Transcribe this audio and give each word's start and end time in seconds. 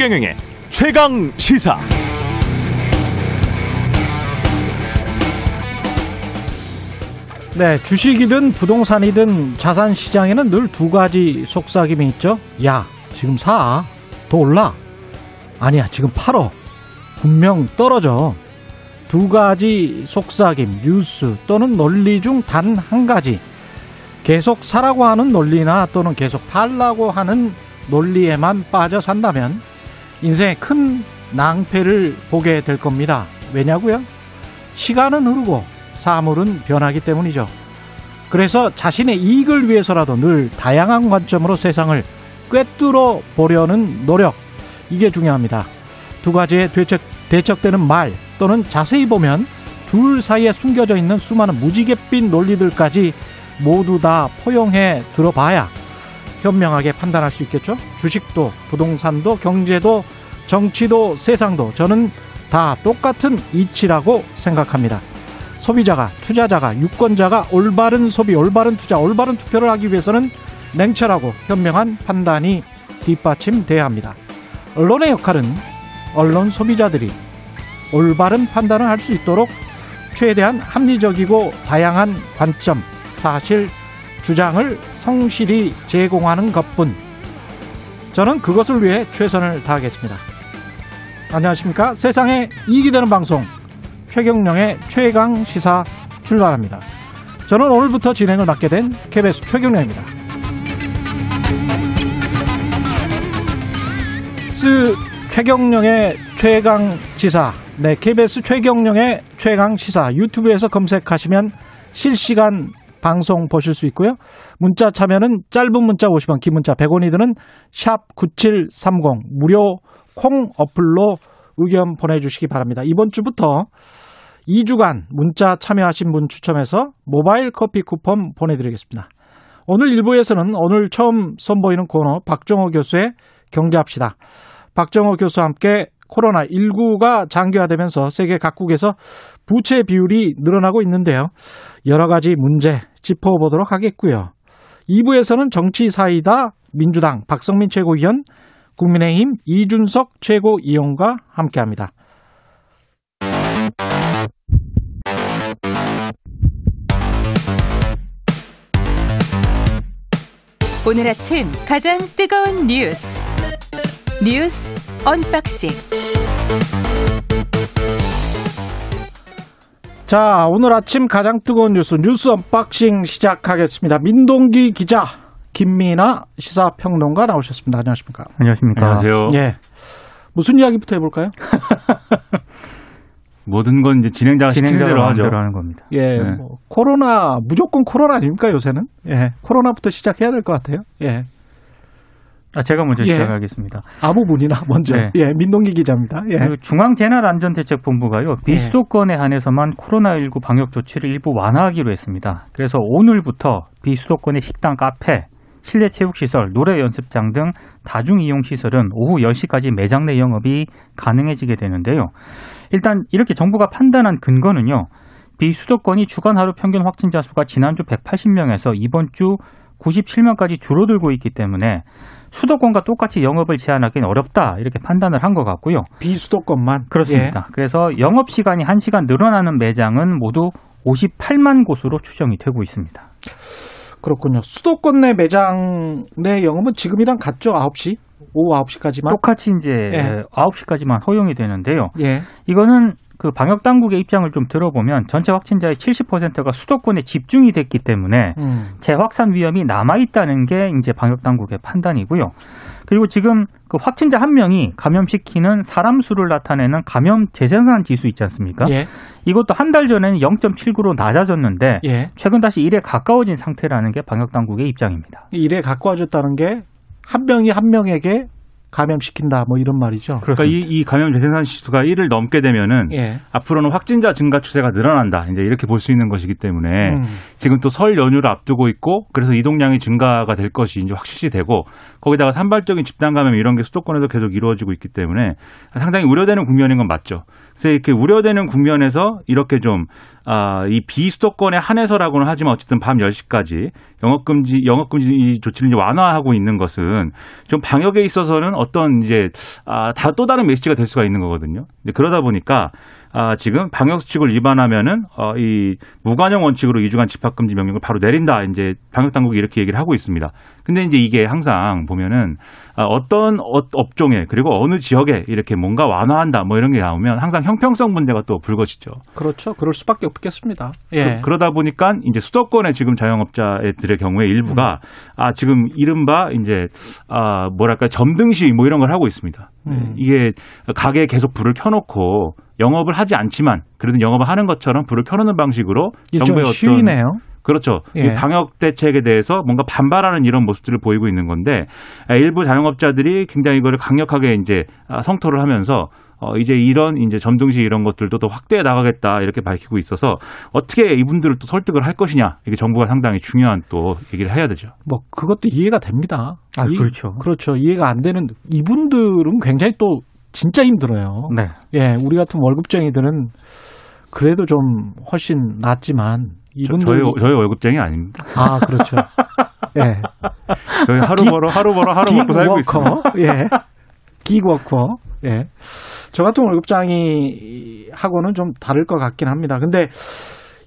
최경영의 0.00 0.34
최강 0.70 1.30
시사. 1.36 1.78
네, 7.54 7.78
주식이든 7.82 8.52
부동산이든 8.52 9.56
자산 9.58 9.94
시장에는 9.94 10.50
늘 10.50 10.68
두 10.68 10.88
가지 10.88 11.44
속삭임이 11.46 12.08
있죠. 12.10 12.38
야, 12.64 12.86
지금 13.14 13.36
사. 13.36 13.84
더 14.28 14.36
올라. 14.38 14.72
아니야, 15.58 15.88
지금 15.90 16.10
팔어. 16.14 16.50
분명 17.16 17.68
떨어져. 17.76 18.34
두 19.08 19.28
가지 19.28 20.04
속삭임, 20.06 20.80
뉴스 20.84 21.36
또는 21.46 21.76
논리 21.76 22.22
중 22.22 22.42
단 22.42 22.76
한 22.78 23.06
가지. 23.06 23.38
계속 24.22 24.62
사라고 24.64 25.04
하는 25.04 25.28
논리나 25.28 25.86
또는 25.92 26.14
계속 26.14 26.48
팔라고 26.48 27.10
하는 27.10 27.52
논리에만 27.88 28.64
빠져 28.70 29.00
산다면 29.00 29.60
인생에 30.22 30.54
큰 30.54 31.04
낭패를 31.32 32.16
보게 32.30 32.60
될 32.60 32.76
겁니다. 32.76 33.26
왜냐고요? 33.52 34.02
시간은 34.74 35.26
흐르고 35.26 35.64
사물은 35.94 36.62
변하기 36.66 37.00
때문이죠. 37.00 37.46
그래서 38.28 38.70
자신의 38.74 39.18
이익을 39.18 39.68
위해서라도 39.68 40.16
늘 40.16 40.50
다양한 40.50 41.10
관점으로 41.10 41.56
세상을 41.56 42.02
꿰뚫어 42.50 43.20
보려는 43.36 44.06
노력 44.06 44.34
이게 44.88 45.10
중요합니다. 45.10 45.66
두 46.22 46.32
가지의 46.32 46.72
대척, 46.72 47.00
대척되는 47.28 47.80
말 47.80 48.12
또는 48.38 48.64
자세히 48.64 49.06
보면 49.06 49.46
둘 49.90 50.22
사이에 50.22 50.52
숨겨져 50.52 50.96
있는 50.96 51.18
수많은 51.18 51.58
무지갯빛 51.58 52.24
논리들까지 52.24 53.12
모두 53.58 54.00
다 54.00 54.28
포용해 54.44 55.02
들어봐야 55.12 55.68
현명하게 56.42 56.92
판단할 56.92 57.30
수 57.30 57.42
있겠죠. 57.44 57.76
주식도 57.98 58.52
부동산도 58.70 59.36
경제도 59.36 60.04
정치도 60.46 61.16
세상도 61.16 61.72
저는 61.74 62.10
다 62.50 62.76
똑같은 62.82 63.38
이치라고 63.52 64.24
생각합니다. 64.34 65.00
소비자가 65.58 66.10
투자자가 66.22 66.76
유권자가 66.76 67.48
올바른 67.52 68.08
소비 68.10 68.34
올바른 68.34 68.76
투자 68.76 68.98
올바른 68.98 69.36
투표를 69.36 69.70
하기 69.70 69.90
위해서는 69.90 70.30
냉철하고 70.74 71.32
현명한 71.46 71.98
판단이 72.06 72.64
뒷받침돼야 73.04 73.84
합니다. 73.84 74.14
언론의 74.74 75.10
역할은 75.10 75.44
언론 76.14 76.50
소비자들이 76.50 77.10
올바른 77.92 78.46
판단을 78.46 78.86
할 78.86 78.98
수 78.98 79.12
있도록 79.12 79.48
최대한 80.14 80.58
합리적이고 80.60 81.52
다양한 81.66 82.16
관점 82.36 82.82
사실 83.14 83.68
주장을 84.22 84.78
성실히 84.92 85.74
제공하는 85.86 86.52
것뿐 86.52 86.94
저는 88.12 88.40
그것을 88.40 88.82
위해 88.82 89.06
최선을 89.12 89.62
다하겠습니다. 89.62 90.16
안녕하십니까? 91.32 91.94
세상에 91.94 92.48
이익이 92.68 92.90
되는 92.90 93.08
방송 93.08 93.44
최경령의 94.08 94.78
최강 94.88 95.44
시사 95.44 95.84
출발합니다. 96.24 96.80
저는 97.48 97.70
오늘부터 97.70 98.12
진행을 98.12 98.46
맡게 98.46 98.68
된 98.68 98.90
KBS 99.10 99.40
최경령입니다. 99.42 100.02
스 104.50 104.94
최경령의 105.30 106.16
최강 106.36 106.98
시사 107.16 107.52
네 107.78 107.94
KBS 107.94 108.42
최경령의 108.42 109.22
최강 109.36 109.76
시사 109.76 110.12
유튜브에서 110.14 110.68
검색하시면 110.68 111.50
실시간 111.92 112.70
방송 113.02 113.48
보실 113.48 113.74
수 113.74 113.86
있고요. 113.86 114.16
문자 114.58 114.90
참여는 114.90 115.42
짧은 115.50 115.72
문자 115.72 116.06
50원, 116.08 116.40
긴 116.40 116.54
문자 116.54 116.74
100원이 116.74 117.10
드는 117.10 117.34
샵 117.70 118.14
9730 118.14 119.00
무료 119.30 119.76
콩 120.14 120.50
어플로 120.56 121.16
의견 121.58 121.96
보내주시기 121.96 122.46
바랍니다. 122.48 122.82
이번 122.84 123.10
주부터 123.10 123.64
2주간 124.48 125.02
문자 125.10 125.56
참여하신 125.56 126.12
분 126.12 126.28
추첨해서 126.28 126.92
모바일 127.04 127.50
커피 127.50 127.82
쿠폰 127.82 128.32
보내드리겠습니다. 128.34 129.08
오늘 129.66 129.88
1부에서는 129.88 130.54
오늘 130.56 130.88
처음 130.88 131.34
선보이는 131.38 131.86
코너 131.86 132.20
박정호 132.24 132.70
교수의 132.70 133.12
경제합시다. 133.52 134.16
박정호 134.74 135.16
교수와 135.16 135.46
함께 135.46 135.86
코로나19가 136.10 137.28
장기화되면서 137.30 138.10
세계 138.10 138.38
각국에서 138.38 138.94
부채 139.46 139.82
비율이 139.82 140.34
늘어나고 140.38 140.82
있는데요. 140.82 141.28
여러 141.86 142.08
가지 142.08 142.34
문제 142.36 142.80
짚어보도록 143.02 143.72
하겠고요. 143.72 144.32
2부에서는 144.88 145.50
정치 145.50 145.88
사이다 145.90 146.54
민주당 146.72 147.22
박성민 147.26 147.68
최고위원, 147.68 148.22
국민의힘 148.76 149.34
이준석 149.44 150.20
최고위원과 150.20 151.16
함께합니다. 151.28 151.90
오늘 160.88 161.06
아침 161.08 161.46
가장 161.68 161.98
뜨거운 162.16 162.66
뉴스 162.66 163.22
뉴스 164.24 164.72
언박싱 165.04 165.99
자, 170.06 170.46
오늘 170.48 170.72
아침 170.74 171.06
가장 171.06 171.38
뜨거운 171.44 171.72
뉴스 171.72 171.94
뉴스 171.94 172.28
unboxing 172.28 173.04
시작하겠습니다. 173.04 173.98
민동기 174.02 174.72
기자, 174.72 175.04
김민하 175.52 176.24
시사평론가 176.38 177.26
나오셨습니다. 177.26 177.78
안녕하십니까? 177.78 178.24
안녕하십니까? 178.40 178.80
안녕하세요. 178.86 179.28
예. 179.34 179.56
무슨 180.34 180.58
이야기부터 180.58 180.96
해볼까요? 180.96 181.30
모든 183.44 183.82
건 183.82 184.00
이제 184.00 184.10
진행자가 184.10 184.50
대로 184.86 185.04
하죠. 185.08 185.22
하는 185.24 185.52
겁니다. 185.52 185.84
예, 185.92 186.18
네. 186.18 186.36
뭐 186.36 186.56
코로나 186.68 187.38
무조건 187.46 187.82
코로나 187.84 188.16
아닙니까 188.16 188.50
요새는? 188.50 188.86
예, 189.08 189.30
코로나부터 189.42 189.90
시작해야 189.90 190.30
될 190.30 190.42
것 190.42 190.52
같아요. 190.52 190.82
예, 191.02 191.24
아, 192.56 192.62
제가 192.62 192.84
먼저 192.84 193.04
예. 193.04 193.12
시작하겠습니다. 193.12 193.82
아무 194.02 194.24
분이나 194.24 194.56
먼저. 194.68 194.96
네. 194.96 195.10
예, 195.14 195.32
민동기 195.36 195.72
기자입니다. 195.72 196.24
예, 196.30 196.38
그 196.48 196.56
중앙재난안전대책본부가요 196.60 198.36
비수도권에 198.44 199.14
한해서만 199.14 199.70
코로나19 199.70 200.42
방역 200.42 200.72
조치를 200.72 201.08
일부 201.10 201.32
완화하기로 201.32 201.92
했습니다. 201.92 202.46
그래서 202.52 202.78
오늘부터 202.80 203.66
비수도권의 203.84 204.40
식당, 204.40 204.74
카페, 204.74 205.26
실내 205.62 205.90
체육시설, 205.90 206.52
노래 206.52 206.80
연습장 206.80 207.32
등 207.32 207.52
다중 207.84 208.20
이용 208.20 208.42
시설은 208.42 208.88
오후 208.94 209.20
10시까지 209.20 209.72
매장 209.72 210.06
내 210.06 210.18
영업이 210.18 210.66
가능해지게 210.96 211.54
되는데요. 211.54 212.08
일단 212.72 213.04
이렇게 213.12 213.34
정부가 213.34 213.68
판단한 213.68 214.18
근거는요. 214.20 214.86
비수도권이 215.38 216.06
주간 216.06 216.36
하루 216.36 216.52
평균 216.54 216.84
확진자 216.84 217.22
수가 217.22 217.44
지난주 217.44 217.84
180명에서 217.84 218.72
이번 218.74 219.06
주 219.12 219.36
97명까지 219.80 220.60
줄어들고 220.60 221.10
있기 221.12 221.30
때문에 221.30 221.82
수도권과 222.30 222.84
똑같이 222.84 223.22
영업을 223.22 223.56
제한하기는 223.56 224.06
어렵다 224.08 224.56
이렇게 224.58 224.78
판단을 224.82 225.22
한 225.22 225.34
것 225.34 225.44
같고요. 225.44 225.84
비수도권만. 226.00 226.86
그렇습니다. 226.90 227.48
그래서 227.52 227.90
영업 227.98 228.30
시간이 228.30 228.64
1 228.64 228.80
시간 228.80 229.06
늘어나는 229.06 229.58
매장은 229.58 230.18
모두 230.18 230.50
58만 230.86 231.64
곳으로 231.66 231.98
추정이 231.98 232.36
되고 232.38 232.62
있습니다. 232.62 233.00
예, 233.02 233.32
그렇군요. 234.02 234.40
수도권 234.42 235.00
내 235.00 235.12
매장 235.14 236.06
내 236.16 236.42
영업은 236.42 236.72
지금이랑 236.74 237.18
같죠? 237.18 237.52
9시? 237.52 237.96
오후 238.34 238.60
9시까지만. 238.64 239.10
똑같이 239.10 239.52
이제 239.58 239.70
예. 239.70 240.22
9시까지만 240.32 241.06
허용이 241.06 241.34
되는데요. 241.34 241.88
예, 242.00 242.20
이거는 242.46 242.94
그 243.20 243.30
방역 243.32 243.62
당국의 243.62 244.00
입장을 244.00 244.28
좀 244.30 244.46
들어보면 244.48 245.04
전체 245.06 245.30
확진자의 245.30 245.74
70%가 245.74 246.52
수도권에 246.52 247.02
집중이 247.02 247.52
됐기 247.52 247.80
때문에 247.80 248.32
음, 248.38 248.68
재확산 248.80 249.34
위험이 249.34 249.64
남아 249.64 249.98
있다는 249.98 250.46
게 250.46 250.70
이제 250.78 250.94
방역 250.94 251.22
당국의 251.22 251.58
판단이고요. 251.62 252.30
그리고 252.86 253.08
지금 253.08 253.44
그 253.68 253.76
확진자 253.78 254.18
한 254.18 254.32
명이 254.32 254.72
감염시키는 254.76 255.62
사람 255.64 256.00
수를 256.00 256.28
나타내는 256.28 256.80
감염 256.86 257.26
재생산 257.32 257.82
지수 257.84 258.08
있지 258.08 258.22
않습니까? 258.24 258.64
예, 258.70 258.86
이것도 259.26 259.52
한 259.54 259.70
달 259.70 259.86
전에는 259.86 260.18
0.79로 260.18 260.94
낮아졌는데 260.96 261.80
예. 261.84 262.10
최근 262.16 262.40
다시 262.40 262.62
1에 262.62 262.80
가까워진 262.82 263.36
상태라는 263.36 263.92
게 263.92 264.00
방역 264.00 264.32
당국의 264.32 264.66
입장입니다. 264.66 265.26
일에 265.30 265.60
가까워졌다는 265.60 266.36
게 266.36 266.62
한 267.06 267.24
명이 267.26 267.50
한 267.50 267.68
명에게 267.70 268.26
감염시킨다 268.70 269.44
뭐 269.48 269.58
이런 269.58 269.78
말이죠. 269.78 270.20
그러니까 270.20 270.44
이, 270.44 270.60
이 270.60 270.84
감염 270.84 271.12
재생산 271.12 271.42
지수가 271.42 271.82
1을 271.82 272.08
넘게 272.08 272.40
되면은 272.40 272.92
예. 272.92 273.20
앞으로는 273.32 273.72
확진자 273.72 274.12
증가 274.12 274.40
추세가 274.40 274.70
늘어난다. 274.70 275.26
이제 275.30 275.42
이렇게 275.42 275.66
볼 275.66 275.80
수 275.80 275.92
있는 275.92 276.08
것이기 276.08 276.34
때문에 276.34 276.90
음. 276.90 277.02
지금 277.36 277.58
또 277.60 277.68
설 277.70 277.96
연휴를 277.96 278.26
앞두고 278.28 278.68
있고 278.68 279.06
그래서 279.12 279.32
이동량이 279.34 279.78
증가가 279.78 280.34
될 280.34 280.50
것이 280.50 280.80
이제 280.80 280.92
확실시 280.94 281.30
되고 281.30 281.64
거기다가 282.00 282.32
산발적인 282.32 282.84
집단 282.84 283.14
감염 283.14 283.34
이런 283.34 283.56
게 283.56 283.62
수도권에도 283.62 284.08
계속 284.08 284.34
이루어지고 284.34 284.72
있기 284.72 284.88
때문에 284.88 285.34
상당히 285.72 286.04
우려되는 286.04 286.44
국면인 286.44 286.76
건 286.78 286.86
맞죠. 286.86 287.24
이렇게 287.68 287.92
우려되는 287.92 288.46
국면에서 288.46 289.18
이렇게 289.26 289.58
좀 289.60 289.84
아, 290.26 290.66
이 290.68 290.82
비수도권에 290.86 291.56
한해서라고는 291.56 292.26
하지만 292.28 292.52
어쨌든 292.52 292.78
밤 292.78 292.98
10시까지 292.98 293.70
영업금지, 294.02 294.62
영업금지 294.64 295.40
조치를 295.40 295.72
완화하고 295.74 296.34
있는 296.34 296.56
것은 296.56 297.10
좀 297.48 297.60
방역에 297.60 298.02
있어서는 298.02 298.54
어떤 298.54 299.02
이제, 299.02 299.28
아, 299.64 299.92
다 299.92 300.10
또 300.12 300.26
다른 300.26 300.46
메시지가 300.46 300.74
될 300.74 300.86
수가 300.86 301.04
있는 301.04 301.20
거거든요. 301.20 301.64
그러다 301.94 302.20
보니까 302.20 302.70
아, 303.12 303.34
지금 303.36 303.70
방역수칙을 303.70 304.32
위반하면은 304.34 305.04
어, 305.16 305.36
이 305.36 305.76
무관용 306.04 306.44
원칙으로 306.44 306.80
2주간 306.80 307.08
집합금지 307.08 307.54
명령을 307.54 307.80
바로 307.82 307.98
내린다. 308.00 308.42
이제 308.42 308.74
방역당국이 308.92 309.36
이렇게 309.36 309.60
얘기를 309.60 309.78
하고 309.78 309.94
있습니다. 309.94 310.30
근데 310.64 310.82
이제 310.82 310.96
이게 310.96 311.24
항상 311.24 311.86
보면은 311.86 312.36
아, 312.76 312.84
어떤 312.84 313.38
업종에 313.40 314.26
그리고 314.28 314.62
어느 314.62 314.78
지역에 314.78 315.24
이렇게 315.26 315.56
뭔가 315.56 315.86
완화한다 315.86 316.44
뭐 316.44 316.56
이런 316.56 316.72
게 316.72 316.78
나오면 316.78 317.18
항상 317.18 317.42
형평성 317.42 317.92
문제가 317.92 318.22
또 318.26 318.38
불거지죠. 318.38 318.92
그렇죠. 319.14 319.54
그럴 319.54 319.72
수밖에 319.72 320.06
없겠습니다. 320.06 320.72
예. 320.92 321.20
그, 321.22 321.30
러다 321.30 321.50
보니까 321.50 321.94
이제 322.04 322.20
수도권의 322.20 322.74
지금 322.74 322.94
자영업자들의 322.94 323.98
경우에 323.98 324.26
일부가 324.26 324.80
음. 324.82 325.12
아 325.16 325.32
지금 325.32 325.66
이른바 325.74 326.30
이제 326.30 326.68
아 327.08 327.48
뭐랄까 327.50 327.88
점등시 327.88 328.46
뭐 328.52 328.66
이런 328.66 328.78
걸 328.78 328.92
하고 328.92 329.06
있습니다. 329.06 329.50
음. 329.66 329.94
이게 329.96 330.32
가게에 330.74 331.06
계속 331.06 331.34
불을 331.34 331.54
켜놓고 331.54 332.34
영업을 332.60 332.92
하지 332.94 333.14
않지만 333.14 333.62
그래도 333.78 334.00
영업을 334.00 334.28
하는 334.28 334.46
것처럼 334.46 334.84
불을 334.84 335.04
켜놓는 335.04 335.36
방식으로 335.36 335.92
정부의 336.12 336.44
어떤 336.44 336.52
시위네요. 336.52 337.18
그렇죠. 337.42 337.80
예. 337.96 338.14
방역 338.14 338.58
대책에 338.58 339.00
대해서 339.00 339.42
뭔가 339.44 339.64
반발하는 339.66 340.24
이런 340.24 340.44
모습들을 340.44 340.78
보이고 340.78 341.08
있는 341.08 341.26
건데 341.26 341.66
일부 342.10 342.44
자영업자들이 342.44 343.26
굉장히 343.26 343.58
이거를 343.58 343.78
강력하게 343.78 344.34
이제 344.34 344.64
아, 344.88 345.00
성토를 345.00 345.40
하면서 345.40 345.88
어, 346.20 346.36
이제 346.36 346.54
이런 346.54 346.98
이제 346.98 347.18
점등시 347.18 347.60
이런 347.60 347.82
것들도 347.82 348.18
더 348.18 348.26
확대해 348.26 348.62
나가겠다 348.62 349.20
이렇게 349.22 349.40
밝히고 349.40 349.78
있어서 349.78 350.16
어떻게 350.52 350.92
이분들을 350.94 351.36
또 351.38 351.46
설득을 351.46 351.86
할 351.86 351.94
것이냐 351.94 352.38
이게 352.46 352.56
정부가 352.56 352.86
상당히 352.86 353.20
중요한 353.20 353.62
또 353.70 353.94
얘기를 354.12 354.30
해야 354.34 354.46
되죠. 354.46 354.68
뭐 354.86 355.00
그것도 355.10 355.48
이해가 355.50 355.78
됩니다. 355.78 356.36
아 356.58 356.66
이, 356.68 356.76
그렇죠. 356.76 357.14
그렇죠. 357.14 357.56
이해가 357.56 357.88
안 357.88 358.02
되는 358.02 358.26
이분들은 358.50 359.40
굉장히 359.42 359.72
또 359.78 360.00
진짜 360.32 360.62
힘들어요. 360.62 361.30
네. 361.34 361.48
예, 361.74 361.96
우리 362.04 362.16
같은 362.16 362.38
월급쟁이들은 362.40 363.28
그래도 364.10 364.44
좀 364.44 364.58
훨씬 365.10 365.58
낫지만 365.60 366.32
이분들 366.54 366.84
저희 366.84 367.00
저희 367.18 367.32
월급쟁이 367.32 367.78
아닙니다. 367.78 368.24
아 368.36 368.58
그렇죠. 368.58 368.96
예. 369.78 370.02
저희 370.86 370.98
하루 370.98 371.24
벌어 371.30 371.48
하루 371.48 371.72
벌어 371.72 371.94
하루 371.94 372.12
먹고 372.12 372.32
살고 372.32 372.58
있어요. 372.58 373.02
예. 373.18 373.48
기워커. 374.24 374.96
예. 375.24 375.48
저 376.12 376.22
같은 376.22 376.44
월급장이 376.44 377.88
하고는 377.92 378.34
좀 378.34 378.52
다를 378.60 378.84
것 378.86 378.96
같긴 378.96 379.28
합니다. 379.28 379.58
근데 379.58 379.88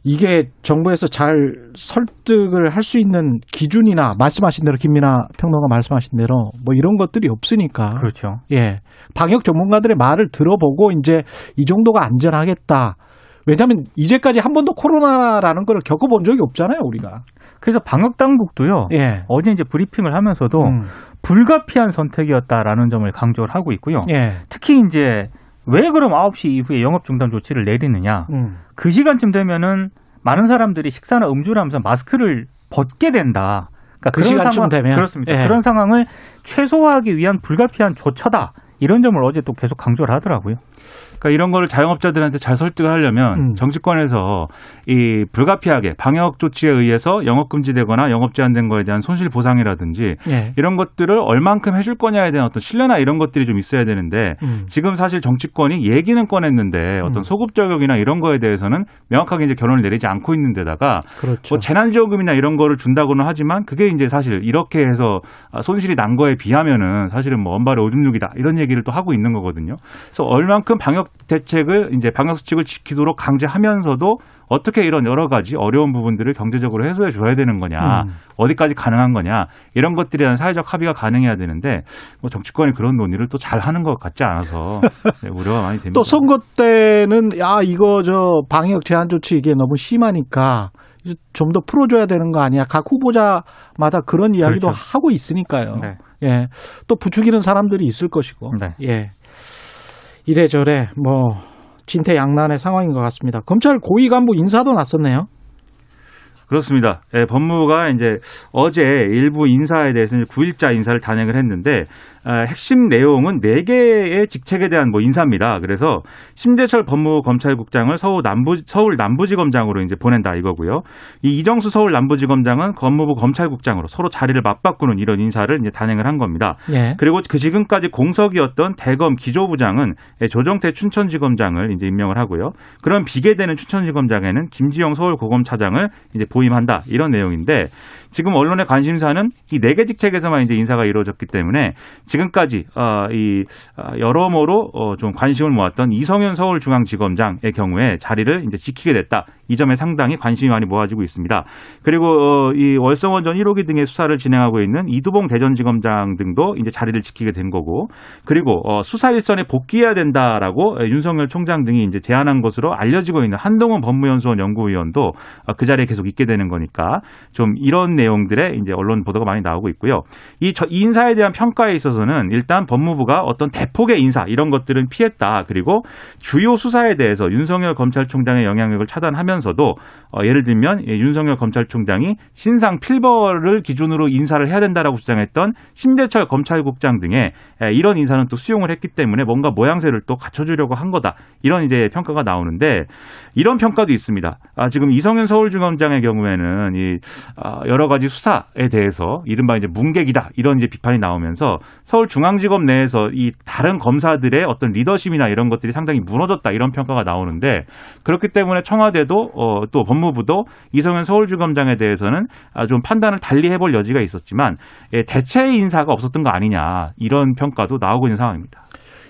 이게 0.03 0.49
정부에서 0.63 1.07
잘 1.07 1.33
설득을 1.75 2.69
할 2.69 2.83
수 2.83 2.97
있는 2.99 3.39
기준이나 3.51 4.11
말씀하신 4.19 4.65
대로 4.65 4.75
김민아 4.77 5.27
평론가 5.37 5.67
말씀하신 5.69 6.17
대로 6.17 6.51
뭐 6.63 6.73
이런 6.75 6.97
것들이 6.97 7.29
없으니까. 7.29 7.93
그렇죠. 7.95 8.41
예. 8.51 8.81
방역 9.15 9.45
전문가들의 9.45 9.95
말을 9.95 10.29
들어보고 10.29 10.91
이제 10.91 11.23
이 11.55 11.65
정도가 11.65 12.03
안전하겠다. 12.03 12.97
왜냐하면 13.45 13.83
이제까지 13.95 14.39
한 14.39 14.53
번도 14.53 14.73
코로나라는 14.73 15.65
걸 15.65 15.79
겪어본 15.83 16.23
적이 16.23 16.39
없잖아요, 16.41 16.79
우리가. 16.83 17.21
그래서 17.59 17.79
방역 17.79 18.17
당국도요. 18.17 18.87
예. 18.93 19.23
어제 19.27 19.51
이제 19.51 19.63
브리핑을 19.63 20.13
하면서도 20.13 20.61
음. 20.61 20.83
불가피한 21.21 21.91
선택이었다라는 21.91 22.89
점을 22.89 23.09
강조를 23.11 23.53
하고 23.53 23.71
있고요. 23.73 24.01
예. 24.09 24.41
특히 24.49 24.81
이제 24.85 25.29
왜 25.65 25.89
그럼 25.89 26.11
9시 26.11 26.49
이후에 26.49 26.81
영업 26.81 27.03
중단 27.03 27.31
조치를 27.31 27.63
내리느냐? 27.65 28.27
음. 28.33 28.57
그 28.75 28.89
시간쯤 28.89 29.31
되면은 29.31 29.89
많은 30.23 30.47
사람들이 30.47 30.89
식사나 30.89 31.27
음주를 31.27 31.59
하면서 31.59 31.79
마스크를 31.79 32.45
벗게 32.69 33.11
된다. 33.11 33.69
그러니까 33.99 34.11
그 34.11 34.21
시간쯤 34.21 34.51
상황, 34.51 34.69
되면 34.69 34.95
그렇습니다. 34.95 35.33
예. 35.33 35.43
그런 35.45 35.61
상황을 35.61 36.05
최소화하기 36.43 37.15
위한 37.15 37.39
불가피한 37.41 37.93
조처다. 37.95 38.53
이런 38.79 39.01
점을 39.01 39.17
어제 39.23 39.39
또 39.41 39.53
계속 39.53 39.77
강조를 39.77 40.13
하더라고요. 40.13 40.55
그러니까 41.23 41.29
이런 41.29 41.51
거를 41.51 41.67
자영업자들한테 41.67 42.37
잘 42.37 42.55
설득을 42.57 42.91
하려면 42.91 43.39
음. 43.39 43.55
정치권에서 43.55 44.47
이 44.87 45.25
불가피하게 45.31 45.93
방역 45.97 46.37
조치에 46.37 46.69
의해서 46.69 47.25
영업 47.25 47.47
금지되거나 47.47 48.11
영업 48.11 48.33
제한된 48.33 48.67
거에 48.67 48.83
대한 48.83 48.99
손실 48.99 49.29
보상이라든지 49.29 50.15
네. 50.27 50.53
이런 50.57 50.75
것들을 50.75 51.17
얼만큼 51.17 51.75
해줄 51.75 51.95
거냐에 51.95 52.31
대한 52.31 52.45
어떤 52.45 52.59
신뢰나 52.59 52.97
이런 52.97 53.17
것들이 53.17 53.45
좀 53.45 53.57
있어야 53.57 53.85
되는데 53.85 54.33
음. 54.43 54.65
지금 54.67 54.95
사실 54.95 55.21
정치권이 55.21 55.89
얘기는 55.89 56.27
꺼냈는데 56.27 56.99
어떤 56.99 57.17
음. 57.17 57.23
소급 57.23 57.55
적용이나 57.55 57.95
이런 57.95 58.19
거에 58.19 58.39
대해서는 58.39 58.83
명확하게 59.09 59.45
이제 59.45 59.53
결론을 59.53 59.81
내리지 59.81 60.07
않고 60.07 60.33
있는 60.33 60.51
데다가 60.51 60.99
그렇죠. 61.17 61.55
뭐 61.55 61.59
재난지원금이나 61.59 62.33
이런 62.33 62.57
거를 62.57 62.75
준다고는 62.75 63.25
하지만 63.25 63.63
그게 63.63 63.85
이제 63.85 64.09
사실 64.09 64.41
이렇게 64.43 64.79
해서 64.79 65.21
손실이 65.61 65.95
난 65.95 66.17
거에 66.17 66.35
비하면은 66.35 67.07
사실은 67.07 67.41
뭐 67.41 67.53
원발의 67.53 67.85
오줌 67.85 68.01
누기다 68.03 68.33
이런 68.35 68.59
얘기를 68.59 68.83
또 68.83 68.91
하고 68.91 69.13
있는 69.13 69.31
거거든요. 69.31 69.75
그래서 70.07 70.23
얼만큼 70.25 70.77
방역 70.77 71.12
대책을 71.27 71.91
이제 71.95 72.09
방역 72.11 72.37
수칙을 72.37 72.65
지키도록 72.65 73.15
강제하면서도 73.15 74.17
어떻게 74.49 74.83
이런 74.85 75.05
여러 75.05 75.27
가지 75.27 75.55
어려운 75.55 75.93
부분들을 75.93 76.33
경제적으로 76.33 76.85
해소해 76.85 77.11
줘야 77.11 77.35
되는 77.35 77.59
거냐, 77.59 78.03
음. 78.03 78.13
어디까지 78.37 78.73
가능한 78.75 79.13
거냐 79.13 79.45
이런 79.73 79.95
것들에 79.95 80.25
대한 80.25 80.35
사회적 80.35 80.71
합의가 80.71 80.93
가능해야 80.93 81.37
되는데 81.37 81.81
뭐 82.21 82.29
정치권이 82.29 82.73
그런 82.73 82.95
논의를 82.95 83.27
또 83.29 83.37
잘 83.37 83.59
하는 83.59 83.83
것 83.83 83.99
같지 83.99 84.23
않아서 84.23 84.81
네, 85.23 85.29
우려가 85.31 85.61
많이 85.61 85.77
됩니다. 85.79 85.93
또 85.93 86.03
선거 86.03 86.37
때는 86.57 87.39
야 87.39 87.59
이거 87.63 88.03
저 88.03 88.41
방역 88.49 88.85
제한 88.85 89.07
조치 89.09 89.37
이게 89.37 89.53
너무 89.55 89.75
심하니까 89.77 90.71
좀 91.33 91.51
더 91.51 91.59
풀어줘야 91.65 92.05
되는 92.05 92.31
거 92.31 92.39
아니야? 92.41 92.63
각 92.65 92.85
후보자마다 92.89 94.01
그런 94.05 94.33
이야기도 94.35 94.67
그렇죠. 94.67 94.79
하고 94.93 95.11
있으니까요. 95.11 95.75
네. 95.81 95.97
예, 96.23 96.47
또 96.87 96.95
부추기는 96.95 97.39
사람들이 97.41 97.85
있을 97.85 98.07
것이고. 98.07 98.53
네. 98.59 98.75
예. 98.81 99.11
이래저래 100.25 100.89
뭐 100.95 101.35
진퇴양난의 101.85 102.59
상황인 102.59 102.93
것 102.93 102.99
같습니다. 103.01 103.41
검찰 103.41 103.79
고위 103.79 104.09
간부 104.09 104.35
인사도 104.35 104.73
났었네요. 104.73 105.27
그렇습니다. 106.47 107.01
예, 107.15 107.25
법무부가 107.25 107.89
이제 107.89 108.17
어제 108.51 108.83
일부 108.83 109.47
인사에 109.47 109.93
대해서 109.93 110.17
9일자 110.17 110.73
인사를 110.75 110.99
단행을 110.99 111.35
했는데 111.37 111.81
아, 111.81 112.12
핵심 112.25 112.87
내용은 112.87 113.41
4개의 113.41 114.29
직책에 114.29 114.69
대한 114.69 114.91
뭐 114.91 115.01
인사입니다. 115.01 115.59
그래서 115.59 116.01
심재철 116.35 116.83
법무검찰국장을 116.85 117.97
서울 117.97 118.21
남부 118.23 118.55
서울 118.65 118.95
남부지검장으로 118.97 119.81
이제 119.81 119.95
보낸다 119.95 120.35
이거고요. 120.35 120.83
이 121.21 121.37
이정수 121.39 121.69
서울 121.69 121.91
남부지검장은 121.91 122.73
법무부 122.79 123.15
검찰국장으로 123.15 123.87
서로 123.87 124.07
자리를 124.09 124.39
맞바꾸는 124.41 124.99
이런 124.99 125.19
인사를 125.19 125.53
이제 125.59 125.69
단행을 125.69 126.07
한 126.07 126.17
겁니다. 126.17 126.55
예. 126.71 126.95
그리고 126.97 127.19
그 127.29 127.37
지금까지 127.37 127.89
공석이었던 127.89 128.75
대검 128.77 129.15
기조부장은 129.15 129.95
조정태 130.29 130.71
춘천지검장을 130.71 131.71
이제 131.73 131.87
임명을 131.87 132.17
하고요. 132.17 132.51
그런 132.81 133.03
비계되는 133.03 133.55
춘천지검장에는 133.55 134.47
김지영 134.47 134.93
서울고검차장을 134.93 135.89
이제 136.15 136.25
보임한다 136.31 136.81
이런 136.89 137.11
내용인데 137.11 137.65
지금 138.11 138.33
언론의 138.35 138.65
관심사는 138.67 139.29
이 139.51 139.59
네 139.59 139.73
개 139.73 139.85
직책에서만 139.85 140.43
이제 140.43 140.53
인사가 140.53 140.85
이루어졌기 140.85 141.25
때문에 141.25 141.73
지금까지 142.13 142.65
어, 142.75 143.07
이 143.11 143.43
어, 143.77 143.97
여러모로 143.97 144.71
어, 144.73 144.95
좀 144.97 145.13
관심을 145.13 145.51
모았던 145.51 145.91
이성윤 145.91 146.35
서울중앙지검장의 146.35 147.51
경우에 147.55 147.97
자리를 147.97 148.43
이제 148.45 148.57
지키게 148.57 148.93
됐다. 148.93 149.25
이 149.49 149.55
점에 149.55 149.75
상당히 149.75 150.15
관심이 150.15 150.49
많이 150.49 150.65
모아지고 150.65 151.01
있습니다. 151.01 151.43
그리고 151.83 152.05
어, 152.05 152.53
이 152.53 152.77
월성원 152.77 153.23
전 153.23 153.35
1호기 153.35 153.67
등의 153.67 153.85
수사를 153.85 154.15
진행하고 154.15 154.61
있는 154.61 154.87
이두봉 154.87 155.27
대전지검장 155.27 156.15
등도 156.17 156.55
이제 156.59 156.71
자리를 156.71 156.99
지키게 157.01 157.31
된 157.31 157.49
거고 157.49 157.87
그리고 158.25 158.61
어, 158.63 158.83
수사 158.83 159.11
일선에 159.11 159.43
복귀해야 159.43 159.93
된다라고 159.93 160.77
윤석열 160.81 161.27
총장 161.27 161.65
등이 161.65 161.83
이제 161.83 161.99
제안한 161.99 162.41
것으로 162.41 162.73
알려지고 162.73 163.23
있는 163.23 163.37
한동훈 163.37 163.81
법무연수원 163.81 164.39
연구위원도 164.39 165.01
어, 165.01 165.53
그 165.57 165.65
자리에 165.65 165.85
계속 165.85 166.07
있게 166.07 166.25
되는 166.25 166.47
거니까 166.47 167.01
좀 167.31 167.55
이런 167.57 167.95
내용들의 167.95 168.59
이제 168.61 168.71
언론 168.73 169.03
보도가 169.03 169.25
많이 169.25 169.41
나오고 169.41 169.69
있고요. 169.69 170.03
이, 170.39 170.53
저, 170.53 170.65
인사에 170.69 171.15
대한 171.15 171.31
평가에 171.31 171.73
있어서 171.73 172.02
는 172.05 172.29
일단 172.31 172.65
법무부가 172.65 173.19
어떤 173.19 173.49
대폭의 173.49 174.01
인사 174.01 174.25
이런 174.27 174.49
것들은 174.49 174.87
피했다. 174.89 175.45
그리고 175.47 175.83
주요 176.19 176.55
수사에 176.55 176.95
대해서 176.95 177.31
윤석열 177.31 177.75
검찰총장의 177.75 178.45
영향력을 178.45 178.85
차단하면서도 178.87 179.63
어, 179.63 180.19
예를 180.23 180.43
들면 180.43 180.87
윤석열 180.87 181.37
검찰총장이 181.37 182.15
신상 182.33 182.79
필벌을 182.79 183.61
기준으로 183.61 184.07
인사를 184.09 184.47
해야 184.47 184.59
된다라고 184.59 184.95
주장했던 184.95 185.53
심재철 185.73 186.27
검찰국장 186.27 186.99
등의 186.99 187.31
이런 187.71 187.97
인사는 187.97 188.25
또 188.29 188.35
수용을 188.35 188.69
했기 188.69 188.87
때문에 188.87 189.23
뭔가 189.23 189.49
모양새를 189.49 190.01
또 190.07 190.15
갖춰주려고 190.15 190.75
한 190.75 190.91
거다. 190.91 191.15
이런 191.41 191.63
이제 191.63 191.89
평가가 191.93 192.23
나오는데 192.23 192.85
이런 193.35 193.57
평가도 193.57 193.91
있습니다. 193.91 194.37
아, 194.55 194.69
지금 194.69 194.91
이성윤 194.91 195.25
서울중앙장의 195.25 196.01
경우에는 196.01 196.75
이 196.75 196.97
아, 197.35 197.61
여러 197.67 197.87
가지 197.87 198.07
수사에 198.07 198.67
대해서 198.71 199.23
이른바 199.25 199.55
이제 199.55 199.67
문객이다 199.67 200.29
이런 200.35 200.57
이제 200.57 200.67
비판이 200.67 200.99
나오면서 200.99 201.59
서울중앙지검 201.93 202.65
내에서 202.65 203.09
이 203.13 203.31
다른 203.45 203.77
검사들의 203.77 204.45
어떤 204.47 204.71
리더십이나 204.71 205.27
이런 205.27 205.49
것들이 205.49 205.71
상당히 205.71 205.99
무너졌다 205.99 206.49
이런 206.51 206.71
평가가 206.71 207.03
나오는데 207.03 207.65
그렇기 208.01 208.29
때문에 208.29 208.63
청와대도 208.63 209.29
어, 209.35 209.65
또 209.71 209.83
법무부도 209.83 210.45
이성현 210.71 211.03
서울지검장에 211.03 211.75
대해서는 211.75 212.25
아, 212.55 212.65
좀 212.65 212.81
판단을 212.81 213.19
달리 213.19 213.51
해볼 213.51 213.75
여지가 213.75 213.99
있었지만 214.01 214.57
예, 214.93 215.03
대체 215.03 215.45
인사가 215.45 215.93
없었던 215.93 216.23
거 216.23 216.31
아니냐 216.31 216.93
이런 216.97 217.35
평가도 217.35 217.77
나오고 217.79 218.07
있는 218.07 218.17
상황입니다. 218.17 218.63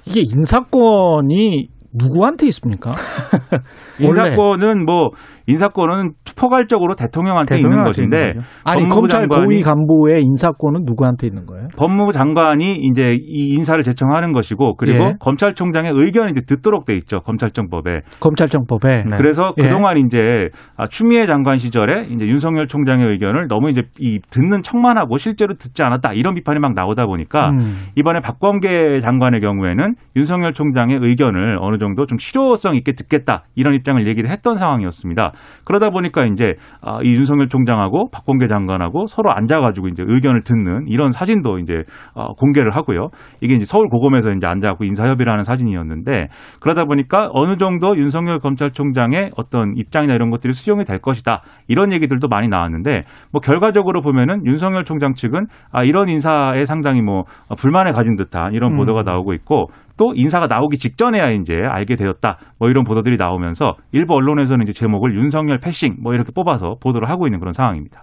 이게 0.06 0.20
인사권이 0.20 1.70
누구한테 1.96 2.48
있습니까? 2.48 2.92
인사권은 4.02 4.84
뭐 4.84 5.12
인사권은 5.48 6.12
포괄적으로 6.38 6.96
대통령한테 6.96 7.56
있는 7.56 7.70
대통령한테 7.70 7.90
것인데 7.90 8.18
있는 8.18 8.34
거죠. 8.36 8.48
아니 8.64 8.90
검찰 8.90 9.28
고위 9.28 9.62
간부의 9.62 10.22
인사권은 10.22 10.84
누구한테 10.86 11.28
있는 11.28 11.46
거예요? 11.46 11.68
법무부 11.78 12.12
장관이 12.14 12.76
이제 12.76 13.18
이 13.20 13.54
인사를 13.56 13.82
제청하는 13.82 14.32
것이고 14.32 14.76
그리고 14.78 15.04
예. 15.04 15.14
검찰총장의 15.20 15.92
의견이 15.94 16.32
이제 16.32 16.42
듣도록 16.46 16.86
돼 16.86 16.96
있죠 16.96 17.20
검찰청법에. 17.20 18.02
검찰청법에 18.20 19.04
네. 19.10 19.18
그래서 19.18 19.54
예. 19.58 19.64
그동안 19.64 19.98
이제 19.98 20.50
아, 20.78 20.88
추미애 20.88 21.26
장관 21.26 21.58
시절에 21.58 22.04
이제 22.04 22.26
윤석열 22.26 22.68
총장의 22.68 23.08
의견을 23.08 23.48
너무 23.48 23.70
이제 23.70 23.84
이 24.00 24.20
듣는 24.30 24.64
척만 24.64 24.98
하고 24.98 25.18
실제로 25.18 25.56
듣지 25.56 25.84
않았다 25.84 26.14
이런 26.14 26.36
비판이 26.36 26.60
막 26.60 26.74
나오다 26.74 27.06
보니까 27.06 27.50
음. 27.50 27.88
이번에 27.96 28.22
박범계 28.22 29.02
장관의 29.02 29.42
경우에는 29.42 29.96
윤석열 30.16 30.54
총장의 30.54 31.00
의견을 31.02 31.58
어느 31.60 31.78
정도 31.78 32.06
좀 32.06 32.18
실효성 32.18 32.76
있게 32.76 32.94
듣겠다 32.94 33.44
이런 33.56 33.74
입장을 33.76 34.08
얘기를 34.08 34.30
했던 34.30 34.56
상황이었습니다. 34.56 35.33
그러다 35.66 35.90
보니까 35.90 36.26
이제 36.26 36.54
아, 36.82 37.00
이 37.04 37.08
윤석열 37.08 37.48
총장하고 37.48 38.10
박범계 38.12 38.48
장관하고 38.48 39.08
서로 39.08 39.32
앉아가지고 39.32 39.88
이제 39.90 40.04
의견을 40.06 40.44
듣는 40.44 40.88
이런 40.88 41.12
사진도 41.12 41.60
이제 41.60 41.84
어, 42.16 42.34
공개를 42.34 42.72
하고요. 42.72 43.10
이게 43.42 43.56
이제 43.56 43.66
서울 43.66 43.88
고검에서 43.90 44.32
이제 44.32 44.48
앉아갖고 44.48 44.86
인사협의를 44.86 45.32
하는 45.32 45.44
사진이었는데 45.44 46.28
그러다 46.60 46.86
보니까 46.86 47.30
어느 47.32 47.58
정도 47.58 47.98
윤석열 47.98 48.40
검찰총장의 48.40 49.32
어떤 49.38 49.74
입장이나 49.78 50.14
이런 50.14 50.30
것들이 50.30 50.54
수용이 50.54 50.84
될 50.84 51.00
것이다 51.00 51.42
이런 51.68 51.92
얘기들도 51.92 52.28
많이 52.28 52.48
나왔는데 52.48 53.02
뭐 53.32 53.42
결과적으로 53.42 54.02
보면은 54.02 54.46
윤석열 54.46 54.84
총장 54.86 55.14
측은 55.14 55.48
아, 55.72 55.84
이런 55.84 56.10
인사에 56.10 56.66
상당히 56.66 57.02
뭐 57.02 57.24
어, 57.50 57.56
불만을 57.56 57.94
가진 57.94 58.16
듯한 58.16 58.54
이런 58.54 58.74
음. 58.74 58.78
보도가 58.78 59.02
나오고 59.06 59.34
있고 59.34 59.68
또 59.98 60.14
인사가 60.16 60.48
나오기 60.48 60.78
직전에야 60.78 61.30
이제 61.32 61.54
알게 61.56 61.96
되었다 61.96 62.38
뭐 62.60 62.70
이런 62.70 62.84
보도들이 62.84 63.18
나오면서 63.18 63.76
일부 63.92 64.16
언론에서는 64.16 64.64
이제 64.64 64.74
제목을 64.74 65.16
윤석열 65.16 65.60
패싱 65.60 65.98
뭐 66.02 66.14
이렇게 66.14 66.32
뽑아서 66.34 66.76
보도를 66.82 67.10
하고 67.10 67.28
있는 67.28 67.40
그런 67.40 67.54
상황입니다. 67.54 68.00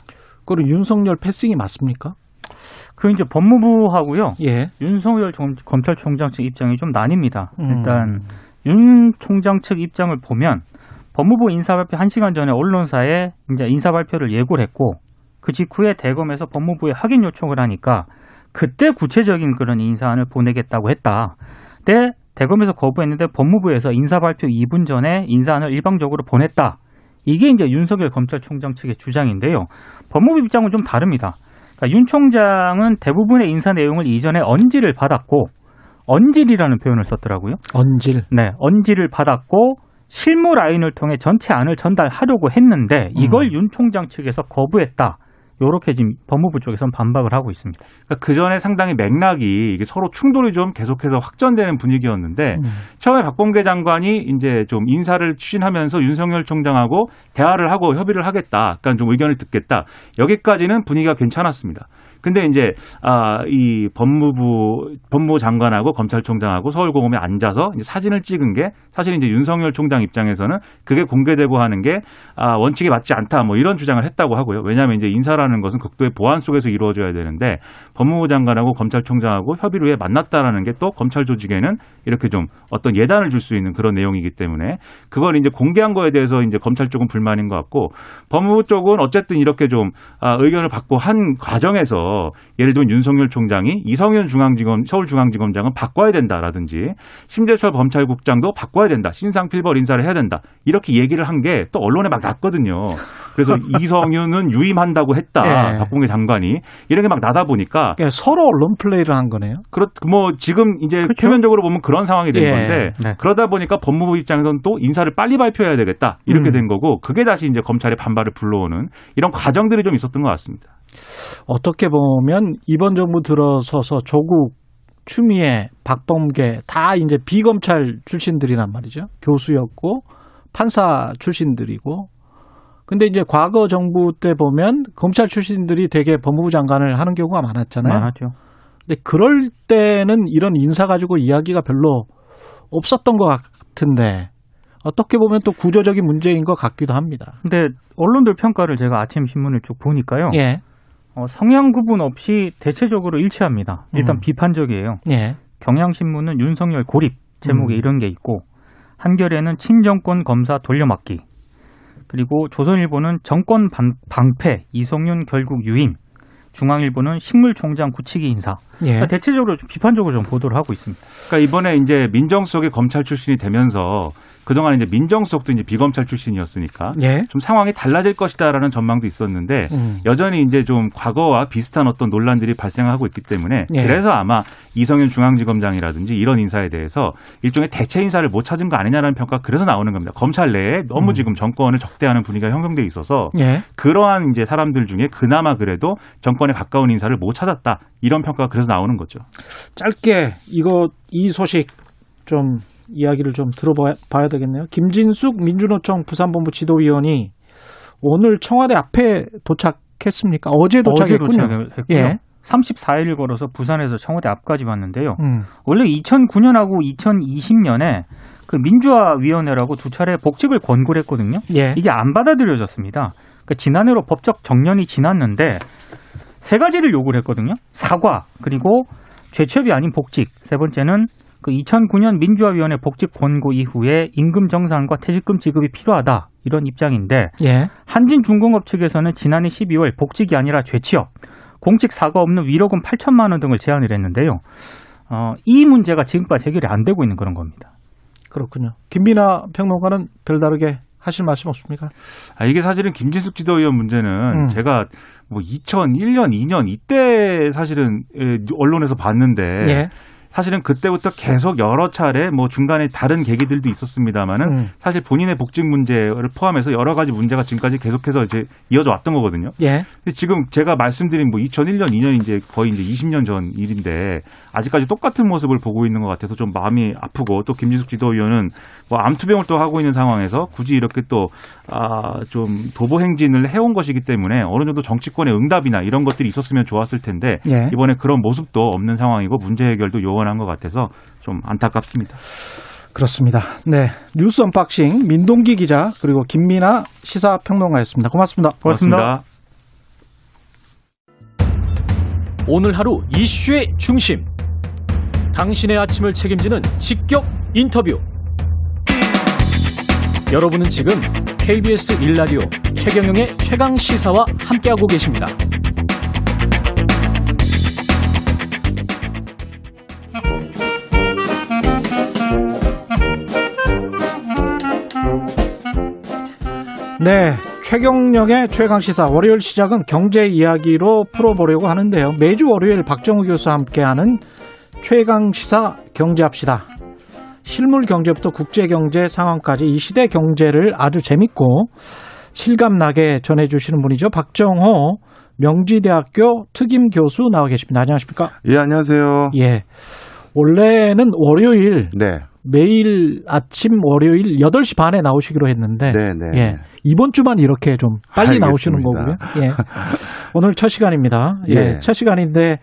그럼 0.46 0.68
윤석열 0.68 1.16
패싱이 1.20 1.54
맞습니까? 1.56 2.14
그 2.96 3.10
이제 3.10 3.24
법무부하고요. 3.32 4.32
예. 4.42 4.70
윤석열 4.80 5.32
정- 5.32 5.54
검찰총장 5.64 6.30
측 6.30 6.44
입장이 6.44 6.76
좀 6.76 6.92
나뉩니다. 6.92 7.48
음. 7.58 7.76
일단 7.76 8.20
윤 8.66 9.12
총장 9.18 9.60
측 9.60 9.80
입장을 9.80 10.14
보면 10.20 10.62
법무부 11.14 11.50
인사 11.50 11.76
발표 11.76 11.96
1시간 11.96 12.34
전에 12.34 12.52
언론사에 12.52 13.32
이제 13.52 13.66
인사 13.68 13.90
발표를 13.90 14.32
예고를 14.32 14.62
했고 14.62 14.94
그 15.40 15.52
직후에 15.52 15.94
대검에서 15.94 16.46
법무부에 16.46 16.92
확인 16.94 17.24
요청을 17.24 17.58
하니까 17.60 18.04
그때 18.52 18.90
구체적인 18.90 19.54
그런 19.56 19.80
인사안을 19.80 20.26
보내겠다고 20.30 20.90
했다. 20.90 21.36
근데 21.84 22.12
대검에서 22.34 22.72
거부했는데 22.72 23.28
법무부에서 23.34 23.92
인사 23.92 24.20
발표 24.20 24.46
2분 24.46 24.86
전에 24.86 25.24
인사안을 25.28 25.72
일방적으로 25.72 26.24
보냈다. 26.24 26.78
이게 27.26 27.48
이제 27.50 27.68
윤석열 27.68 28.10
검찰총장 28.10 28.74
측의 28.74 28.96
주장인데요. 28.96 29.66
법무부 30.10 30.40
입장은 30.40 30.70
좀 30.70 30.82
다릅니다. 30.84 31.36
그러니까 31.76 31.96
윤 31.96 32.06
총장은 32.06 32.96
대부분의 33.00 33.50
인사 33.50 33.72
내용을 33.72 34.06
이전에 34.06 34.40
언지를 34.40 34.94
받았고 34.94 35.48
언질이라는 36.06 36.78
표현을 36.78 37.04
썼더라고요. 37.04 37.56
언질. 37.74 38.22
네, 38.30 38.52
언지를 38.58 39.08
받았고 39.08 39.76
실무 40.08 40.54
라인을 40.54 40.92
통해 40.94 41.16
전체 41.18 41.54
안을 41.54 41.76
전달하려고 41.76 42.50
했는데 42.50 43.10
이걸 43.16 43.46
음. 43.46 43.52
윤 43.52 43.70
총장 43.70 44.08
측에서 44.08 44.42
거부했다. 44.42 45.18
요렇게 45.60 45.94
지금 45.94 46.12
법무부 46.26 46.60
쪽에서는 46.60 46.90
반박을 46.90 47.32
하고 47.32 47.50
있습니다. 47.50 47.78
그 48.20 48.34
전에 48.34 48.58
상당히 48.58 48.94
맥락이 48.94 49.74
이게 49.74 49.84
서로 49.84 50.08
충돌이 50.10 50.52
좀 50.52 50.72
계속해서 50.72 51.18
확전되는 51.18 51.76
분위기였는데 51.76 52.56
음. 52.56 52.62
처음에 52.98 53.22
박범계 53.22 53.62
장관이 53.62 54.18
이제 54.18 54.64
좀 54.68 54.88
인사를 54.88 55.36
추진하면서 55.36 56.00
윤석열 56.02 56.44
총장하고 56.44 57.08
대화를 57.34 57.70
하고 57.72 57.94
협의를 57.94 58.26
하겠다. 58.26 58.76
약간 58.76 58.96
좀 58.96 59.10
의견을 59.10 59.36
듣겠다. 59.36 59.84
여기까지는 60.18 60.84
분위기가 60.84 61.14
괜찮았습니다. 61.14 61.86
근데 62.22 62.46
이제 62.46 62.72
아 63.02 63.42
이 63.46 63.88
법무부 63.94 64.96
법무부 65.10 65.38
장관하고 65.38 65.92
검찰총장하고 65.92 66.70
서울고검에 66.70 67.16
앉아서 67.16 67.70
이제 67.74 67.82
사진을 67.82 68.22
찍은 68.22 68.52
게 68.54 68.70
사실 68.92 69.14
이제 69.14 69.28
윤석열 69.28 69.72
총장 69.72 70.02
입장에서는 70.02 70.58
그게 70.84 71.02
공개되고 71.04 71.60
하는 71.60 71.82
게 71.82 72.00
아, 72.36 72.56
원칙에 72.56 72.88
맞지 72.90 73.14
않다 73.14 73.42
뭐 73.44 73.56
이런 73.56 73.76
주장을 73.76 74.02
했다고 74.04 74.36
하고요. 74.36 74.62
왜냐하면 74.64 74.96
이제 74.96 75.08
인사라는 75.08 75.60
것은 75.60 75.78
극도의 75.78 76.10
보안 76.16 76.38
속에서 76.38 76.68
이루어져야 76.68 77.12
되는데 77.12 77.58
법무부 77.94 78.28
장관하고 78.28 78.72
검찰총장하고 78.74 79.56
협의를 79.56 79.86
위해 79.86 79.96
만났다라는 79.98 80.64
게 80.64 80.70
또 80.80 80.90
검찰 80.92 81.24
조직에는 81.24 81.76
이렇게 82.06 82.28
좀 82.28 82.46
어떤 82.70 82.96
예단을 82.96 83.28
줄 83.28 83.40
수 83.40 83.56
있는 83.56 83.72
그런 83.72 83.94
내용이기 83.94 84.32
때문에 84.32 84.76
그걸 85.08 85.34
이제 85.36 85.48
공개한 85.50 85.94
거에 85.94 86.10
대해서 86.10 86.42
이제 86.42 86.58
검찰 86.58 86.88
쪽은 86.90 87.06
불만인 87.06 87.48
것 87.48 87.56
같고 87.56 87.88
법무부 88.30 88.64
쪽은 88.64 89.00
어쨌든 89.00 89.38
이렇게 89.38 89.66
좀 89.66 89.90
아, 90.20 90.36
의견을 90.38 90.68
받고 90.68 90.98
한 90.98 91.36
과정에서 91.38 91.96
예를 92.58 92.74
들면 92.74 92.90
윤석열 92.90 93.28
총장이 93.28 93.82
이성윤 93.84 94.26
중앙지검 94.28 94.84
서울중앙지검장은 94.86 95.72
바꿔야 95.74 96.12
된다라든지 96.12 96.94
심재철 97.28 97.72
검찰국장도 97.72 98.52
바꿔야 98.56 98.88
된다 98.88 99.10
신상 99.12 99.48
필벌 99.48 99.76
인사를 99.76 100.02
해야 100.04 100.14
된다 100.14 100.40
이렇게 100.64 100.94
얘기를 100.94 101.24
한 101.28 101.40
게 101.42 101.50
또 101.72 101.80
언론에 101.80 102.08
막 102.08 102.20
났거든요. 102.22 102.78
그래서 103.34 103.54
이성윤은 103.80 104.52
유임한다고 104.52 105.16
했다 105.16 105.42
예. 105.74 105.78
박봉계 105.78 106.06
장관이 106.06 106.60
이런 106.88 107.02
게 107.02 107.08
막 107.08 107.18
나다 107.20 107.44
보니까 107.44 107.94
그러니까 107.96 108.10
서로 108.10 108.46
언론 108.46 108.74
플레이를 108.78 109.14
한 109.14 109.28
거네요. 109.28 109.54
그렇 109.70 109.86
뭐 110.08 110.32
지금 110.36 110.76
이제 110.80 110.98
그렇죠. 110.98 111.26
표면적으로 111.26 111.62
보면 111.62 111.80
그런 111.80 112.04
상황이 112.04 112.30
된 112.32 112.42
예. 112.44 112.50
건데 112.50 112.90
네. 113.02 113.14
그러다 113.18 113.46
보니까 113.48 113.78
법무부 113.78 114.16
입장에서는 114.18 114.60
또 114.62 114.78
인사를 114.80 115.10
빨리 115.16 115.38
발표해야 115.38 115.76
되겠다 115.76 116.18
이렇게 116.26 116.50
음. 116.50 116.52
된 116.52 116.66
거고 116.68 117.00
그게 117.00 117.24
다시 117.24 117.46
이제 117.46 117.60
검찰의 117.60 117.96
반발을 117.96 118.32
불러오는 118.34 118.88
이런 119.16 119.30
과정들이 119.32 119.82
좀 119.82 119.94
있었던 119.94 120.22
것 120.22 120.28
같습니다. 120.30 120.68
어떻게 121.46 121.88
보면 121.88 122.54
이번 122.66 122.94
정부 122.94 123.22
들어서서 123.22 124.00
조국, 124.00 124.54
추미애, 125.04 125.68
박범계 125.84 126.60
다 126.66 126.94
이제 126.94 127.18
비검찰 127.24 127.98
출신들이란 128.04 128.70
말이죠. 128.72 129.06
교수였고 129.22 130.02
판사 130.52 131.12
출신들이고. 131.18 132.08
근데 132.86 133.06
이제 133.06 133.22
과거 133.26 133.68
정부 133.68 134.12
때 134.18 134.34
보면 134.34 134.82
검찰 134.96 135.28
출신들이 135.28 135.88
되게 135.88 136.16
법무부 136.16 136.50
장관을 136.50 136.98
하는 136.98 137.14
경우가 137.14 137.40
많았잖아요. 137.40 137.92
많았죠. 137.94 138.32
근데 138.84 139.00
그럴 139.04 139.48
때는 139.68 140.26
이런 140.26 140.52
인사 140.56 140.86
가지고 140.86 141.16
이야기가 141.16 141.60
별로 141.60 142.06
없었던 142.70 143.16
것 143.16 143.26
같은데 143.26 144.30
어떻게 144.82 145.18
보면 145.18 145.40
또 145.44 145.52
구조적인 145.52 146.04
문제인 146.04 146.44
것 146.44 146.54
같기도 146.54 146.94
합니다. 146.94 147.34
근데 147.42 147.68
언론들 147.96 148.34
평가를 148.34 148.76
제가 148.76 149.00
아침 149.00 149.24
신문을 149.24 149.60
쭉 149.62 149.78
보니까요. 149.78 150.30
예, 150.34 150.60
어, 151.14 151.26
성향 151.26 151.72
구분 151.72 152.00
없이 152.00 152.52
대체적으로 152.60 153.18
일치합니다. 153.18 153.86
일단 153.94 154.16
음. 154.16 154.20
비판적이에요. 154.20 154.98
예, 155.10 155.36
경향신문은 155.60 156.40
윤석열 156.40 156.84
고립 156.84 157.14
제목에 157.40 157.74
음. 157.74 157.78
이런 157.78 157.98
게 157.98 158.06
있고 158.06 158.42
한겨레는 158.98 159.56
친정권 159.56 160.24
검사 160.24 160.58
돌려막기 160.58 161.20
그리고 162.06 162.48
조선일보는 162.48 163.18
정권 163.22 163.70
방, 163.70 163.94
방패 164.08 164.66
이성윤 164.72 165.26
결국 165.26 165.64
유임 165.64 165.94
중앙일보는 166.52 167.18
식물총장 167.20 167.90
굳히기 167.92 168.28
인사 168.28 168.56
예. 168.82 168.86
그러니까 168.86 169.06
대체적으로 169.06 169.56
좀 169.56 169.68
비판적으로 169.68 170.14
좀 170.14 170.24
보도를 170.24 170.56
하고 170.56 170.72
있습니다. 170.72 171.00
그러니까 171.28 171.48
이번에 171.48 171.76
이제 171.76 172.08
민정수석이 172.12 172.70
검찰 172.70 173.04
출신이 173.04 173.36
되면서 173.36 174.10
그동안 174.50 174.74
이제 174.74 174.84
민정수석도 174.90 175.52
이제 175.52 175.62
비검찰 175.62 176.06
출신이었으니까 176.06 176.90
예. 177.02 177.22
좀 177.28 177.38
상황이 177.38 177.72
달라질 177.72 178.14
것이다라는 178.14 178.70
전망도 178.70 179.06
있었는데 179.06 179.68
음. 179.70 180.00
여전히 180.06 180.40
이제 180.40 180.64
좀 180.64 180.90
과거와 180.92 181.44
비슷한 181.44 181.86
어떤 181.86 182.10
논란들이 182.10 182.54
발생하고 182.54 183.06
있기 183.06 183.20
때문에 183.20 183.66
예. 183.72 183.82
그래서 183.84 184.10
아마 184.10 184.40
이성윤 184.74 185.06
중앙지검장이라든지 185.06 186.16
이런 186.16 186.40
인사에 186.40 186.68
대해서 186.68 187.12
일종의 187.42 187.68
대체 187.70 188.02
인사를 188.02 188.28
못 188.28 188.42
찾은 188.42 188.68
거 188.70 188.76
아니냐라는 188.76 189.14
평가 189.14 189.38
그래서 189.38 189.64
나오는 189.64 189.92
겁니다. 189.92 190.10
검찰 190.16 190.50
내에 190.50 190.82
너무 190.88 191.12
음. 191.12 191.14
지금 191.14 191.34
정권을 191.34 191.78
적대하는 191.78 192.24
분위기가 192.24 192.50
형성돼 192.50 192.82
있어서 192.86 193.30
예. 193.38 193.60
그러한 193.76 194.30
이제 194.32 194.44
사람들 194.44 194.86
중에 194.86 195.06
그나마 195.12 195.54
그래도 195.54 195.94
정권에 196.22 196.52
가까운 196.54 196.90
인사를 196.90 197.16
못 197.18 197.34
찾았다 197.34 197.78
이런 198.00 198.22
평가가 198.22 198.48
그래서 198.48 198.66
나오는 198.66 198.96
거죠. 198.96 199.20
짧게 199.76 200.34
이거 200.48 200.88
이 201.12 201.30
소식 201.30 201.68
좀 202.24 202.58
이야기를 202.92 203.32
좀 203.32 203.50
들어봐야 203.50 204.28
되겠네요. 204.30 204.64
김진숙 204.70 205.42
민주노총 205.42 206.04
부산본부 206.04 206.50
지도위원이 206.50 207.32
오늘 208.02 208.38
청와대 208.40 208.74
앞에 208.74 209.26
도착했습니까? 209.44 210.50
어제 210.54 210.82
도착했군요. 210.82 211.66
어제. 211.72 211.82
예. 211.90 212.18
34일을 212.42 213.16
걸어서 213.16 213.46
부산에서 213.46 213.96
청와대 213.98 214.28
앞까지 214.28 214.64
왔는데요. 214.64 215.16
음. 215.20 215.42
원래 215.64 215.84
2009년하고 215.84 216.80
2020년에 216.96 218.04
그 218.46 218.56
민주화위원회라고 218.56 219.76
두 219.76 219.90
차례 219.90 220.16
복직을 220.16 220.58
권고를 220.58 221.00
했거든요. 221.00 221.38
예. 221.54 221.74
이게 221.76 221.90
안 221.90 222.12
받아들여졌습니다. 222.14 223.12
그러니까 223.12 223.54
지난해로 223.56 224.02
법적 224.06 224.42
정년이 224.42 224.86
지났는데 224.86 225.58
세 226.40 226.58
가지를 226.58 226.92
요구를 226.92 227.18
했거든요. 227.18 227.52
사과 227.72 228.24
그리고 228.42 228.84
죄취업이 229.32 229.72
아닌 229.72 229.92
복직. 229.92 230.30
세 230.38 230.56
번째는 230.56 231.06
그 231.42 231.50
2009년 231.50 232.18
민주화위원회 232.18 232.76
복직 232.76 233.12
권고 233.12 233.52
이후에 233.52 234.08
임금 234.14 234.48
정산과 234.48 234.96
퇴직금 234.96 235.38
지급이 235.38 235.70
필요하다 235.72 236.28
이런 236.44 236.66
입장인데 236.66 237.30
예. 237.44 237.68
한진중공업 237.86 238.66
측에서는 238.66 239.12
지난해 239.14 239.48
12월 239.48 239.96
복직이 239.96 240.36
아니라 240.36 240.62
죄취업, 240.62 241.08
공직 241.60 241.92
사과 241.92 242.20
없는 242.20 242.46
위로금 242.46 242.80
8천만 242.80 243.30
원 243.30 243.40
등을 243.40 243.58
제안을 243.58 243.90
했는데요. 243.92 244.40
어, 245.10 245.34
이 245.44 245.64
문제가 245.64 246.04
지금까지 246.04 246.48
해결이 246.48 246.66
안 246.68 246.84
되고 246.84 247.02
있는 247.02 247.16
그런 247.16 247.34
겁니다. 247.34 247.72
그렇군요. 248.30 248.70
김민아 248.90 249.46
평론가는 249.52 250.06
별다르게 250.24 250.78
하실 250.98 251.24
말씀 251.24 251.48
없습니까? 251.48 251.88
아, 252.38 252.44
이게 252.44 252.60
사실은 252.60 252.92
김진숙 252.92 253.34
지도위원 253.34 253.74
문제는 253.74 254.10
음. 254.10 254.48
제가 254.48 254.84
뭐 255.28 255.40
2001년, 255.40 256.32
2년 256.32 256.68
이때 256.68 257.50
사실은 257.52 258.04
예, 258.16 258.38
언론에서 258.56 258.94
봤는데 258.94 259.42
예. 259.68 259.88
사실은 260.30 260.62
그때부터 260.62 261.10
계속 261.10 261.58
여러 261.58 261.90
차례 261.90 262.30
뭐 262.30 262.48
중간에 262.48 262.86
다른 262.92 263.22
계기들도 263.24 263.68
있었습니다만은 263.68 264.48
음. 264.48 264.68
사실 264.78 265.02
본인의 265.02 265.34
복직 265.34 265.66
문제를 265.66 266.28
포함해서 266.36 266.72
여러 266.72 266.94
가지 266.94 267.10
문제가 267.10 267.42
지금까지 267.42 267.78
계속해서 267.78 268.22
이제 268.22 268.44
이어져 268.70 268.90
왔던 268.90 269.12
거거든요. 269.14 269.50
예. 269.60 269.84
근데 269.96 270.12
지금 270.12 270.44
제가 270.50 270.76
말씀드린 270.76 271.30
뭐 271.30 271.40
2001년, 271.40 271.88
2년 271.90 272.14
이제 272.14 272.38
거의 272.52 272.70
이제 272.70 272.82
20년 272.82 273.26
전 273.26 273.50
일인데 273.56 274.20
아직까지 274.52 274.86
똑같은 274.86 275.28
모습을 275.28 275.58
보고 275.62 275.84
있는 275.84 276.00
것 276.00 276.08
같아서 276.08 276.36
좀 276.36 276.52
마음이 276.52 276.94
아프고 277.00 277.42
또 277.42 277.52
김진숙 277.52 277.88
지도위원은 277.88 278.50
뭐 278.88 278.98
암투병을 279.00 279.44
또 279.48 279.58
하고 279.58 279.80
있는 279.80 279.92
상황에서 279.92 280.46
굳이 280.46 280.74
이렇게 280.74 281.02
또 281.08 281.26
아, 281.68 282.20
좀 282.30 282.46
도보 282.76 283.00
행진을 283.00 283.50
해온 283.50 283.74
것이기 283.74 284.00
때문에 284.00 284.42
어느 284.42 284.64
정도 284.64 284.82
정치권의 284.82 285.34
응답이나 285.34 285.82
이런 285.82 286.04
것들이 286.04 286.28
있었으면 286.28 286.64
좋았을 286.64 287.00
텐데 287.00 287.38
예. 287.48 287.68
이번에 287.72 287.94
그런 287.94 288.20
모습도 288.20 288.60
없는 288.60 288.96
상황이고 288.96 289.38
문제 289.38 289.64
해결도 289.64 290.02
요원 290.02 290.19
한 290.28 290.38
것 290.38 290.46
같아서 290.46 290.88
좀 291.20 291.40
안타깝습니다. 291.44 292.16
그렇습니다. 292.92 293.40
네. 293.66 293.88
뉴스 294.16 294.42
unboxing 294.42 295.06
민동기 295.06 295.56
기자 295.56 295.92
그리고 296.00 296.22
김민하 296.26 296.84
시사평론가였습니다. 297.04 298.08
고맙습니다. 298.10 298.50
고맙습니다. 298.60 299.22
오늘 302.48 302.76
하루 302.76 303.02
이슈의 303.16 303.74
중심. 303.78 304.24
당신의 305.34 305.78
아침을 305.78 306.12
책임지는 306.14 306.62
직격 306.78 307.24
인터뷰. 307.54 308.00
여러분은 310.32 310.68
지금 310.68 310.94
KBS 311.38 312.02
일라디오 312.02 312.40
최경영의 312.74 313.36
최강 313.38 313.76
시사와 313.76 314.24
함께하고 314.38 314.86
계십니다. 314.86 315.26
네. 327.02 327.32
최경령의 327.64 328.48
최강 328.48 328.80
시사 328.80 329.06
월요일 329.06 329.40
시작은 329.40 329.84
경제 329.86 330.26
이야기로 330.26 331.06
풀어보려고 331.10 331.66
하는데요. 331.66 332.12
매주 332.20 332.44
월요일 332.46 332.82
박정우 332.82 333.22
교수와 333.22 333.54
함께하는 333.54 334.18
최강 334.82 335.32
시사 335.32 335.76
경제합시다. 335.94 336.64
실물 337.42 337.86
경제부터 337.86 338.28
국제 338.28 338.66
경제 338.66 339.08
상황까지 339.08 339.66
이 339.66 339.78
시대 339.78 340.08
경제를 340.08 340.74
아주 340.76 341.00
재밌고 341.00 341.68
실감나게 342.34 343.20
전해주시는 343.22 343.80
분이죠. 343.80 344.10
박정호 344.10 344.98
명지대학교 345.38 346.44
특임 346.52 346.90
교수 346.90 347.22
나와 347.32 347.48
계십니다. 347.48 347.80
안녕하십니까? 347.80 348.28
예, 348.46 348.58
안녕하세요. 348.58 349.30
예. 349.38 349.64
원래는 350.34 351.12
월요일 351.16 351.88
네. 351.96 352.18
매일 352.42 353.22
아침 353.26 353.72
월요일 353.84 354.38
8시 354.38 354.76
반에 354.76 355.00
나오시기로 355.02 355.48
했는데 355.48 355.92
네, 355.92 356.12
네. 356.14 356.26
예. 356.36 356.56
이번 356.84 357.12
주만 357.12 357.38
이렇게 357.38 357.76
좀 357.76 357.96
빨리 358.14 358.28
알겠습니다. 358.40 358.46
나오시는 358.46 358.80
거고요. 358.80 359.16
예. 359.42 359.50
오늘 360.34 360.54
첫 360.54 360.68
시간입니다. 360.68 361.40
예. 361.48 361.54
예. 361.54 361.78
첫 361.78 361.92
시간인데 361.92 362.58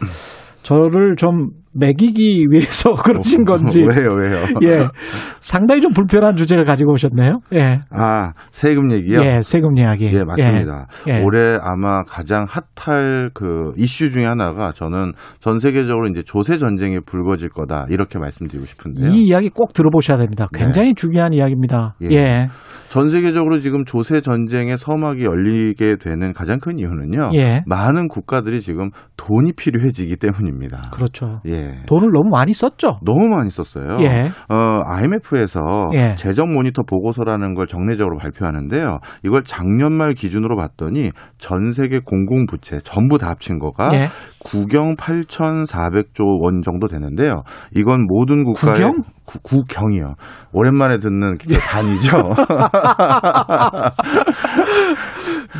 저를 0.63 1.15
좀 1.15 1.49
매기기 1.73 2.45
위해서 2.49 2.93
그러신 3.03 3.45
건지 3.45 3.81
왜요, 3.81 4.13
왜요? 4.13 4.43
예. 4.63 4.87
상당히 5.39 5.81
좀 5.81 5.93
불편한 5.93 6.35
주제를 6.35 6.65
가지고 6.65 6.93
오셨네요. 6.93 7.39
예. 7.53 7.79
아, 7.91 8.33
세금 8.51 8.91
얘기요? 8.91 9.21
예, 9.23 9.41
세금 9.41 9.77
이야기. 9.77 10.05
예, 10.13 10.23
맞습니다. 10.23 10.87
예. 11.07 11.13
예. 11.13 11.23
올해 11.23 11.57
아마 11.61 12.03
가장 12.03 12.45
핫할 12.47 13.31
그 13.33 13.73
이슈 13.77 14.09
중에 14.11 14.25
하나가 14.25 14.71
저는 14.71 15.13
전 15.39 15.59
세계적으로 15.59 16.07
이제 16.07 16.23
조세 16.23 16.57
전쟁이 16.57 16.99
불거질 16.99 17.49
거다 17.49 17.85
이렇게 17.89 18.19
말씀드리고 18.19 18.65
싶은데요. 18.65 19.11
이 19.11 19.25
이야기 19.27 19.49
꼭 19.49 19.73
들어보셔야 19.73 20.17
됩니다. 20.17 20.47
네. 20.53 20.59
굉장히 20.59 20.93
중요한 20.95 21.33
이야기입니다. 21.33 21.95
예. 22.03 22.07
예. 22.11 22.47
전 22.89 23.09
세계적으로 23.09 23.59
지금 23.59 23.83
조세 23.83 24.21
전쟁의 24.21 24.77
서막이 24.77 25.25
열리게 25.25 25.97
되는 25.97 26.31
가장 26.31 26.59
큰 26.59 26.79
이유는요. 26.79 27.31
예. 27.35 27.63
많은 27.65 28.07
국가들이 28.07 28.61
지금 28.61 28.91
돈이 29.17 29.53
필요해지기 29.57 30.15
때문입니다. 30.15 30.83
그렇죠. 30.93 31.41
예. 31.45 31.56
돈을 31.85 32.11
너무 32.11 32.29
많이 32.29 32.53
썼죠. 32.53 32.99
너무 33.03 33.27
많이 33.29 33.49
썼어요. 33.49 33.99
예. 34.01 34.29
어, 34.49 34.81
IMF에서 34.85 35.89
예. 35.93 36.15
재정 36.15 36.53
모니터 36.53 36.83
보고서라는 36.83 37.53
걸 37.53 37.67
정례적으로 37.67 38.17
발표하는데요. 38.17 38.99
이걸 39.25 39.43
작년 39.43 39.93
말 39.93 40.13
기준으로 40.13 40.55
봤더니 40.55 41.11
전 41.37 41.71
세계 41.71 41.99
공공 41.99 42.45
부채 42.45 42.79
전부 42.83 43.17
다 43.17 43.29
합친 43.29 43.57
거가 43.57 43.91
예. 44.47 44.49
구경 44.49 44.95
8,400조 44.95 46.41
원 46.43 46.61
정도 46.61 46.87
되는데요. 46.87 47.43
이건 47.75 48.05
모든 48.07 48.43
국가의 48.43 48.73
구경? 48.75 48.93
구, 49.25 49.39
구경이요. 49.41 50.13
오랜만에 50.53 50.99
듣는 50.99 51.37
그 51.37 51.53
단위죠. 51.53 52.17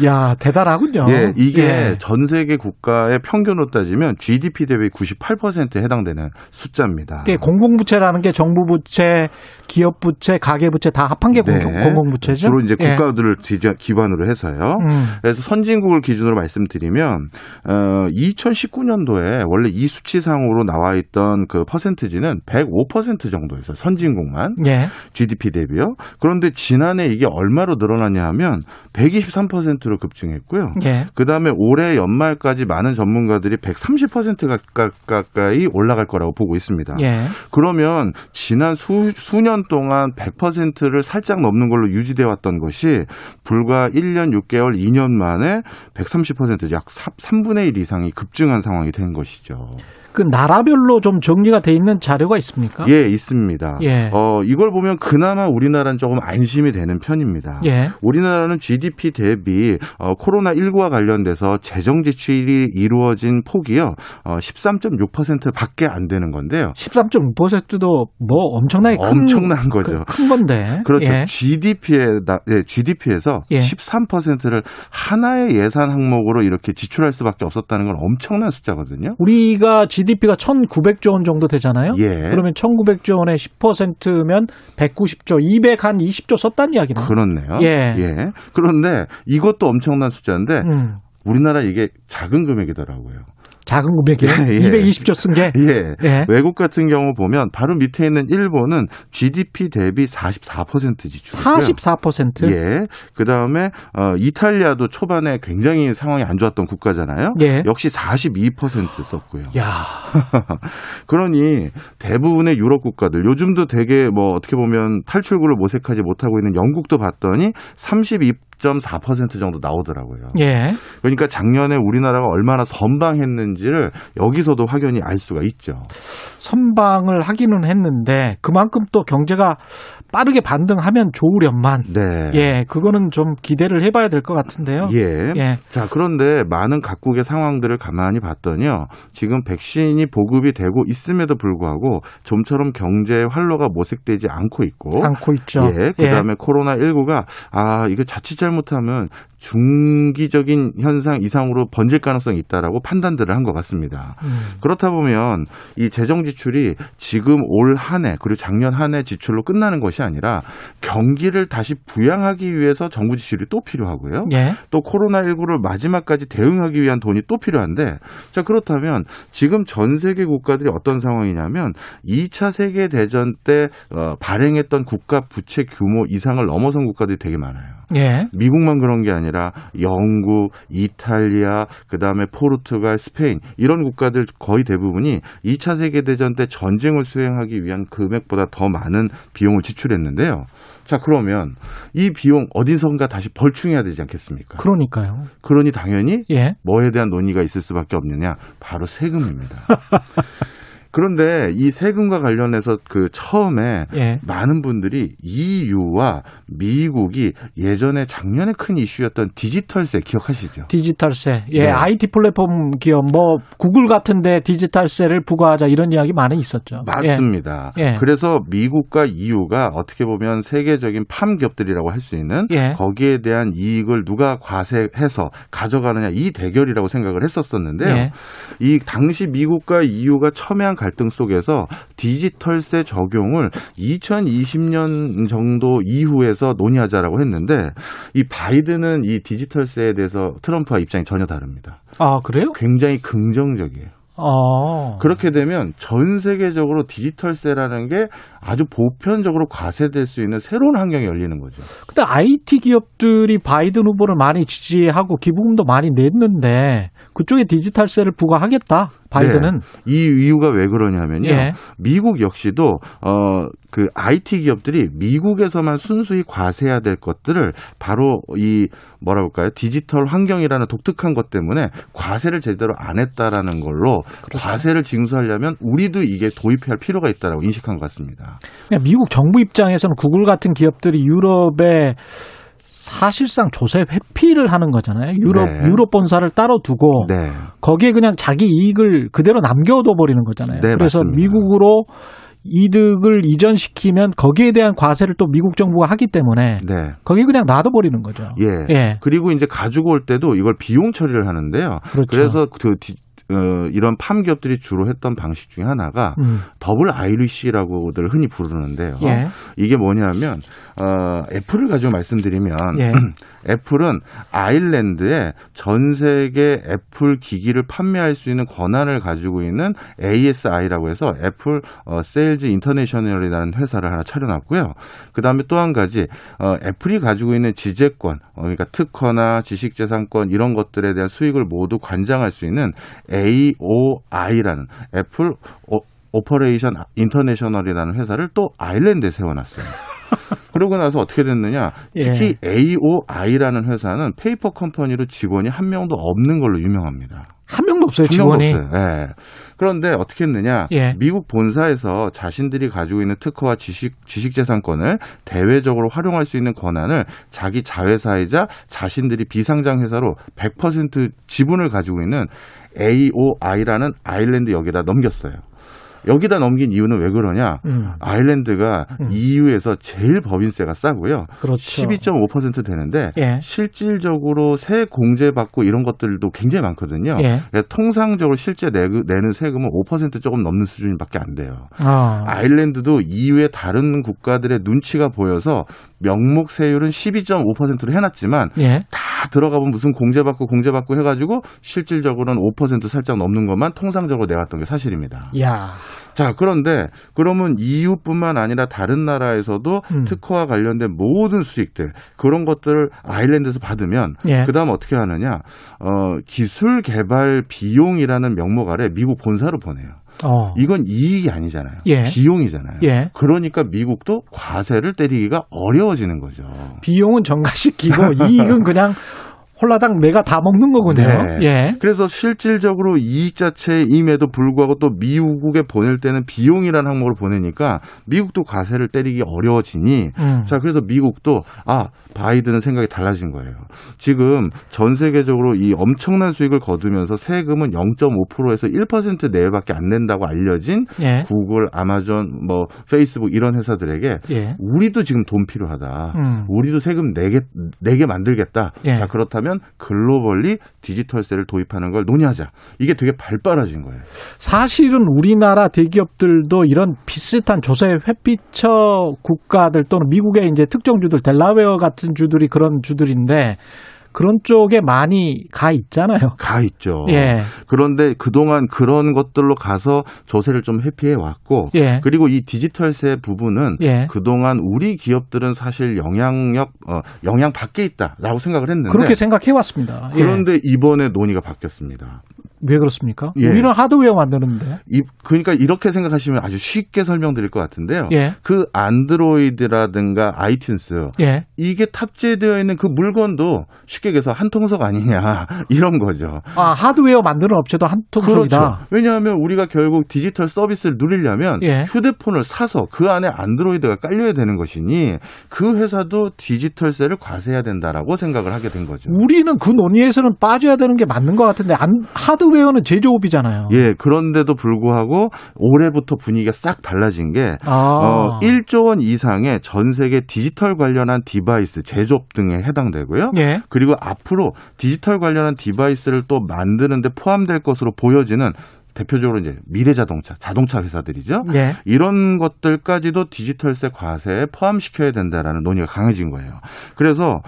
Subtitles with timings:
[0.05, 1.05] 야, 대단하군요.
[1.09, 1.95] 예, 이게 예.
[1.97, 7.23] 전 세계 국가의 평균으로 따지면 GDP 대비 98%에 해당되는 숫자입니다.
[7.23, 9.27] 이게 공공부채라는 게 정부 부채,
[9.67, 11.59] 기업 부채, 가계 부채 다 합한 게 네.
[11.59, 12.41] 공공, 공공부채죠.
[12.47, 12.89] 주로 이제 예.
[12.95, 14.77] 국가들을 기자- 기반으로 해서요.
[14.81, 15.05] 음.
[15.21, 17.29] 그래서 선진국을 기준으로 말씀드리면
[17.67, 23.75] 어 2019 년도에 원래 이 수치상으로 나와 있던 그 퍼센트지는 105% 정도였어요.
[23.75, 24.87] 선진국만 예.
[25.13, 25.95] GDP 대비요.
[26.19, 28.63] 그런데 지난해 이게 얼마로 늘어났냐 하면
[28.93, 30.73] 123%로 급증했고요.
[30.85, 31.05] 예.
[31.13, 36.95] 그다음에 올해 연말까지 많은 전문가들이 130% 가까- 가까이 올라갈 거라고 보고 있습니다.
[37.01, 37.23] 예.
[37.51, 43.05] 그러면 지난 수, 수년 동안 100%를 살짝 넘는 걸로 유지돼 왔던 것이
[43.43, 45.61] 불과 1년 6개월, 2년 만에
[45.93, 49.77] 130%, 약 3분의 1 이상이 급증한 상황이 된 것이죠.
[50.17, 52.85] 그 나라별로 좀 정리가 돼 있는 자료가 있습니까?
[52.89, 53.77] 예, 있습니다.
[53.83, 54.09] 예.
[54.11, 57.61] 어, 이걸 보면 그나마 우리나라는 조금 안심이 되는 편입니다.
[57.67, 57.89] 예.
[58.01, 63.93] 우리나라는 GDP 대비 어, 코로나 19와 관련돼서 재정 지출이 이루어진 폭이요.
[64.25, 66.73] 어, 13.6%밖에 안 되는 건데요.
[66.75, 69.99] 13.6%도 뭐 엄청나게 큰, 엄청난 거죠.
[70.07, 70.81] 그- 큰 건데.
[70.83, 71.13] 그렇죠.
[71.13, 71.25] 예.
[71.27, 72.07] GDP에
[72.49, 73.57] 예, GDP에서 예.
[73.57, 79.13] 13%를 하나의 예산 항목으로 이렇게 지출할 수밖에 없었다는 건 엄청난 숫자거든요.
[79.19, 81.93] 우리가 GDP 가 1,900조 원 정도 되잖아요.
[81.97, 82.29] 예.
[82.29, 87.01] 그러면 1,900조 원의 10%면 190조, 200 한 20조 썼다는 이야기네.
[87.01, 87.59] 그렇네요.
[87.61, 88.31] 예.
[88.53, 90.95] 그런데 이것도 엄청난 숫자인데 음.
[91.25, 93.19] 우리나라 이게 작은 금액이더라고요.
[93.67, 94.59] 작은 금액에 예.
[94.59, 95.51] 220조 쓴 게.
[95.57, 95.95] 예.
[96.03, 96.25] 예.
[96.29, 101.55] 외국 같은 경우 보면 바로 밑에 있는 일본은 GDP 대비 44% 지출이고요.
[101.55, 102.49] 44%.
[102.49, 102.87] 예.
[103.13, 107.33] 그 다음에 어 이탈리아도 초반에 굉장히 상황이 안 좋았던 국가잖아요.
[107.41, 107.63] 예.
[107.65, 109.43] 역시 42% 썼고요.
[109.57, 109.83] 야,
[111.05, 117.51] 그러니 대부분의 유럽 국가들 요즘도 되게 뭐 어떻게 보면 탈출구를 모색하지 못하고 있는 영국도 봤더니
[118.57, 120.27] 32.4% 정도 나오더라고요.
[120.39, 120.71] 예.
[121.01, 125.81] 그러니까 작년에 우리나라가 얼마나 선방했는지를 여기서도 확연히 알 수가 있죠.
[126.39, 129.57] 선방을 하기는 했는데 그만큼 또 경제가
[130.11, 131.81] 빠르게 반등하면 좋으련만.
[131.93, 132.31] 네.
[132.33, 134.89] 예, 그거는 좀 기대를 해봐야 될 것 같은데요.
[134.93, 135.33] 예.
[135.37, 135.57] 예.
[135.69, 138.87] 자, 그런데 많은 각국의 상황들을 가만히 봤더니요.
[139.11, 145.61] 지금 백신이 보급이 되고 있음에도 불구하고 좀처럼 경제의 활로가 모색되지 않고 있고 않고 있죠.
[145.65, 145.91] 예.
[145.95, 153.33] 그 다음에 코로나 19가 아, 이거 자칫 잘못하면 중기적인 현상 이상으로 번질 가능성이 있다라고 판단들을
[153.35, 154.15] 한 것 같습니다.
[154.23, 154.39] 음.
[154.61, 155.45] 그렇다 보면
[155.77, 160.41] 이 재정 지출이 지금 올 한 해 그리고 작년 한 해 지출로 끝나는 것이 아니라
[160.81, 164.23] 경기를 다시 부양하기 위해서 정부 지출이 또 필요하고요.
[164.33, 164.53] 예.
[164.71, 167.99] 또 코로나19를 마지막까지 대응하기 위한 돈이 또 필요한데
[168.31, 171.73] 자 그렇다면 지금 전 세계 국가들이 어떤 상황이냐면
[172.05, 177.77] 2차 세계 대전 때 어, 발행했던 국가 부채 규모 이상을 넘어선 국가들이 되게 많아요.
[177.95, 178.25] 예.
[178.33, 179.26] 미국만 그런 게 아니라
[179.79, 187.63] 영국, 이탈리아, 그다음에 포르투갈, 스페인 이런 국가들 거의 대부분이 2차 세계 대전 때 전쟁을 수행하기
[187.63, 190.45] 위한 금액보다 더 많은 비용을 지출했는데요.
[190.83, 191.55] 자, 그러면
[191.93, 194.57] 이 비용 어디선가 다시 벌충해야 되지 않겠습니까?
[194.57, 195.25] 그러니까요.
[195.41, 196.55] 그러니 당연히 예.
[196.63, 198.35] 뭐에 대한 논의가 있을 수밖에 없느냐?
[198.59, 199.55] 바로 세금입니다.
[200.97, 204.19] 그런데 이 세금과 관련해서 그 처음에 예.
[204.23, 210.63] 많은 분들이 EU와 미국이 예전에 작년에 큰 이슈였던 디지털세 기억하시죠?
[210.69, 211.43] 디지털세.
[211.51, 211.69] 예, 네.
[211.69, 216.81] IT 플랫폼 기업 뭐 구글 같은데 디지털세를 부과하자 이런 이야기 많이 있었죠.
[216.87, 217.73] 맞습니다.
[217.77, 217.97] 예.
[217.99, 222.73] 그래서 미국과 EU가 어떻게 보면 세계적인 팜 기업들이라고 할 수 있는 예.
[222.75, 227.89] 거기에 대한 이익을 누가 과세해서 가져가느냐 이 대결이라고 생각을 했었었는데요.
[227.89, 228.11] 예.
[228.61, 237.71] 이 당시 미국과 EU가 첨예한 갈등 속에서 디지털세 적용을 2020년 정도 이후에서 논의하자라고 했는데
[238.13, 241.81] 이 바이든은 이 디지털세에 대해서 트럼프와 입장이 전혀 다릅니다.
[241.99, 242.51] 아, 그래요?
[242.53, 243.97] 굉장히 긍정적이에요.
[244.19, 244.97] 어.
[244.97, 248.07] 그렇게 되면 전 세계적으로 디지털세라는 게
[248.41, 251.61] 아주 보편적으로 과세될 수 있는 새로운 환경이 열리는 거죠.
[251.85, 258.89] 근데 IT 기업들이 바이든 후보를 많이 지지하고 기부금도 많이 냈는데 그쪽에 디지털세를 부과하겠다.
[259.09, 259.81] 바이든은 네.
[259.85, 261.29] 이 이유가 왜 그러냐면요.
[261.29, 261.53] 예.
[261.77, 268.67] 미국 역시도 어그 IT 기업들이 미국에서만 순수히 과세해야 될 것들을 바로 이
[269.01, 269.49] 뭐라 볼까요?
[269.55, 274.37] 디지털 환경이라는 독특한 것 때문에 과세를 제대로 안 했다라는 걸로 그렇죠.
[274.37, 278.39] 과세를 징수하려면 우리도 이게 도입해야 할 필요가 있다라고 인식한 것 같습니다.
[278.81, 281.95] 미국 정부 입장에서는 구글 같은 기업들이 유럽에
[282.77, 285.15] 사실상 조세 회피를 하는 거잖아요.
[285.19, 285.63] 유럽 네.
[285.67, 287.31] 유럽 본사를 따로 두고 네.
[287.59, 290.61] 거기에 그냥 자기 이익을 그대로 남겨둬 버리는 거잖아요.
[290.61, 291.17] 네, 그래서 맞습니다.
[291.17, 291.85] 미국으로
[292.43, 296.91] 이득을 이전시키면 거기에 대한 과세를 또 미국 정부가 하기 때문에 네.
[297.03, 298.29] 거기 그냥 놔둬 버리는 거죠.
[298.39, 298.73] 예.
[298.73, 298.97] 예.
[299.01, 301.79] 그리고 이제 가지고 올 때도 이걸 비용 처리를 하는데요.
[301.83, 302.15] 그렇죠.
[302.17, 302.95] 그래서 그 디-
[303.29, 306.39] 어, 이런 FAANG 기업들이 주로 했던 방식 중에 하나가 음.
[306.59, 308.97] double Irish라고들 흔히 부르는데요.
[309.03, 309.27] 예.
[309.57, 310.39] 이게 뭐냐면
[310.81, 312.91] 어, 애플을 가지고 말씀드리면 예.
[313.49, 313.99] 애플은
[314.31, 322.03] 아일랜드에 전 세계 애플 기기를 판매할 수 있는 권한을 가지고 있는 ASI라고 해서 애플 어,
[322.03, 324.73] Sales International이라는 회사를 하나 차려놨고요.
[325.13, 326.07] 그 다음에 또 한 가지
[326.39, 332.31] 어, 애플이 가지고 있는 지재권, 어, 그러니까 특허나 지식재산권 이런 것들에 대한 수익을 모두 관장할
[332.31, 332.71] 수 있는
[333.17, 335.33] AOI라는 애플
[335.67, 335.79] 오,
[336.13, 339.65] Operation International이라는 회사를 또 아일랜드에 세워놨어요.
[340.53, 341.71] 그러고 나서 어떻게 됐느냐?
[341.93, 347.23] 특히 AOI라는 회사는 페이퍼 컴퍼니로 직원이 한 명도 없는 걸로 유명합니다.
[347.45, 348.53] 한 명도 없어요, 한 명도 직원이.
[348.65, 348.81] 없어요.
[348.81, 349.07] 예.
[349.57, 350.67] 그런데 어떻게 했느냐?
[350.71, 350.95] 예.
[350.97, 357.63] 미국 본사에서 자신들이 가지고 있는 특허와 지식 지식 재산권을 대외적으로 활용할 수 있는 권한을 자기
[357.63, 362.25] 자회사이자 자신들이 비상장 회사로 100% 지분을 가지고 있는
[362.79, 365.46] AOI라는 아일랜드 여기다 넘겼어요.
[366.07, 367.59] 여기다 넘긴 이유는 왜 그러냐?
[367.65, 367.91] 음.
[367.99, 371.25] 아일랜드가 EU에서 제일 법인세가 싸고요.
[371.39, 371.87] 그렇죠.
[371.87, 373.39] 12.5% 되는데 예.
[373.41, 377.17] 실질적으로 세 공제 받고 이런 것들도 굉장히 많거든요.
[377.19, 377.39] 예.
[377.49, 381.67] 그러니까 통상적으로 실제 내, 내는 세금은 5% 조금 넘는 수준밖에 안 돼요.
[381.79, 382.23] 아.
[382.27, 385.65] 아일랜드도 EU의 다른 국가들의 눈치가 보여서
[385.99, 388.85] 명목 세율은 12.5%로 해놨지만 예.
[388.91, 394.65] 다다 들어가 보면 무슨 공제받고 공제받고 해가지고 실질적으로는 5% 살짝 넘는 것만 통상적으로 내왔던 게
[394.65, 395.31] 사실입니다.
[395.39, 395.73] 야.
[396.17, 400.03] 자, 그런데 그러면 EU뿐만 아니라 다른 나라에서도 음.
[400.05, 404.43] 특허와 관련된 모든 수익들 그런 것들을 아일랜드에서 받으면 예.
[404.43, 405.41] 그다음 어떻게 하느냐?
[405.79, 409.89] 어, 기술 개발 비용이라는 명목 아래 미국 본사로 보내요.
[410.23, 410.55] 어.
[410.57, 411.81] 이건 이익이 아니잖아요.
[411.85, 412.05] 예.
[412.05, 412.79] 비용이잖아요.
[412.81, 413.11] 예.
[413.13, 416.45] 그러니까 미국도 과세를 때리기가 어려워지는 거죠.
[416.81, 418.93] 비용은 정가시키고 이익은 그냥
[419.61, 421.03] 홀라당 내가 다 먹는 거군요.
[421.03, 421.37] 네.
[421.41, 421.75] 예.
[421.79, 429.23] 그래서 실질적으로 이익 자체임에도 불구하고 또 미국에 보낼 때는 비용이라는 항목을 보내니까 미국도 과세를 때리기
[429.25, 430.43] 어려워지니 음.
[430.45, 433.53] 자 그래서 미국도 아 바이든은 생각이 달라진 거예요.
[433.97, 441.23] 지금 전 세계적으로 이 엄청난 수익을 거두면서 세금은 0.5%에서 1% 내외밖에 안 낸다고 알려진 예.
[441.25, 444.55] 구글, 아마존, 뭐 페이스북 이런 회사들에게 예.
[444.59, 446.13] 우리도 지금 돈 필요하다.
[446.15, 446.45] 음.
[446.47, 447.39] 우리도 세금 내게
[447.79, 448.73] 내게 만들겠다.
[448.85, 448.95] 예.
[448.95, 449.46] 자 그렇다면
[449.77, 452.51] 글로벌리 디지털세를 도입하는 걸 논의하자.
[452.79, 454.01] 이게 되게 발빠라진 거예요.
[454.37, 462.15] 사실은 우리나라 대기업들도 이런 비슷한 조세 회피처 국가들 또는 미국의 이제 특정 주들 델라웨어 같은
[462.15, 463.57] 주들이 그런 주들인데
[464.17, 466.37] 그런 쪽에 많이 가 있잖아요.
[466.39, 467.05] 가 있죠.
[467.09, 467.41] 예.
[467.67, 471.99] 그런데 그동안 그런 것들로 가서 조세를 좀 회피해 왔고 예.
[472.01, 474.07] 그리고 이 디지털세 부분은 예.
[474.09, 480.09] 그동안 우리 기업들은 사실 영향력 어, 영향 밖에 있다라고 생각을 했는데 그렇게 생각해 왔습니다.
[480.15, 480.19] 예.
[480.19, 482.23] 그런데 이번에 논의가 바뀌었습니다.
[482.61, 483.33] 왜 그렇습니까?
[483.37, 483.47] 예.
[483.47, 484.79] 우리는 하드웨어 만드는데.
[484.91, 488.09] 이, 그러니까 이렇게 생각하시면 아주 쉽게 설명드릴 것 같은데요.
[488.13, 488.31] 예.
[488.41, 491.45] 그 안드로이드라든가 아이튠스 예.
[491.57, 496.41] 이게 탑재되어 있는 그 물건도 쉽게 얘기해서 한 통속 아니냐 이런 거죠.
[496.55, 498.57] 아, 하드웨어 만드는 업체도 한 통속이다.
[498.57, 498.85] 그렇죠.
[498.91, 501.83] 왜냐하면 우리가 결국 디지털 서비스를 누리려면 예.
[501.87, 505.17] 휴대폰을 사서 그 안에 안드로이드가 깔려야 되는 것이니
[505.49, 509.09] 그 회사도 디지털세를 과세해야 된다라고 생각을 하게 된 거죠.
[509.11, 513.69] 우리는 그 논의에서는 빠져야 되는 게 맞는 것 같은데 안, 하드웨어는 제조업이잖아요.
[513.71, 517.71] 예, 그런데도 불구하고 올해부터 분위기가 싹 달라진 게 아.
[517.71, 523.31] 어, 1조 원 이상의 전 세계 디지털 관련한 device 제조업 등에 해당되고요.
[523.37, 523.61] 예.
[523.69, 528.51] 그리고 앞으로 디지털 관련한 device를 또 만드는데 포함될 것으로 보여지는
[528.97, 531.43] 대표적으로 이제 미래 자동차, 자동차 회사들이죠.
[531.53, 531.73] 예.
[531.85, 536.59] 이런 것들까지도 디지털세 과세에 포함시켜야 된다라는 논의가 강해진 거예요.
[536.95, 537.39] 그래서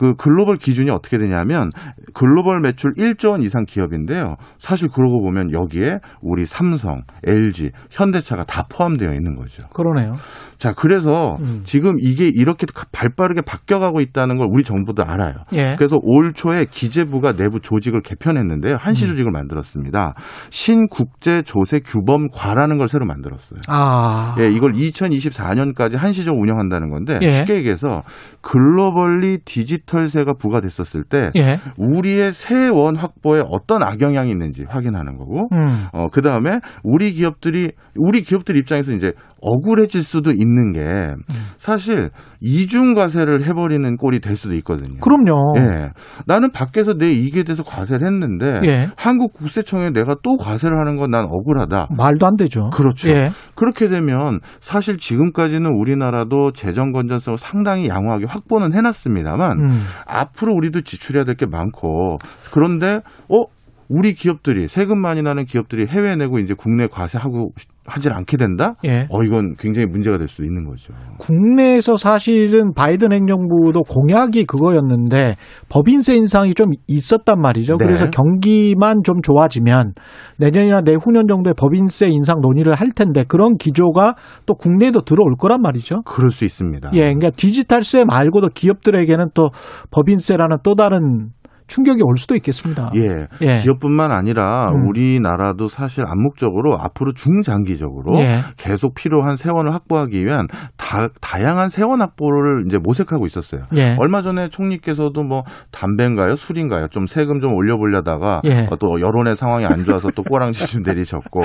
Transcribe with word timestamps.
그 0.00 0.14
글로벌 0.14 0.56
기준이 0.56 0.90
어떻게 0.90 1.16
되냐면 1.18 1.70
글로벌 2.12 2.60
매출 2.60 2.92
1조 2.94 3.30
원 3.30 3.42
이상 3.42 3.64
기업인데요. 3.66 4.34
사실 4.58 4.88
그러고 4.88 5.22
보면 5.22 5.52
여기에 5.52 6.00
우리 6.20 6.44
삼성, 6.44 7.02
LG, 7.24 7.70
현대차가 7.90 8.44
다 8.44 8.66
포함되어 8.68 9.12
있는 9.12 9.36
거죠. 9.36 9.68
그러네요. 9.68 10.16
자, 10.58 10.72
그래서 10.72 11.36
음. 11.40 11.60
지금 11.64 11.96
이게 12.00 12.28
이렇게 12.28 12.66
발빠르게 12.90 13.42
바뀌어가고 13.42 14.00
있다는 14.00 14.36
걸 14.36 14.48
우리 14.50 14.64
정부도 14.64 15.04
알아요. 15.04 15.34
예. 15.52 15.76
그래서 15.78 15.98
올 16.02 16.32
초에 16.32 16.66
기재부가 16.68 17.32
내부 17.32 17.60
조직을 17.60 18.02
개편했는데요. 18.02 18.74
음. 18.74 18.78
한시 18.80 19.06
조직을 19.06 19.30
만들었습니다. 19.30 20.14
신 20.50 20.88
국제조세규범과라는 20.96 22.78
걸 22.78 22.88
새로 22.88 23.04
만들었어요. 23.04 23.60
아. 23.68 24.34
예, 24.40 24.48
이걸 24.48 24.72
2024년까지 24.72 25.96
한시적 25.96 26.34
운영한다는 26.38 26.88
건데 26.90 27.18
예. 27.22 27.30
쉽게 27.30 27.56
얘기해서 27.56 28.02
글로벌리 28.40 29.38
디지털세가 29.44 30.32
부과됐었을 30.38 31.04
때 31.04 31.30
예. 31.36 31.58
우리의 31.76 32.32
세원 32.32 32.96
확보에 32.96 33.42
어떤 33.46 33.82
악영향이 33.82 34.30
있는지 34.30 34.64
확인하는 34.66 35.18
거고 35.18 35.48
음. 35.52 35.66
어, 35.92 36.06
그 36.10 36.22
다음에 36.22 36.60
우리 36.82 37.12
기업들이, 37.12 37.72
우리 37.94 38.22
기업들 38.22 38.56
입장에서 38.56 38.92
이제 38.92 39.12
억울해질 39.40 40.02
수도 40.02 40.30
있는 40.30 40.72
게 40.72 41.14
사실 41.58 42.08
이중 42.40 42.94
과세를 42.94 43.44
해버리는 43.44 43.96
꼴이 43.96 44.20
될 44.20 44.36
수도 44.36 44.54
있거든요. 44.56 44.98
그럼요. 45.00 45.54
예. 45.58 45.90
나는 46.26 46.50
밖에서 46.50 46.94
내 46.94 47.12
이익에 47.12 47.42
대해서 47.42 47.62
과세를 47.62 48.06
했는데 48.06 48.60
예. 48.64 48.88
한국 48.96 49.32
국세청에 49.34 49.90
내가 49.90 50.16
또 50.22 50.36
과세를 50.36 50.78
하는 50.78 50.85
건 50.94 51.10
난 51.10 51.24
억울하다. 51.24 51.88
말도 51.96 52.26
안 52.26 52.36
되죠. 52.36 52.70
그렇죠. 52.72 53.10
예. 53.10 53.30
그렇게 53.56 53.88
되면 53.88 54.38
사실 54.60 54.96
지금까지는 54.98 55.70
우리나라도 55.72 56.52
재정 56.52 56.92
건전성을 56.92 57.38
상당히 57.38 57.88
양호하게 57.88 58.26
확보는 58.28 58.72
해놨습니다만 58.74 59.58
음. 59.60 59.82
앞으로 60.06 60.52
우리도 60.54 60.82
지출해야 60.82 61.24
될 61.24 61.36
게 61.36 61.46
많고 61.46 62.18
그런데 62.52 63.00
어 63.28 63.42
우리 63.88 64.14
기업들이 64.14 64.68
세금 64.68 65.00
많이 65.00 65.22
나는 65.22 65.44
기업들이 65.44 65.86
해외 65.86 66.16
내고 66.16 66.38
이제 66.38 66.54
국내 66.54 66.86
과세하고 66.86 67.52
하질 67.86 68.12
않게 68.12 68.36
된다? 68.36 68.74
예. 68.84 69.06
어 69.10 69.22
이건 69.22 69.54
굉장히 69.58 69.86
문제가 69.86 70.18
될 70.18 70.26
수 70.26 70.42
있는 70.42 70.64
거죠. 70.64 70.92
국내에서 71.18 71.96
사실은 71.96 72.74
바이든 72.74 73.12
행정부도 73.12 73.82
공약이 73.82 74.44
그거였는데 74.44 75.36
법인세 75.68 76.16
인상이 76.16 76.54
좀 76.54 76.70
있었단 76.88 77.40
말이죠. 77.40 77.76
네. 77.78 77.86
그래서 77.86 78.06
경기만 78.10 78.98
좀 79.04 79.22
좋아지면 79.22 79.92
내년이나 80.38 80.80
내후년 80.80 81.28
정도에 81.28 81.52
법인세 81.56 82.08
인상 82.08 82.40
논의를 82.40 82.74
할 82.74 82.90
텐데 82.90 83.24
그런 83.26 83.56
기조가 83.56 84.16
또 84.46 84.54
국내에도 84.54 85.02
들어올 85.02 85.34
거란 85.38 85.60
말이죠. 85.62 86.02
그럴 86.02 86.30
수 86.30 86.44
있습니다. 86.44 86.90
예, 86.94 87.00
그러니까 87.00 87.30
디지털세 87.30 88.04
말고도 88.04 88.48
기업들에게는 88.48 89.28
또 89.34 89.50
법인세라는 89.92 90.56
또 90.64 90.74
다른 90.74 91.30
충격이 91.66 92.02
올 92.02 92.16
수도 92.16 92.34
있겠습니다. 92.36 92.90
예. 92.94 93.26
예. 93.42 93.56
기업뿐만 93.56 94.12
아니라 94.12 94.70
음. 94.70 94.88
우리나라도 94.88 95.68
사실 95.68 96.04
암묵적으로 96.06 96.78
앞으로 96.78 97.12
중장기적으로 97.12 98.18
예. 98.20 98.38
계속 98.56 98.94
필요한 98.94 99.36
세원을 99.36 99.74
확보하기 99.74 100.24
위한 100.24 100.46
다, 100.86 101.08
다양한 101.20 101.68
세원 101.68 102.00
확보를 102.00 102.62
이제 102.68 102.78
모색하고 102.80 103.26
있었어요. 103.26 103.62
예. 103.74 103.96
얼마 103.98 104.22
전에 104.22 104.48
총리께서도 104.48 105.20
뭐 105.24 105.42
담배인가요, 105.72 106.36
술인가요, 106.36 106.86
좀 106.88 107.06
세금 107.06 107.40
좀 107.40 107.54
올려보려다가 107.54 108.40
예. 108.44 108.68
어, 108.70 108.76
또 108.78 109.00
여론의 109.00 109.34
상황이 109.34 109.66
안 109.66 109.82
좋아서 109.82 110.10
또 110.14 110.22
꼬랑지 110.22 110.64
좀 110.68 110.82
내리셨고 110.86 111.40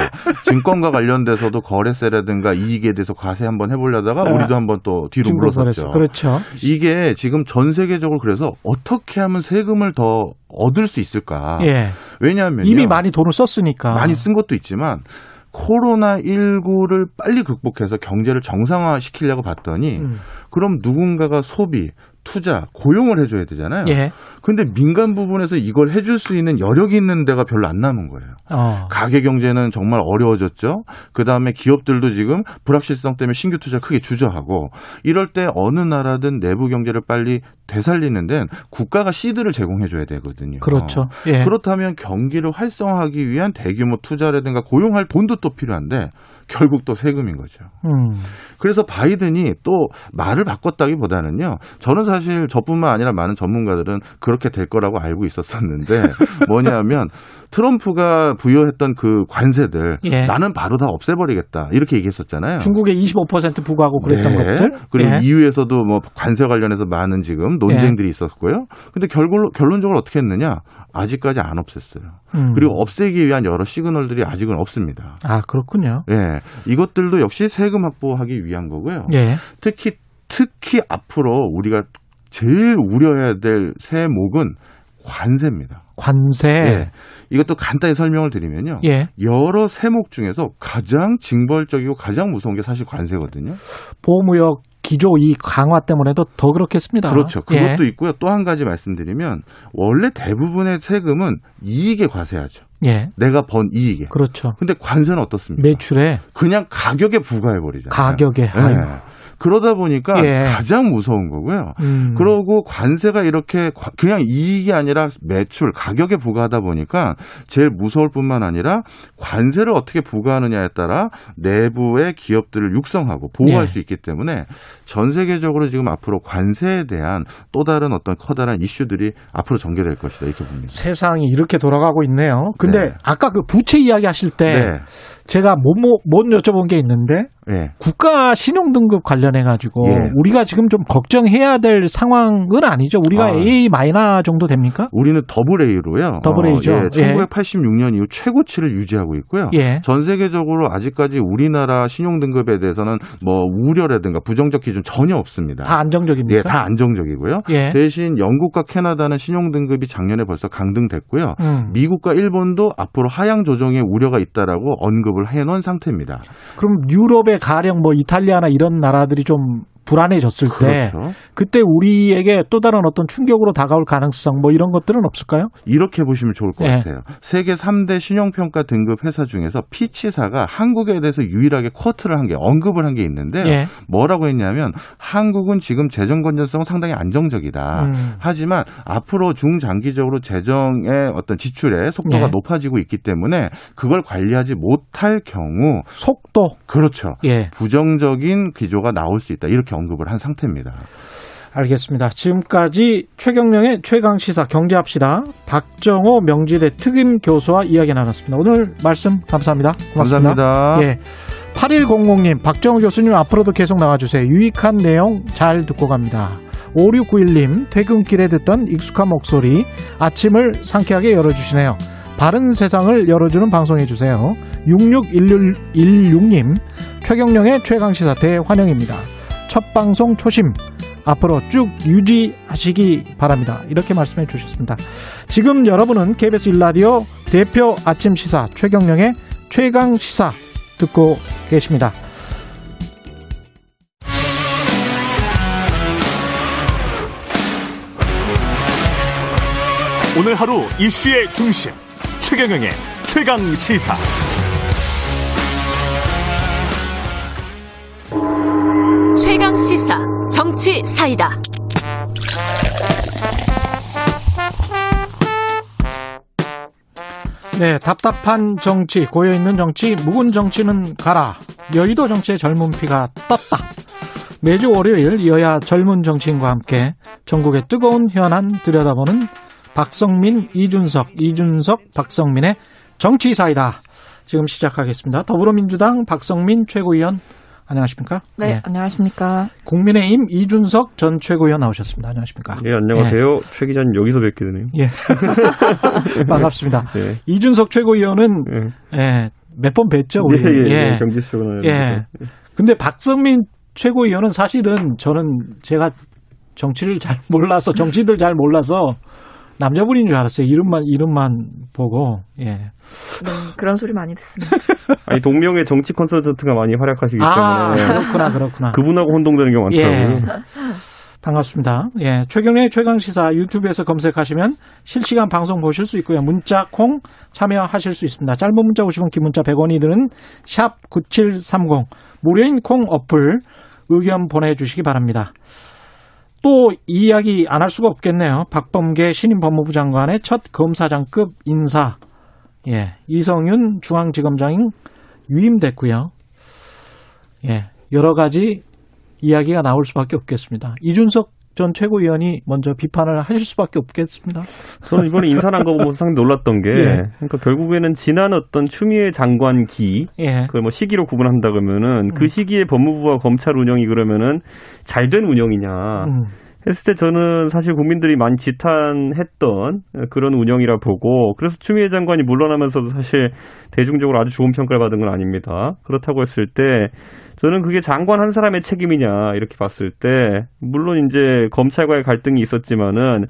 증권과 0.45 0.91
관련돼서도 0.91 1.61
거래세라든가 1.61 2.53
이익에 2.53 2.93
대해서 2.93 3.15
과세 3.15 3.45
한번 3.45 3.71
해보려다가 3.71 4.29
아, 4.29 4.31
우리도 4.31 4.53
한번 4.53 4.81
또 4.83 5.07
뒤로 5.09 5.31
물러섰죠. 5.31 5.89
그렇죠. 5.89 6.37
이게 6.63 7.15
지금 7.15 7.43
전 7.43 7.73
세계적으로 7.73 8.19
그래서 8.19 8.51
어떻게 8.63 9.21
하면 9.21 9.41
세금을 9.41 9.93
더 9.93 10.33
얻을 10.49 10.85
수 10.85 10.99
있을까? 10.99 11.57
예. 11.63 11.89
왜냐하면 12.19 12.67
이미 12.67 12.85
많이 12.85 13.09
돈을 13.09 13.31
썼으니까. 13.31 13.95
많이 13.95 14.13
쓴 14.13 14.33
것도 14.33 14.53
있지만 14.53 14.99
코로나 15.51 16.17
19를 16.19 17.09
빨리 17.17 17.43
극복해서 17.43 17.97
경제를 17.97 18.41
정상화 18.41 18.99
시키려고 18.99 19.41
봤더니 19.41 19.97
음. 19.97 20.19
그럼 20.49 20.79
누군가가 20.81 21.41
소비, 21.41 21.91
투자, 22.23 22.67
고용을 22.73 23.19
해줘야 23.19 23.45
되잖아요. 23.45 23.85
예. 23.89 24.11
근데 24.41 24.63
민간 24.65 25.15
부분에서 25.15 25.55
이걸 25.55 25.91
해줄 25.91 26.19
수 26.19 26.35
있는 26.35 26.59
여력이 26.59 26.95
있는 26.95 27.25
데가 27.25 27.43
별로 27.43 27.67
안 27.67 27.79
남은 27.79 28.09
거예요. 28.09 28.35
어. 28.51 28.87
가계 28.89 29.21
경제는 29.21 29.71
정말 29.71 30.01
어려워졌죠. 30.03 30.83
그 31.13 31.23
다음에 31.23 31.51
기업들도 31.51 32.11
지금 32.11 32.43
불확실성 32.65 33.15
때문에 33.17 33.33
신규 33.33 33.57
투자 33.57 33.79
크게 33.79 33.99
주저하고 33.99 34.69
이럴 35.03 35.31
때 35.33 35.47
어느 35.55 35.79
나라든 35.79 36.39
내부 36.39 36.67
경제를 36.69 37.01
빨리 37.07 37.41
되살리는 37.67 38.27
데는 38.27 38.47
국가가 38.69 39.11
시드를 39.11 39.51
제공해 39.51 39.87
줘야 39.87 40.05
되거든요. 40.05 40.59
그렇죠. 40.59 41.07
예. 41.27 41.43
그렇다면 41.43 41.95
경기를 41.95 42.51
활성화하기 42.51 43.29
위한 43.29 43.53
대규모 43.53 43.97
투자라든가 44.01 44.61
고용할 44.61 45.07
돈도 45.07 45.37
또 45.37 45.53
필요한데 45.53 46.09
결국 46.51 46.83
또 46.83 46.93
세금인 46.93 47.37
거죠. 47.37 47.63
음. 47.85 48.11
그래서 48.59 48.83
바이든이 48.83 49.53
또 49.63 49.87
말을 50.11 50.43
바꿨다기보다는요. 50.43 51.57
저는 51.79 52.03
사실 52.03 52.47
저뿐만 52.47 52.93
아니라 52.93 53.11
많은 53.13 53.35
전문가들은 53.35 53.99
그렇게 54.19 54.49
될 54.49 54.67
거라고 54.67 54.99
알고 54.99 55.25
있었었는데 55.25 56.03
뭐냐면 56.49 57.07
트럼프가 57.51 58.35
부여했던 58.35 58.95
그 58.95 59.25
관세들 59.29 59.97
예. 60.03 60.25
나는 60.25 60.53
바로 60.53 60.77
다 60.77 60.87
없애버리겠다 60.89 61.69
이렇게 61.71 61.95
얘기했었잖아요. 61.97 62.59
중국에 62.59 62.93
25% 62.93 63.63
부과하고 63.63 63.99
그랬던 64.01 64.35
네. 64.35 64.37
것들. 64.37 64.71
그리고 64.89 65.09
예. 65.09 65.19
EU에서도 65.21 65.83
뭐 65.83 66.01
관세 66.15 66.47
관련해서 66.47 66.85
많은 66.85 67.21
지금 67.21 67.57
논쟁들이 67.59 68.09
있었고요. 68.09 68.65
근데 68.93 69.07
결국 69.07 69.53
결론적으로 69.53 69.97
어떻게 69.99 70.19
했느냐? 70.19 70.59
아직까지 70.93 71.39
안 71.39 71.55
없앴어요. 71.57 72.09
음. 72.35 72.53
그리고 72.53 72.79
없애기 72.81 73.25
위한 73.25 73.45
여러 73.45 73.63
시그널들이 73.63 74.23
아직은 74.25 74.55
없습니다. 74.59 75.15
아, 75.23 75.41
그렇군요. 75.41 76.03
예. 76.11 76.39
이것들도 76.67 77.19
역시 77.21 77.49
세금 77.49 77.85
확보하기 77.85 78.45
위한 78.45 78.67
거고요. 78.67 79.07
예. 79.13 79.35
특히 79.59 79.91
특히 80.27 80.81
앞으로 80.87 81.31
우리가 81.53 81.83
제일 82.29 82.75
우려해야 82.77 83.35
될 83.41 83.73
세목은 83.79 84.55
관세입니다. 85.05 85.83
관세. 85.97 86.49
예. 86.49 86.91
이것도 87.29 87.55
간단히 87.55 87.93
설명을 87.93 88.29
드리면요. 88.29 88.79
예. 88.85 89.07
여러 89.21 89.67
세목 89.67 90.11
중에서 90.11 90.49
가장 90.59 91.17
징벌적이고 91.19 91.95
가장 91.95 92.31
무서운 92.31 92.55
게 92.55 92.61
사실 92.61 92.85
관세거든요. 92.85 93.53
보호무역 94.01 94.63
기조 94.81 95.09
이 95.19 95.35
강화 95.35 95.79
때문에도 95.79 96.25
더 96.37 96.51
그렇겠습니다. 96.51 97.09
그렇죠. 97.11 97.41
예. 97.51 97.59
그것도 97.59 97.83
있고요. 97.85 98.11
또 98.13 98.27
한 98.27 98.43
가지 98.45 98.65
말씀드리면 98.65 99.41
원래 99.73 100.09
대부분의 100.09 100.79
세금은 100.79 101.37
이익에 101.61 102.07
과세하죠. 102.07 102.65
예. 102.85 103.09
내가 103.15 103.43
번 103.43 103.69
이익에. 103.73 104.05
그렇죠. 104.09 104.53
근데 104.57 104.73
관세는 104.79 105.21
어떻습니까? 105.21 105.67
매출에 105.67 106.19
그냥 106.33 106.65
가격에 106.69 107.19
부과해 107.19 107.59
버리잖아요. 107.59 107.91
가격에. 107.95 108.49
아이고. 108.53 108.81
그러다 109.41 109.73
보니까 109.73 110.23
예. 110.23 110.43
가장 110.45 110.91
무서운 110.91 111.29
거고요. 111.29 111.73
음. 111.79 112.13
그러고 112.15 112.61
관세가 112.63 113.23
이렇게 113.23 113.71
과- 113.75 113.89
그냥 113.97 114.21
이익이 114.21 114.71
아니라 114.71 115.09
매출 115.21 115.71
가격에 115.73 116.17
부과하다 116.17 116.59
보니까 116.59 117.15
제일 117.47 117.71
무서울 117.71 118.09
뿐만 118.13 118.43
아니라 118.43 118.83
관세를 119.17 119.73
어떻게 119.73 120.01
부과하느냐에 120.01 120.69
따라 120.75 121.09
내부의 121.37 122.13
기업들을 122.13 122.71
육성하고 122.75 123.29
보호할 123.33 123.63
예. 123.63 123.65
수 123.67 123.79
있기 123.79 123.97
때문에 123.97 124.45
전 124.85 125.11
세계적으로 125.11 125.69
지금 125.69 125.87
앞으로 125.87 126.19
관세에 126.19 126.83
대한 126.83 127.25
또 127.51 127.63
다른 127.63 127.93
어떤 127.93 128.15
커다란 128.19 128.61
이슈들이 128.61 129.13
앞으로 129.33 129.57
전개될 129.57 129.95
것이다 129.95 130.27
이렇게 130.27 130.43
봅니다. 130.43 130.67
세상이 130.69 131.25
이렇게 131.25 131.57
돌아가고 131.57 132.03
있네요. 132.03 132.51
근데 132.59 132.85
네. 132.87 132.93
아까 133.03 133.31
그 133.31 133.41
부채 133.47 133.79
이야기 133.79 134.05
하실 134.05 134.29
때 134.29 134.51
네. 134.53 134.79
제가 135.25 135.55
못, 135.55 135.75
못, 135.79 136.01
못 136.05 136.25
여쭤본 136.25 136.69
게 136.69 136.77
있는데 136.77 137.25
네. 137.47 137.69
국가 137.79 138.35
신용 138.35 138.71
등급 138.71 139.03
관련해 139.03 139.43
가지고 139.43 139.85
예. 139.89 140.09
우리가 140.15 140.43
지금 140.45 140.69
좀 140.69 140.83
걱정해야 140.83 141.57
될 141.57 141.87
상황은 141.87 142.63
아니죠. 142.63 142.99
우리가 143.05 143.25
아. 143.25 143.31
A 143.31 143.67
마이너 143.69 144.21
정도 144.21 144.47
됩니까? 144.47 144.89
우리는 144.91 145.19
더블 145.27 145.61
A로요. 145.61 146.19
더블 146.23 146.47
A죠. 146.47 146.71
예, 146.73 146.77
예. 146.97 147.13
1986년 147.15 147.95
이후 147.95 148.05
최고치를 148.09 148.71
유지하고 148.71 149.15
있고요. 149.15 149.49
예. 149.53 149.79
전 149.83 150.01
세계적으로 150.01 150.69
아직까지 150.71 151.19
우리나라 151.19 151.87
신용 151.87 152.19
등급에 152.19 152.59
대해서는 152.59 152.97
뭐 153.23 153.43
우려라든가 153.45 154.19
부정적 154.19 154.61
기준 154.61 154.83
전혀 154.83 155.15
없습니다. 155.15 155.63
다 155.63 155.79
안정적입니까? 155.79 156.37
예, 156.37 156.43
다 156.43 156.63
안정적이고요. 156.65 157.41
예. 157.49 157.71
대신 157.73 158.17
영국과 158.17 158.63
캐나다는 158.63 159.17
신용 159.17 159.51
등급이 159.51 159.87
작년에 159.87 160.23
벌써 160.25 160.47
강등됐고요. 160.47 161.35
음. 161.39 161.69
미국과 161.73 162.13
일본도 162.13 162.71
앞으로 162.77 163.09
하향 163.09 163.43
조정의 163.43 163.83
우려가 163.85 164.19
있다라고 164.19 164.75
언급을 164.79 165.29
해 165.29 165.43
놓은 165.43 165.61
상태입니다. 165.61 166.19
그럼 166.57 166.81
유럽의 166.89 167.39
가령 167.41 167.81
뭐 167.81 167.91
이탈리아나 167.93 168.47
이런 168.47 168.75
나라들이 168.75 169.23
좀 169.23 169.63
불안해졌을 169.91 170.47
때 170.47 170.89
그렇죠. 170.91 171.13
그때 171.33 171.61
우리에게 171.63 172.43
또 172.49 172.59
다른 172.59 172.81
어떤 172.87 173.05
충격으로 173.07 173.51
다가올 173.53 173.83
가능성 173.85 174.39
뭐 174.41 174.51
이런 174.51 174.71
것들은 174.71 175.01
없을까요? 175.05 175.49
이렇게 175.65 176.03
보시면 176.03 176.33
좋을 176.33 176.51
것 176.53 176.65
예. 176.65 176.71
같아요. 176.71 177.01
세계 177.21 177.53
3대 177.55 177.99
신용평가 177.99 178.63
등급 178.63 179.03
회사 179.05 179.25
중에서 179.25 179.63
피치사가 179.69 180.45
한국에 180.49 180.99
대해서 181.01 181.21
유일하게 181.23 181.69
쿼트를 181.73 182.17
한 182.17 182.21
게 182.27 182.35
언급을 182.37 182.85
한 182.85 182.95
게 182.95 183.01
있는데 183.03 183.43
예. 183.47 183.65
뭐라고 183.87 184.27
했냐면 184.27 184.71
한국은 184.97 185.59
지금 185.59 185.89
재정 185.89 186.21
건전성 186.21 186.63
상당히 186.63 186.93
안정적이다. 186.93 187.83
음. 187.85 188.13
하지만 188.19 188.63
앞으로 188.85 189.33
중장기적으로 189.33 190.19
재정의 190.19 191.11
어떤 191.15 191.37
지출의 191.37 191.91
속도가 191.91 192.23
예. 192.23 192.27
높아지고 192.31 192.77
있기 192.79 192.97
때문에 192.99 193.49
그걸 193.75 194.01
관리하지 194.01 194.55
못할 194.55 195.19
경우 195.25 195.81
속도. 195.87 196.49
그렇죠. 196.65 197.15
예. 197.25 197.49
부정적인 197.51 198.51
기조가 198.53 198.91
나올 198.91 199.19
수 199.19 199.33
있다. 199.33 199.47
이렇게 199.47 199.75
언급을 199.81 200.09
한 200.09 200.17
상태입니다. 200.17 200.71
알겠습니다. 201.53 202.09
지금까지 202.09 203.07
최경령의 203.17 203.81
최강 203.83 204.17
시사 204.17 204.45
경제합시다. 204.45 205.23
박정호 205.47 206.21
명지대 206.25 206.77
특임 206.77 207.19
교수와 207.19 207.63
이야기 207.63 207.93
나눴습니다. 207.93 208.37
오늘 208.39 208.73
말씀 208.83 209.19
감사합니다. 209.27 209.73
고맙습니다. 209.93 210.35
감사합니다. 210.35 210.77
예. 210.81 210.99
8100님, 211.53 212.41
박정호 212.41 212.79
교수님 212.79 213.13
앞으로도 213.13 213.51
계속 213.51 213.77
나와주세요. 213.77 214.23
유익한 214.27 214.77
내용 214.77 215.25
잘 215.33 215.65
듣고 215.65 215.87
갑니다. 215.87 216.29
5691님, 216.77 217.69
퇴근길에 217.69 218.29
듣던 218.29 218.69
익숙한 218.69 219.09
목소리, 219.09 219.65
아침을 219.99 220.53
상쾌하게 220.61 221.11
열어주시네요. 221.11 221.77
바른 222.17 222.51
세상을 222.51 223.09
열어주는 223.09 223.49
방송해주세요. 223.49 224.29
6616님, 224.67 226.55
최경령의 227.03 227.63
최강시사 227.63 228.15
대환영입니다. 228.15 228.95
첫 229.51 229.73
방송 229.73 230.15
초심, 230.15 230.53
앞으로 231.03 231.41
쭉 231.49 231.67
유지하시기 231.85 233.15
바랍니다. 233.17 233.63
이렇게 233.67 233.93
말씀해 233.93 234.25
주셨습니다. 234.25 234.77
지금 235.27 235.67
여러분은 235.67 236.13
KBS 236.13 236.51
1라디오 236.51 237.03
대표 237.25 237.75
아침 237.83 238.15
시사 238.15 238.47
최경령의 238.55 239.13
최강 239.49 239.97
시사 239.97 240.31
듣고 240.77 241.17
계십니다. 241.49 241.91
오늘 250.17 250.33
하루 250.35 250.61
이슈의 250.79 251.29
중심 251.33 251.73
최경영의 252.21 252.69
최강 253.03 253.37
시사 253.55 253.97
시사 259.61 259.95
정치 260.27 260.81
사이다. 260.83 261.29
네, 267.59 267.77
답답한 267.77 268.57
정치, 268.59 269.05
고여있는 269.05 269.57
정치, 269.57 269.93
묵은 269.93 270.31
정치는 270.31 270.95
가라. 270.95 271.35
여의도 271.75 272.07
정치의 272.07 272.39
젊은 272.39 272.71
피가 272.71 273.09
떴다. 273.27 273.63
매주 274.41 274.71
월요일 274.71 275.27
여야 275.27 275.59
젊은 275.59 276.01
정치인과 276.01 276.49
함께 276.49 276.95
전국의 277.25 277.65
뜨거운 277.69 278.07
현안 278.09 278.47
들여다보는 278.47 279.27
박성민, 279.75 280.47
이준석, 280.55 281.21
이준석, 281.21 281.93
박성민의 281.93 282.55
정치사이다. 282.97 283.83
지금 284.25 284.47
시작하겠습니다. 284.47 285.21
더불어민주당 285.23 286.05
박성민 286.05 286.65
최고위원 286.67 287.19
안녕하십니까? 287.71 288.21
네, 288.37 288.47
예. 288.49 288.61
안녕하십니까. 288.65 289.47
국민의힘 289.63 290.25
이준석 290.29 290.97
전 290.97 291.19
최고위원 291.21 291.61
나오셨습니다. 291.61 292.09
안녕하십니까? 292.09 292.57
네, 292.63 292.71
안녕하세요. 292.73 293.37
최 293.57 293.65
기자님 293.65 293.95
여기서 293.95 294.19
뵙게 294.19 294.43
되네요. 294.43 294.67
예. 294.77 294.89
반갑습니다. 296.27 296.83
네. 296.93 297.15
이준석 297.27 297.71
최고위원은 297.71 298.43
예. 298.53 298.97
예, 298.99 299.29
몇번 299.57 299.87
뵀죠, 299.87 300.21
우리. 300.25 300.43
예, 300.43 300.69
예, 300.69 300.91
예. 300.93 300.97
경제쇼나 300.99 301.61
예. 301.63 302.05
근데 302.55 302.75
박성민 302.75 303.43
최고위원은 303.73 304.29
사실은 304.29 304.97
저는 304.97 305.39
제가 305.61 305.91
정치를 306.55 306.99
잘 306.99 307.17
몰라서 307.29 307.71
정치들 307.71 308.17
잘 308.17 308.33
몰라서 308.35 308.95
남자분인 309.59 310.07
줄 310.07 310.15
알았어요. 310.15 310.47
이름만 310.47 310.83
이름만 310.85 311.47
보고 311.73 312.21
예. 312.39 312.45
네, 312.45 312.71
그런 313.57 313.75
소리 313.75 313.93
많이 313.93 314.15
듣습니다. 314.15 314.57
아니 315.05 315.21
동명의 315.21 315.65
정치 315.65 315.93
컨설턴트가 315.93 316.53
많이 316.53 316.75
활약하시기 316.75 317.21
아 317.21 317.73
때문에 317.75 317.93
그렇구나 317.93 318.31
그렇구나. 318.31 318.71
그분하고 318.71 319.11
혼동되는 319.13 319.51
경우 319.53 319.69
많더라고요. 319.69 320.17
예. 320.17 320.71
반갑습니다. 321.21 321.89
예. 321.99 322.25
최경련의 322.27 322.71
최강 322.71 322.97
시사 322.97 323.33
유튜브에서 323.33 323.83
검색하시면 323.83 324.55
실시간 324.83 325.29
방송 325.29 325.61
보실 325.61 325.85
수 325.85 325.97
있고요. 325.99 326.21
문자, 326.21 326.65
콩 326.71 326.99
참여하실 327.31 327.93
수 327.93 328.05
있습니다. 328.05 328.35
짧은 328.35 328.55
문자 328.55 328.83
50원, 328.83 329.11
긴 329.11 329.23
문자 329.23 329.41
100원이 329.43 329.79
드는 329.79 330.09
샵 330.45 330.77
9730. 330.89 331.85
무료인 332.21 332.59
콩 332.61 332.85
어플 332.89 333.39
의견 333.89 334.27
보내 334.29 334.55
주시기 334.55 334.81
바랍니다. 334.81 335.31
또 336.43 336.69
이야기 336.87 337.45
안 337.47 337.61
할 337.61 337.69
수가 337.69 337.87
없겠네요. 337.87 338.45
박범계 338.49 339.11
신임 339.13 339.39
법무부 339.39 339.71
장관의 339.71 340.21
첫 340.21 340.41
검사장급 340.51 341.33
인사. 341.45 341.97
예, 342.67 342.95
이성윤 343.07 343.81
중앙지검장이 343.81 344.57
위임됐고요. 345.29 346.11
예, 347.47 347.65
여러 347.91 348.13
가지 348.13 348.63
이야기가 349.21 349.61
나올 349.61 349.85
수밖에 349.85 350.15
없겠습니다. 350.15 350.75
이준석 350.81 351.29
전 351.55 351.73
최고위원이 351.73 352.41
먼저 352.47 352.73
비판을 352.73 353.19
하실 353.19 353.45
수밖에 353.45 353.79
없겠습니다. 353.79 354.41
저는 354.89 355.07
이번에 355.07 355.27
인사한 355.27 355.63
거 355.63 355.73
보면서 355.73 355.91
상당히 355.97 356.15
놀랐던 356.15 356.61
게, 356.61 356.69
예. 356.69 356.83
그러니까 357.17 357.37
결국에는 357.43 357.93
지난 357.93 358.33
어떤 358.33 358.65
추미애 358.65 359.11
장관기, 359.11 360.07
예. 360.19 360.45
그걸 360.47 360.61
뭐 360.61 360.69
시기로 360.69 361.05
구분한다 361.05 361.51
그러면은 361.51 362.13
그 362.13 362.27
시기에 362.27 362.63
법무부와 362.65 363.17
검찰 363.17 363.57
운영이 363.57 363.85
그러면은 363.85 364.39
잘 364.83 365.11
된 365.11 365.25
운영이냐. 365.25 366.05
음, 366.05 366.23
했을 366.65 366.93
때 366.93 366.97
저는 366.97 367.49
사실 367.49 367.73
국민들이 367.73 368.15
많이 368.15 368.35
지탄했던 368.37 369.81
그런 370.09 370.33
운영이라 370.35 370.77
보고 370.77 371.33
그래서 371.33 371.57
추미애 371.59 371.89
장관이 371.89 372.23
물러나면서도 372.23 372.89
사실 372.89 373.31
대중적으로 373.71 374.19
아주 374.19 374.29
좋은 374.35 374.51
평가를 374.51 374.79
받은 374.79 374.99
건 374.99 375.09
아닙니다. 375.09 375.73
그렇다고 375.83 376.21
했을 376.21 376.47
때 376.47 376.89
저는 377.41 377.63
그게 377.63 377.81
장관 377.81 378.19
한 378.21 378.29
사람의 378.29 378.61
책임이냐 378.61 379.33
이렇게 379.33 379.55
봤을 379.57 379.89
때 379.89 380.43
물론 380.61 381.07
이제 381.07 381.47
검찰과의 381.51 382.03
갈등이 382.03 382.39
있었지만은 382.39 383.25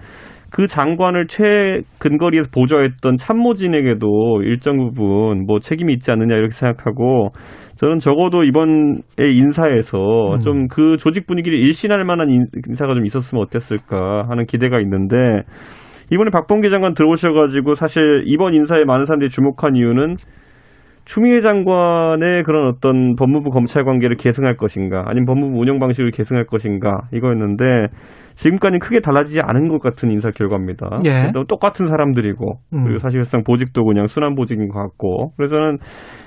그 0.51 0.68
장관을 0.68 1.28
최근거리에서 1.28 2.49
보좌했던 2.53 3.16
참모진에게도 3.16 4.41
일정 4.43 4.91
부분 4.93 5.45
뭐 5.47 5.59
책임이 5.59 5.93
있지 5.93 6.12
않느냐 6.12 6.36
이렇게 6.36 6.51
생각하고 6.51 7.30
저는 7.78 7.99
적어도 7.99 8.43
이번에 8.43 8.97
인사에서 9.18 10.34
음. 10.34 10.39
좀그 10.39 10.97
조직 10.97 11.26
분위기를 11.26 11.57
일신할 11.57 12.03
만한 12.03 12.30
인- 12.30 12.47
인사가 12.68 12.93
좀 12.93 13.05
있었으면 13.05 13.45
어땠을까 13.45 14.26
하는 14.28 14.45
기대가 14.45 14.82
있는데 14.82 15.16
이번에 16.12 16.32
박범계 16.32 16.70
장관 16.70 16.93
들어오셔가지고 16.95 17.76
사실 17.76 18.24
이번 18.26 18.53
인사에 18.53 18.84
많은 18.84 19.05
사람들이 19.05 19.30
주목한 19.30 19.78
이유는 19.78 20.16
추미애 21.05 21.41
장관의 21.41 22.43
그런 22.43 22.67
어떤 22.67 23.15
법무부 23.15 23.49
검찰 23.49 23.83
관계를 23.83 24.15
계승할 24.17 24.55
것인가 24.55 25.03
아니면 25.07 25.25
법무부 25.25 25.59
운영 25.59 25.79
방식을 25.79 26.11
계승할 26.11 26.45
것인가 26.45 27.01
이거였는데 27.11 27.63
지금까지 28.35 28.79
크게 28.79 29.01
달라지지 29.01 29.41
않은 29.41 29.67
것 29.67 29.81
같은 29.81 30.09
인사 30.09 30.31
결과입니다. 30.31 30.99
예. 31.05 31.31
또 31.33 31.43
똑같은 31.43 31.85
사람들이고 31.85 32.59
음. 32.73 32.83
그리고 32.83 32.97
사실상 32.99 33.43
보직도 33.43 33.83
그냥 33.83 34.07
순환 34.07 34.35
보직인 34.35 34.69
것 34.69 34.79
같고 34.79 35.33
그래서 35.35 35.57
저는 35.57 35.77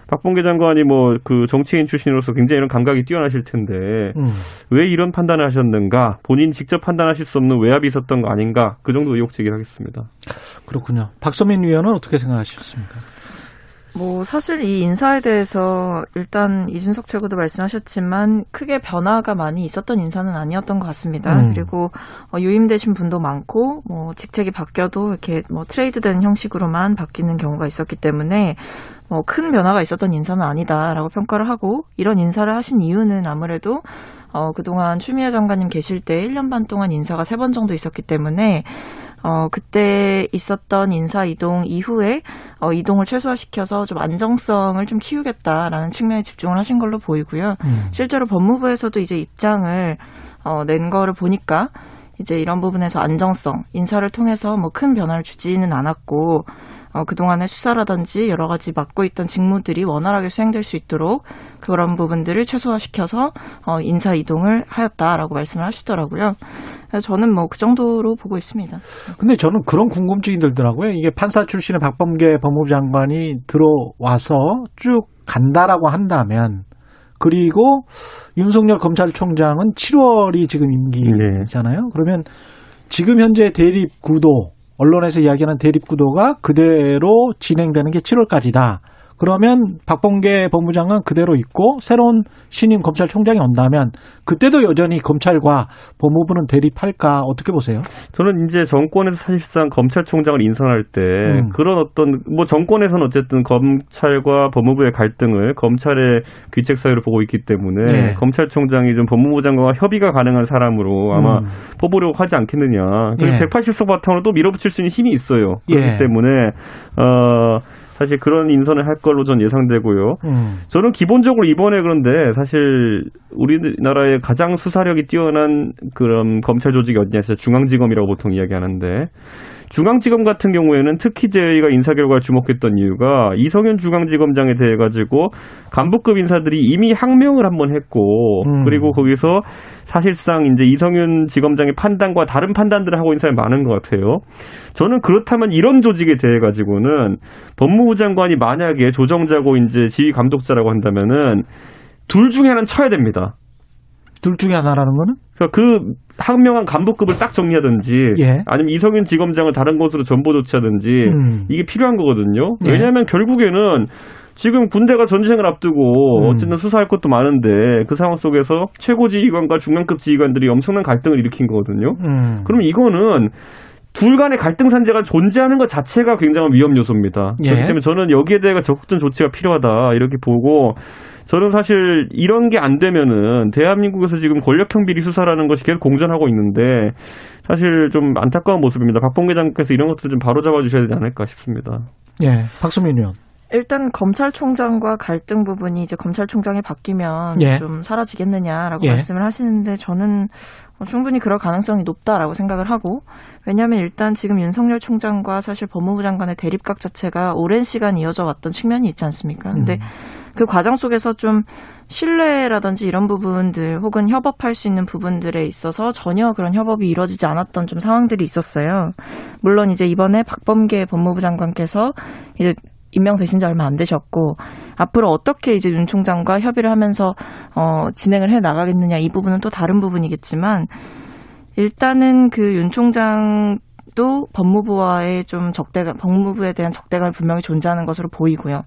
박봉계 0.08 0.42
장관이 0.42 0.84
뭐 0.84 1.14
그 1.24 1.46
정치인 1.48 1.86
출신으로서 1.86 2.32
굉장히 2.32 2.58
이런 2.58 2.68
감각이 2.68 3.04
뛰어나실 3.04 3.44
텐데 3.44 4.12
음. 4.16 4.30
왜 4.70 4.86
이런 4.86 5.10
판단을 5.10 5.44
하셨는가 5.46 6.18
본인 6.22 6.50
직접 6.50 6.80
판단하실 6.80 7.24
수 7.26 7.38
없는 7.38 7.60
외압이 7.60 7.86
있었던 7.86 8.22
거 8.22 8.28
아닌가 8.28 8.76
그 8.82 8.92
정도 8.92 9.14
의혹 9.14 9.32
제기를 9.32 9.54
하겠습니다. 9.54 10.10
그렇군요. 10.66 11.08
박서민 11.20 11.62
위원은 11.62 11.92
어떻게 11.92 12.18
생각하셨습니까? 12.18 13.13
뭐 13.96 14.24
사실 14.24 14.62
이 14.62 14.80
인사에 14.80 15.20
대해서 15.20 16.04
일단 16.14 16.68
이준석 16.68 17.06
최고도 17.06 17.36
말씀하셨지만 17.36 18.44
크게 18.50 18.78
변화가 18.78 19.34
많이 19.34 19.64
있었던 19.64 20.00
인사는 20.00 20.34
아니었던 20.34 20.80
것 20.80 20.86
같습니다. 20.86 21.38
음. 21.38 21.52
그리고 21.54 21.90
어, 22.32 22.38
유임되신 22.38 22.94
분도 22.94 23.20
많고 23.20 23.82
뭐 23.84 24.14
직책이 24.14 24.50
바뀌어도 24.50 25.10
이렇게 25.10 25.42
뭐 25.48 25.64
트레이드된 25.64 26.22
형식으로만 26.22 26.96
바뀌는 26.96 27.36
경우가 27.36 27.66
있었기 27.66 27.96
때문에 27.96 28.56
뭐 29.08 29.22
큰 29.26 29.52
변화가 29.52 29.82
있었던 29.82 30.12
인사는 30.12 30.42
아니다라고 30.42 31.08
평가를 31.08 31.48
하고 31.48 31.84
이런 31.96 32.18
인사를 32.18 32.52
하신 32.54 32.80
이유는 32.80 33.26
아무래도 33.26 33.82
어, 34.32 34.52
그동안 34.52 34.98
추미애 34.98 35.30
장관님 35.30 35.68
계실 35.68 36.00
때 36.00 36.26
1년 36.26 36.50
반 36.50 36.66
동안 36.66 36.90
인사가 36.90 37.24
세번 37.24 37.52
정도 37.52 37.74
있었기 37.74 38.02
때문에 38.02 38.64
어, 39.24 39.48
그때 39.48 40.28
있었던 40.32 40.92
인사 40.92 41.24
이동 41.24 41.62
이후에 41.64 42.20
어, 42.60 42.72
이동을 42.72 43.06
최소화시켜서 43.06 43.86
좀 43.86 43.96
안정성을 43.98 44.84
좀 44.84 44.98
키우겠다라는 44.98 45.90
측면에 45.90 46.22
집중을 46.22 46.58
하신 46.58 46.78
걸로 46.78 46.98
보이고요. 46.98 47.54
음. 47.64 47.88
실제로 47.90 48.26
법무부에서도 48.26 49.00
이제 49.00 49.16
입장을 49.18 49.96
어, 50.44 50.64
낸 50.64 50.90
거를 50.90 51.14
보니까 51.14 51.70
이제 52.20 52.38
이런 52.38 52.60
부분에서 52.60 53.00
안정성, 53.00 53.64
인사를 53.72 54.08
통해서 54.10 54.56
뭐 54.56 54.70
큰 54.70 54.92
변화를 54.94 55.22
주지는 55.22 55.72
않았고 55.72 56.44
어, 56.94 57.04
그동안의 57.04 57.48
수사라든지 57.48 58.28
여러 58.30 58.48
가지 58.48 58.72
맡고 58.74 59.04
있던 59.04 59.26
직무들이 59.26 59.84
원활하게 59.84 60.28
수행될 60.28 60.64
수 60.64 60.76
있도록 60.76 61.24
그런 61.60 61.96
부분들을 61.96 62.44
최소화시켜서 62.44 63.32
어, 63.66 63.80
인사 63.80 64.14
이동을 64.14 64.64
하였다라고 64.68 65.34
말씀을 65.34 65.66
하시더라고요. 65.66 66.34
그래서 66.88 67.06
저는 67.06 67.32
뭐 67.32 67.48
그 67.54 67.58
정도로 67.58 68.16
보고 68.16 68.36
있습니다. 68.36 68.78
근데 69.16 69.36
저는 69.36 69.62
그런 69.64 69.88
궁금증이 69.88 70.38
들더라고요. 70.38 70.90
이게 70.90 71.10
판사 71.10 71.46
출신의 71.46 71.78
박범계 71.78 72.38
법무부 72.38 72.68
장관이 72.68 73.42
들어와서 73.46 74.34
쭉 74.74 75.06
간다라고 75.24 75.88
한다면 75.88 76.64
그리고 77.20 77.82
윤석열 78.36 78.78
검찰총장은 78.78 79.74
7월이 79.76 80.48
지금 80.48 80.72
임기잖아요. 80.72 81.90
그러면 81.92 82.24
지금 82.88 83.20
현재 83.20 83.50
대립 83.50 84.00
구도 84.00 84.53
언론에서 84.76 85.20
이야기하는 85.20 85.58
대립 85.58 85.86
구도가 85.86 86.34
그대로 86.40 87.32
진행되는 87.38 87.90
게 87.90 88.00
7월까지다. 88.00 88.78
그러면 89.18 89.78
박범계 89.86 90.48
법무장관 90.52 91.02
그대로 91.04 91.34
있고 91.36 91.78
새로운 91.80 92.22
신임 92.48 92.80
검찰총장이 92.80 93.38
온다면 93.38 93.90
그때도 94.24 94.62
여전히 94.64 94.98
검찰과 94.98 95.68
법무부는 95.98 96.46
대립할까 96.46 97.22
어떻게 97.22 97.52
보세요? 97.52 97.82
저는 98.12 98.46
이제 98.46 98.64
정권에서 98.64 99.16
사실상 99.16 99.68
검찰총장을 99.68 100.40
인선할 100.42 100.84
때 100.92 101.00
음. 101.00 101.48
그런 101.50 101.78
어떤 101.78 102.20
뭐 102.34 102.44
정권에서는 102.44 103.04
어쨌든 103.04 103.42
검찰과 103.42 104.50
법무부의 104.52 104.92
갈등을 104.92 105.54
검찰의 105.54 106.22
귀책 106.52 106.78
사유로 106.78 107.02
보고 107.02 107.22
있기 107.22 107.44
때문에 107.44 107.84
네. 107.92 108.14
검찰총장이 108.14 108.94
좀 108.94 109.06
법무부 109.06 109.42
장관과 109.42 109.72
협의가 109.76 110.12
가능한 110.12 110.44
사람으로 110.44 111.14
아마 111.14 111.38
음. 111.38 111.46
뽑으려고 111.80 112.14
하지 112.16 112.36
않겠느냐. 112.36 113.14
그리고 113.16 113.32
예. 113.32 113.38
180석 113.38 113.86
바탕으로 113.86 114.22
또 114.22 114.32
밀어붙일 114.32 114.70
수 114.70 114.80
있는 114.80 114.90
힘이 114.90 115.12
있어요. 115.12 115.56
그렇기 115.66 115.86
예. 115.86 115.98
때문에 115.98 116.50
어 116.96 117.58
사실 117.94 118.18
그런 118.18 118.50
인선을 118.50 118.86
할 118.86 118.96
걸로 118.96 119.22
전 119.22 119.40
예상되고요. 119.40 120.16
음. 120.24 120.58
저는 120.66 120.90
기본적으로 120.90 121.46
이번에 121.46 121.80
그런데 121.80 122.32
사실 122.32 123.04
우리나라의 123.32 124.18
가장 124.20 124.56
수사력이 124.56 125.04
뛰어난 125.04 125.72
그런 125.94 126.40
검찰 126.40 126.72
조직이 126.72 126.98
어디냐 126.98 127.18
해서 127.18 127.36
중앙지검이라고 127.36 128.06
보통 128.08 128.32
이야기하는데 128.32 129.06
중앙지검 129.74 130.22
같은 130.22 130.52
경우에는 130.52 130.98
특히 131.00 131.28
저희가 131.28 131.68
인사 131.68 131.94
결과를 131.94 132.20
주목했던 132.20 132.78
이유가 132.78 133.32
이성윤 133.36 133.78
중앙지검장에 133.78 134.54
대해 134.54 134.76
가지고 134.76 135.30
간부급 135.72 136.16
인사들이 136.16 136.60
이미 136.62 136.92
항명을 136.92 137.44
한번 137.44 137.74
했고 137.74 138.44
음. 138.46 138.64
그리고 138.64 138.92
거기서 138.92 139.40
사실상 139.82 140.46
이제 140.46 140.64
이성윤 140.64 141.26
지검장의 141.26 141.72
판단과 141.76 142.24
다른 142.24 142.52
판단들을 142.52 142.96
하고 142.96 143.08
있는 143.08 143.18
사람이 143.18 143.36
많은 143.36 143.64
것 143.64 143.82
같아요. 143.82 144.20
저는 144.74 145.00
그렇다면 145.00 145.50
이런 145.50 145.80
조직에 145.80 146.18
대해 146.22 146.38
가지고는 146.38 147.16
법무부 147.56 147.96
장관이 147.96 148.36
만약에 148.36 148.92
조정자고 148.92 149.56
이제 149.56 149.88
지휘 149.88 150.12
감독자라고 150.12 150.70
한다면은 150.70 151.42
둘 152.06 152.30
중에 152.30 152.46
하나는 152.46 152.66
쳐야 152.66 152.88
됩니다. 152.90 153.34
둘 154.24 154.38
중에 154.38 154.54
하나라는 154.54 154.94
거는? 154.94 155.14
그러니까 155.34 155.54
그 155.54 155.94
항명한 156.16 156.64
간부급을 156.64 157.12
싹 157.14 157.32
정리하든지 157.32 158.14
예. 158.22 158.42
아니면 158.46 158.70
이성윤 158.70 159.04
지검장을 159.04 159.52
다른 159.52 159.78
곳으로 159.78 160.02
전보 160.02 160.32
조치하든지 160.32 160.90
음. 160.90 161.44
이게 161.50 161.64
필요한 161.64 161.96
거거든요. 161.96 162.56
예. 162.66 162.72
왜냐하면 162.72 163.04
결국에는 163.04 163.86
지금 164.34 164.68
군대가 164.68 165.04
전쟁을 165.04 165.44
앞두고 165.46 166.22
음. 166.22 166.28
어쨌든 166.30 166.56
수사할 166.56 166.88
것도 166.88 167.10
많은데 167.10 167.84
그 167.86 167.96
상황 167.96 168.16
속에서 168.16 168.66
최고 168.78 169.08
지휘관과 169.08 169.58
중간급 169.58 169.98
지휘관들이 169.98 170.48
엄청난 170.48 170.82
갈등을 170.82 171.18
일으킨 171.18 171.46
거거든요. 171.46 171.94
음. 172.04 172.44
그럼 172.44 172.62
이거는 172.62 173.28
둘 173.92 174.16
간의 174.16 174.38
갈등 174.38 174.68
산재가 174.68 175.02
존재하는 175.02 175.58
것 175.58 175.68
자체가 175.68 176.16
굉장한 176.16 176.52
위험 176.52 176.76
요소입니다. 176.76 177.34
예. 177.44 177.48
그렇기 177.50 177.66
때문에 177.66 177.80
저는 177.80 178.10
여기에 178.10 178.38
대해 178.40 178.54
적극적인 178.60 179.00
조치가 179.00 179.30
필요하다 179.30 179.92
이렇게 179.94 180.16
보고 180.20 180.74
저는 181.26 181.50
사실 181.50 182.08
이런 182.10 182.48
게 182.50 182.58
안 182.58 182.78
되면은 182.78 183.50
대한민국에서 183.50 184.16
지금 184.18 184.40
권력형 184.40 184.86
비리 184.86 185.00
수사라는 185.00 185.48
것이 185.48 185.64
계속 185.64 185.80
공전하고 185.80 186.28
있는데 186.28 186.90
사실 187.46 187.90
좀 187.92 188.14
안타까운 188.16 188.60
모습입니다. 188.60 189.00
박봉계 189.00 189.34
장관께서 189.34 189.74
이런 189.74 189.88
것들 189.88 190.10
좀 190.10 190.18
바로잡아 190.18 190.62
주셔야 190.62 190.82
되지 190.82 190.94
않을까 190.94 191.24
싶습니다. 191.26 191.80
예, 192.22 192.44
박수민 192.62 192.98
의원. 192.98 193.14
일단 193.52 193.90
검찰총장과 193.92 194.96
갈등 194.96 195.44
부분이 195.44 195.82
이제 195.82 195.94
검찰총장이 195.94 196.60
바뀌면 196.62 197.40
예. 197.42 197.58
좀 197.58 197.82
사라지겠느냐라고 197.82 198.84
예. 198.84 198.88
말씀을 198.88 199.24
하시는데 199.24 199.76
저는 199.76 200.28
어, 200.80 200.84
충분히 200.84 201.20
그럴 201.20 201.38
가능성이 201.38 201.84
높다라고 201.84 202.32
생각을 202.32 202.68
하고 202.70 203.02
왜냐하면 203.46 203.78
일단 203.78 204.14
지금 204.14 204.40
윤석열 204.40 204.80
총장과 204.80 205.40
사실 205.40 205.68
법무부 205.68 206.02
장관의 206.02 206.34
대립각 206.36 206.80
자체가 206.80 207.34
오랜 207.36 207.62
시간 207.62 207.96
이어져 207.96 208.24
왔던 208.24 208.50
측면이 208.52 208.88
있지 208.88 209.04
않습니까? 209.04 209.52
근데 209.52 209.74
음. 209.74 209.78
그 210.36 210.44
과정 210.46 210.76
속에서 210.76 211.12
좀 211.12 211.42
신뢰라든지 211.88 212.86
이런 212.86 213.06
부분들 213.06 213.80
혹은 213.82 214.08
협업할 214.08 214.54
수 214.54 214.68
있는 214.68 214.84
부분들에 214.84 215.44
있어서 215.46 215.90
전혀 215.90 216.32
그런 216.32 216.54
협업이 216.54 216.88
이루어지지 216.88 217.26
않았던 217.26 217.66
좀 217.66 217.78
상황들이 217.78 218.24
있었어요. 218.24 218.92
물론 219.42 219.70
이제 219.70 219.86
이번에 219.86 220.22
박범계 220.22 220.86
법무부 220.86 221.20
장관께서 221.20 221.92
이제 222.38 222.54
임명되신 222.92 223.38
지 223.40 223.46
얼마 223.46 223.66
안 223.66 223.76
되셨고 223.76 224.36
앞으로 224.76 225.10
어떻게 225.10 225.54
이제 225.54 225.68
윤 225.70 225.86
총장과 225.86 226.40
협의를 226.40 226.70
하면서 226.70 227.14
어 227.56 227.90
진행을 227.94 228.30
해 228.30 228.40
나가겠느냐 228.40 228.98
이 228.98 229.08
부분은 229.08 229.40
또 229.40 229.50
다른 229.50 229.80
부분이겠지만 229.80 230.66
일단은 231.56 232.30
그 232.30 232.54
윤 232.54 232.70
총장 232.70 233.58
도 233.94 234.26
법무부와의 234.32 235.24
좀 235.26 235.52
적대감 235.52 235.96
법무부에 235.98 236.52
대한 236.52 236.72
적대감이 236.72 237.12
분명히 237.12 237.42
존재하는 237.42 237.84
것으로 237.86 238.08
보이고요. 238.08 238.62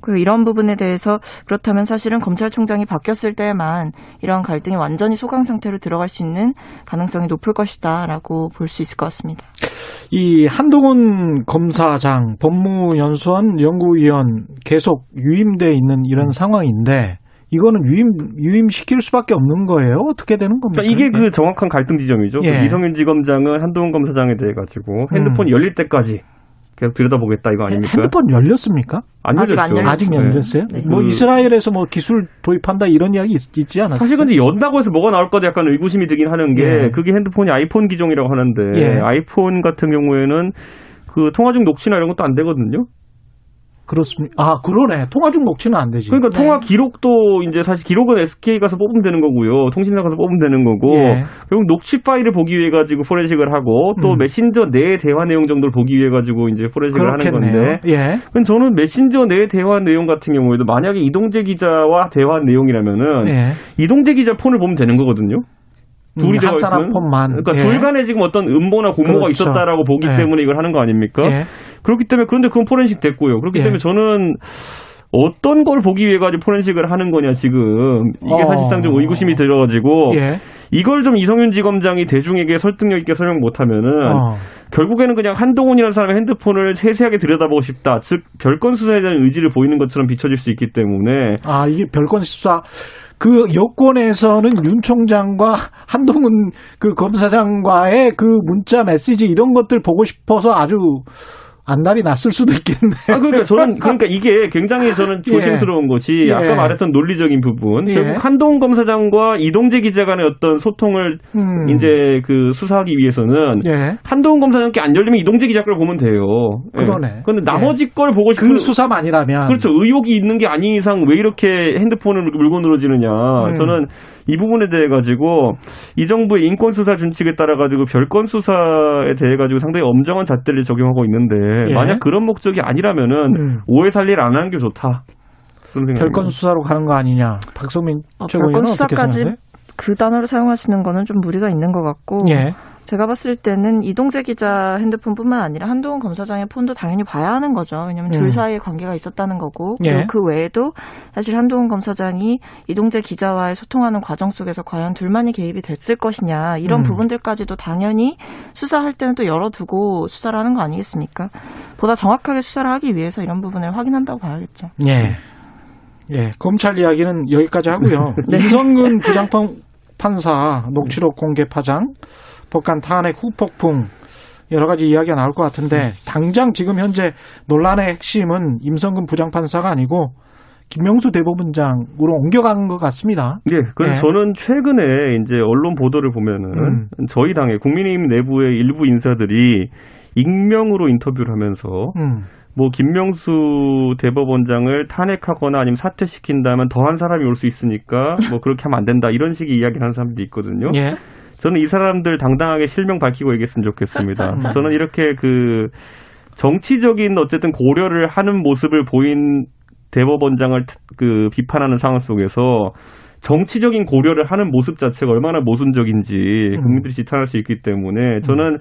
그리고 0.00 0.18
이런 0.18 0.44
부분에 0.44 0.76
대해서 0.76 1.18
그렇다면 1.46 1.84
사실은 1.84 2.18
검찰총장이 2.18 2.86
바뀌었을 2.86 3.34
때만 3.34 3.92
이런 4.22 4.42
갈등이 4.42 4.76
완전히 4.76 5.16
소강 5.16 5.44
상태로 5.44 5.78
들어갈 5.78 6.08
수 6.08 6.22
있는 6.22 6.52
가능성이 6.86 7.26
높을 7.26 7.52
것이다라고 7.52 8.48
볼 8.56 8.68
수 8.70 8.82
있을 8.82 8.96
것 8.96 9.06
같습니다. 9.06 9.44
이 10.12 10.46
한동훈 10.46 11.44
검사장 11.44 12.36
법무연수원 12.40 13.60
연구위원 13.60 14.46
계속 14.64 15.06
유임돼 15.16 15.70
있는 15.72 16.04
이런 16.04 16.30
상황인데 16.30 17.18
이거는 17.52 17.80
유임 17.84 18.12
유임시킬 18.38 19.00
수밖에 19.00 19.34
없는 19.34 19.66
거예요. 19.66 19.94
어떻게 20.08 20.36
되는 20.36 20.60
겁니까? 20.60 20.82
그러니까 20.82 20.92
이게 20.92 21.10
그 21.10 21.30
정확한 21.30 21.68
갈등 21.68 21.98
지점이죠. 21.98 22.40
예. 22.44 22.60
그 22.60 22.64
이성윤 22.64 22.94
지검장은 22.94 23.60
한동훈 23.60 23.90
검사장에 23.90 24.36
대해 24.36 24.52
가지고 24.54 25.06
핸드폰 25.12 25.50
열릴 25.50 25.74
때까지 25.74 26.20
계속 26.80 26.94
들여다보겠다 26.94 27.50
이거 27.52 27.64
아닙니까? 27.64 27.92
핸드폰 27.94 28.30
열렸습니까? 28.30 29.02
안 29.22 29.38
아직 29.38 29.58
안 29.58 29.68
열렸죠. 29.70 29.76
열렸어요. 29.76 29.92
아직 29.92 30.14
안 30.14 30.24
열렸어요? 30.30 30.62
네. 30.72 30.82
뭐 30.88 31.00
그- 31.00 31.06
이스라엘에서 31.08 31.70
뭐 31.70 31.84
기술 31.84 32.26
도입한다 32.42 32.86
이런 32.86 33.14
이야기 33.14 33.34
있, 33.34 33.68
지 33.68 33.80
않았어요? 33.82 33.98
사실 33.98 34.16
근데 34.16 34.36
연다고 34.36 34.78
해서 34.78 34.90
뭐가 34.90 35.10
나올 35.10 35.28
거다 35.28 35.46
약간 35.48 35.68
의구심이 35.68 36.06
들긴 36.06 36.28
하는 36.28 36.54
게 36.54 36.62
예. 36.62 36.90
그게 36.90 37.12
핸드폰이 37.12 37.50
아이폰 37.50 37.86
기종이라고 37.86 38.28
하는데 38.30 38.62
예. 38.80 38.98
아이폰 39.02 39.60
같은 39.60 39.90
경우에는 39.90 40.52
그 41.12 41.30
통화 41.34 41.52
중 41.52 41.64
녹취나 41.64 41.96
이런 41.96 42.08
것도 42.08 42.24
안 42.24 42.34
되거든요. 42.34 42.86
그렇습니다. 43.90 44.34
아 44.38 44.60
그러네. 44.64 45.06
통화 45.10 45.32
중 45.32 45.44
녹취는 45.44 45.76
안 45.76 45.90
되지. 45.90 46.10
그러니까 46.10 46.28
네. 46.30 46.38
통화 46.38 46.60
기록도 46.60 47.42
이제 47.48 47.62
사실 47.62 47.84
기록은 47.84 48.18
SK 48.20 48.60
가서 48.60 48.76
뽑으면 48.76 49.02
되는 49.02 49.20
거고요. 49.20 49.70
통신사 49.70 50.00
가서 50.02 50.14
뽑으면 50.14 50.38
되는 50.38 50.64
거고 50.64 50.94
예. 50.94 51.24
결국 51.48 51.66
녹취 51.66 52.00
파일을 52.00 52.30
보기 52.30 52.56
위해 52.56 52.70
가지고 52.70 53.02
포렌식을 53.02 53.52
하고 53.52 53.94
또 54.00 54.12
음. 54.12 54.18
메신저 54.18 54.66
내 54.70 54.96
대화 54.96 55.24
내용 55.24 55.48
정도를 55.48 55.72
보기 55.72 55.96
위해 55.96 56.08
가지고 56.08 56.48
이제 56.50 56.68
포렌식을 56.72 57.04
하는 57.04 57.18
그렇겠네요. 57.18 57.62
건데 57.62 57.80
예. 57.88 58.16
그럼 58.30 58.44
저는 58.44 58.74
메신저 58.76 59.26
내 59.26 59.46
대화 59.48 59.80
내용 59.80 60.06
같은 60.06 60.34
경우에도 60.34 60.64
만약에 60.64 61.00
이동재 61.00 61.42
기자와 61.42 62.10
대화 62.12 62.38
내용이라면은 62.46 63.28
예. 63.28 63.82
이동재 63.82 64.14
기자 64.14 64.34
폰을 64.34 64.58
보면 64.60 64.76
되는 64.76 64.96
거거든요. 64.96 65.40
둘이 66.18 66.38
음, 66.38 66.40
대화 66.40 66.50
한 66.50 66.56
사람 66.56 66.80
있으면. 66.86 66.90
폰만. 66.90 67.42
그러니까 67.42 67.52
예. 67.54 67.58
둘 67.58 67.80
간에 67.80 68.02
지금 68.02 68.22
어떤 68.22 68.46
음모나 68.48 68.92
공모가 68.92 69.26
그렇죠. 69.26 69.30
있었다라고 69.30 69.84
보기 69.84 70.08
예. 70.08 70.16
때문에 70.16 70.42
이걸 70.42 70.58
하는 70.58 70.72
거 70.72 70.80
아닙니까? 70.80 71.22
예. 71.24 71.44
그렇기 71.82 72.04
때문에 72.04 72.26
그런데 72.28 72.48
그건 72.48 72.64
포렌식 72.64 73.00
됐고요. 73.00 73.40
그렇기 73.40 73.58
예. 73.58 73.64
때문에 73.64 73.78
저는 73.78 74.36
어떤 75.12 75.64
걸 75.64 75.80
보기 75.80 76.06
위해 76.06 76.18
가지고 76.18 76.44
포렌식을 76.44 76.90
하는 76.90 77.10
거냐 77.10 77.32
지금 77.32 78.12
이게 78.22 78.42
어. 78.42 78.44
사실상 78.44 78.82
좀 78.82 78.98
의구심이 79.00 79.32
들어가지고 79.32 80.12
예. 80.14 80.36
이걸 80.72 81.02
좀 81.02 81.16
이성윤 81.16 81.50
지검장이 81.50 82.04
대중에게 82.04 82.58
설득력 82.58 82.98
있게 83.00 83.14
설명 83.14 83.40
못하면은 83.40 84.12
어. 84.12 84.34
결국에는 84.70 85.16
그냥 85.16 85.34
한동훈이라는 85.34 85.90
사람의 85.90 86.16
핸드폰을 86.16 86.76
세세하게 86.76 87.18
들여다보고 87.18 87.60
싶다. 87.60 87.98
즉 88.02 88.20
별건 88.40 88.74
수사에 88.74 89.00
대한 89.02 89.16
의지를 89.24 89.48
보이는 89.48 89.78
것처럼 89.78 90.06
비춰질 90.06 90.36
수 90.36 90.50
있기 90.50 90.72
때문에 90.72 91.34
아, 91.44 91.66
이게 91.66 91.86
별건 91.92 92.20
수사. 92.20 92.62
그 93.18 93.44
여권에서는 93.54 94.48
윤 94.64 94.80
총장과 94.80 95.54
한동훈 95.86 96.50
그 96.78 96.94
검사장과의 96.94 98.12
그 98.16 98.24
문자 98.46 98.82
메시지 98.82 99.26
이런 99.26 99.52
것들 99.52 99.80
보고 99.80 100.04
싶어서 100.04 100.54
아주 100.54 100.76
안달이 101.70 102.02
났을 102.02 102.32
수도 102.32 102.52
있겠네. 102.52 102.94
아, 103.08 103.18
그러니까 103.18 103.44
저는, 103.44 103.78
그러니까 103.78 104.06
이게 104.08 104.48
굉장히 104.50 104.94
저는 104.94 105.22
예. 105.26 105.30
조심스러운 105.30 105.86
것이 105.86 106.24
예. 106.26 106.32
아까 106.32 106.54
말했던 106.56 106.90
논리적인 106.92 107.40
부분. 107.40 107.88
예. 107.88 107.94
결국 107.94 108.24
한동훈 108.24 108.58
검사장과 108.58 109.36
이동재 109.38 109.80
기자 109.80 110.04
간의 110.04 110.26
어떤 110.26 110.58
소통을 110.58 111.18
음. 111.36 111.68
이제 111.68 112.20
그 112.24 112.52
수사하기 112.52 112.96
위해서는 112.96 113.60
예. 113.66 113.96
한동훈 114.04 114.40
검사장께 114.40 114.80
안 114.80 114.94
열리면 114.94 115.18
이동재 115.20 115.46
기자 115.46 115.62
걸 115.62 115.76
보면 115.76 115.96
돼요. 115.96 116.62
예. 116.74 116.84
그러네. 116.84 117.22
그런데 117.24 117.44
나머지 117.44 117.90
걸 117.90 118.12
보고 118.14 118.32
싶은 118.32 118.48
그 118.48 118.58
수사만이라면 118.58 119.46
그렇죠. 119.46 119.70
의혹이 119.70 120.14
있는 120.14 120.38
게 120.38 120.46
아닌 120.46 120.74
이상 120.74 121.04
왜 121.08 121.16
이렇게 121.16 121.48
핸드폰을 121.78 122.22
물고 122.34 122.60
늘어지느냐. 122.60 123.08
음. 123.48 123.54
저는 123.54 123.86
이 124.26 124.36
부분에 124.36 124.68
대해 124.68 124.88
가지고 124.88 125.54
이 125.96 126.06
정부의 126.06 126.44
인권 126.46 126.72
수사 126.72 126.94
준칙에 126.96 127.34
따라 127.34 127.56
가지고 127.56 127.84
별건 127.84 128.26
수사에 128.26 129.14
대해 129.18 129.36
가지고 129.36 129.58
상당히 129.58 129.86
엄정한 129.86 130.24
잣대를 130.24 130.62
적용하고 130.62 131.04
있는데 131.04 131.70
예. 131.70 131.74
만약 131.74 132.00
그런 132.00 132.24
목적이 132.24 132.60
아니라면은 132.60 133.36
음. 133.36 133.58
오해 133.66 133.90
살리를 133.90 134.20
안 134.22 134.34
하는 134.34 134.50
게 134.50 134.58
좋다. 134.58 135.02
별건 135.98 136.24
수사로 136.24 136.60
가는 136.60 136.84
거 136.84 136.94
아니냐. 136.94 137.38
박성민 137.54 138.00
어, 138.18 138.26
최고위원은 138.26 138.52
별건 138.52 138.60
어떻게 138.60 138.72
수사까지 138.94 139.18
생각하세요? 139.20 139.50
그 139.76 139.94
단어를 139.94 140.26
사용하시는 140.26 140.82
거는 140.82 141.04
좀 141.04 141.18
무리가 141.20 141.48
있는 141.48 141.72
것 141.72 141.82
같고 141.82 142.18
예. 142.28 142.52
제가 142.84 143.06
봤을 143.06 143.36
때는 143.36 143.82
이동재 143.82 144.22
기자 144.22 144.76
핸드폰뿐만 144.76 145.42
아니라 145.42 145.68
한동훈 145.68 146.00
검사장의 146.00 146.46
폰도 146.46 146.74
당연히 146.74 147.04
봐야 147.04 147.28
하는 147.28 147.54
거죠. 147.54 147.76
왜냐하면 147.86 148.12
음. 148.12 148.18
둘 148.18 148.30
사이에 148.30 148.58
관계가 148.58 148.94
있었다는 148.94 149.38
거고 149.38 149.76
그리고 149.80 150.00
예. 150.00 150.06
그 150.08 150.18
외에도 150.24 150.72
사실 151.14 151.36
한동훈 151.36 151.68
검사장이 151.68 152.40
이동재 152.66 153.00
기자와의 153.00 153.54
소통하는 153.54 154.00
과정 154.00 154.30
속에서 154.30 154.62
과연 154.62 154.94
둘만이 154.94 155.32
개입이 155.32 155.62
됐을 155.62 155.96
것이냐 155.96 156.58
이런 156.58 156.80
음. 156.80 156.82
부분들까지도 156.84 157.56
당연히 157.56 158.16
수사할 158.54 158.92
때는 158.92 159.14
또 159.14 159.24
열어두고 159.24 160.08
수사를 160.08 160.36
하는 160.38 160.54
거 160.54 160.62
아니겠습니까? 160.62 161.28
보다 161.76 161.94
정확하게 161.94 162.40
수사를 162.40 162.70
하기 162.72 162.96
위해서 162.96 163.22
이런 163.22 163.40
부분을 163.40 163.76
확인한다고 163.76 164.18
봐야겠죠. 164.18 164.68
예. 164.86 165.16
예. 166.12 166.32
검찰 166.38 166.78
이야기는 166.78 167.30
여기까지 167.30 167.70
하고요. 167.70 168.14
네. 168.28 168.38
이성근 168.38 168.98
부장판 168.98 169.48
판사 169.96 170.66
녹취록 170.72 171.14
공개 171.14 171.44
파장, 171.44 171.92
법관 172.50 172.80
탄핵 172.80 173.22
후폭풍 173.22 173.84
여러 174.52 174.66
가지 174.66 174.86
이야기가 174.86 175.14
나올 175.14 175.30
것 175.30 175.42
같은데 175.42 175.92
당장 176.06 176.52
지금 176.52 176.78
현재 176.78 177.12
논란의 177.48 177.86
핵심은 177.86 178.56
임성근 178.62 179.06
부장판사가 179.06 179.70
아니고 179.70 180.12
김명수 180.70 181.10
대법원장으로 181.10 182.14
옮겨간 182.14 182.68
것 182.68 182.76
같습니다. 182.76 183.38
예, 183.52 183.56
그래서 183.74 183.94
네. 183.94 184.00
저는 184.00 184.34
최근에 184.34 185.16
이제 185.20 185.34
언론 185.34 185.74
보도를 185.74 186.12
보면은 186.12 186.52
음. 186.58 186.88
저희 187.08 187.34
당의 187.34 187.58
국민의힘 187.58 188.06
내부의 188.06 188.56
일부 188.56 188.86
인사들이 188.86 189.68
익명으로 190.14 190.88
인터뷰를 190.88 191.32
하면서 191.32 191.68
음. 191.96 192.22
뭐 192.56 192.68
김명수 192.70 193.94
대법원장을 193.98 194.86
탄핵하거나 194.88 195.58
아니면 195.58 195.74
사퇴시킨다면 195.76 196.68
더한 196.68 196.96
사람이 196.96 197.24
올 197.24 197.34
수 197.34 197.46
있으니까 197.46 198.16
뭐 198.30 198.40
그렇게 198.40 198.62
하면 198.64 198.78
안 198.78 198.84
된다 198.84 199.08
이런 199.10 199.32
식의 199.32 199.56
이야기를 199.56 199.80
하는 199.80 199.92
사람들이 199.92 200.24
있거든요. 200.24 200.68
예. 200.74 200.94
저는 201.40 201.60
이 201.60 201.66
사람들 201.66 202.18
당당하게 202.18 202.66
실명 202.66 202.98
밝히고 202.98 203.32
얘기했으면 203.32 203.64
좋겠습니다. 203.64 204.30
저는 204.52 204.72
이렇게 204.72 205.14
그 205.14 205.68
정치적인 206.36 207.18
어쨌든 207.18 207.50
고려를 207.50 208.06
하는 208.08 208.42
모습을 208.42 208.84
보인 208.84 209.46
대법원장을 209.90 210.64
그 210.96 211.28
비판하는 211.32 211.76
상황 211.76 211.98
속에서 211.98 212.68
정치적인 213.20 213.84
고려를 213.84 214.24
하는 214.24 214.50
모습 214.50 214.78
자체가 214.78 215.10
얼마나 215.12 215.40
모순적인지 215.40 216.16
음. 216.56 216.62
국민들이 216.62 216.92
지탄할 216.92 217.26
수 217.26 217.38
있기 217.38 217.60
때문에 217.62 218.20
저는 218.20 218.58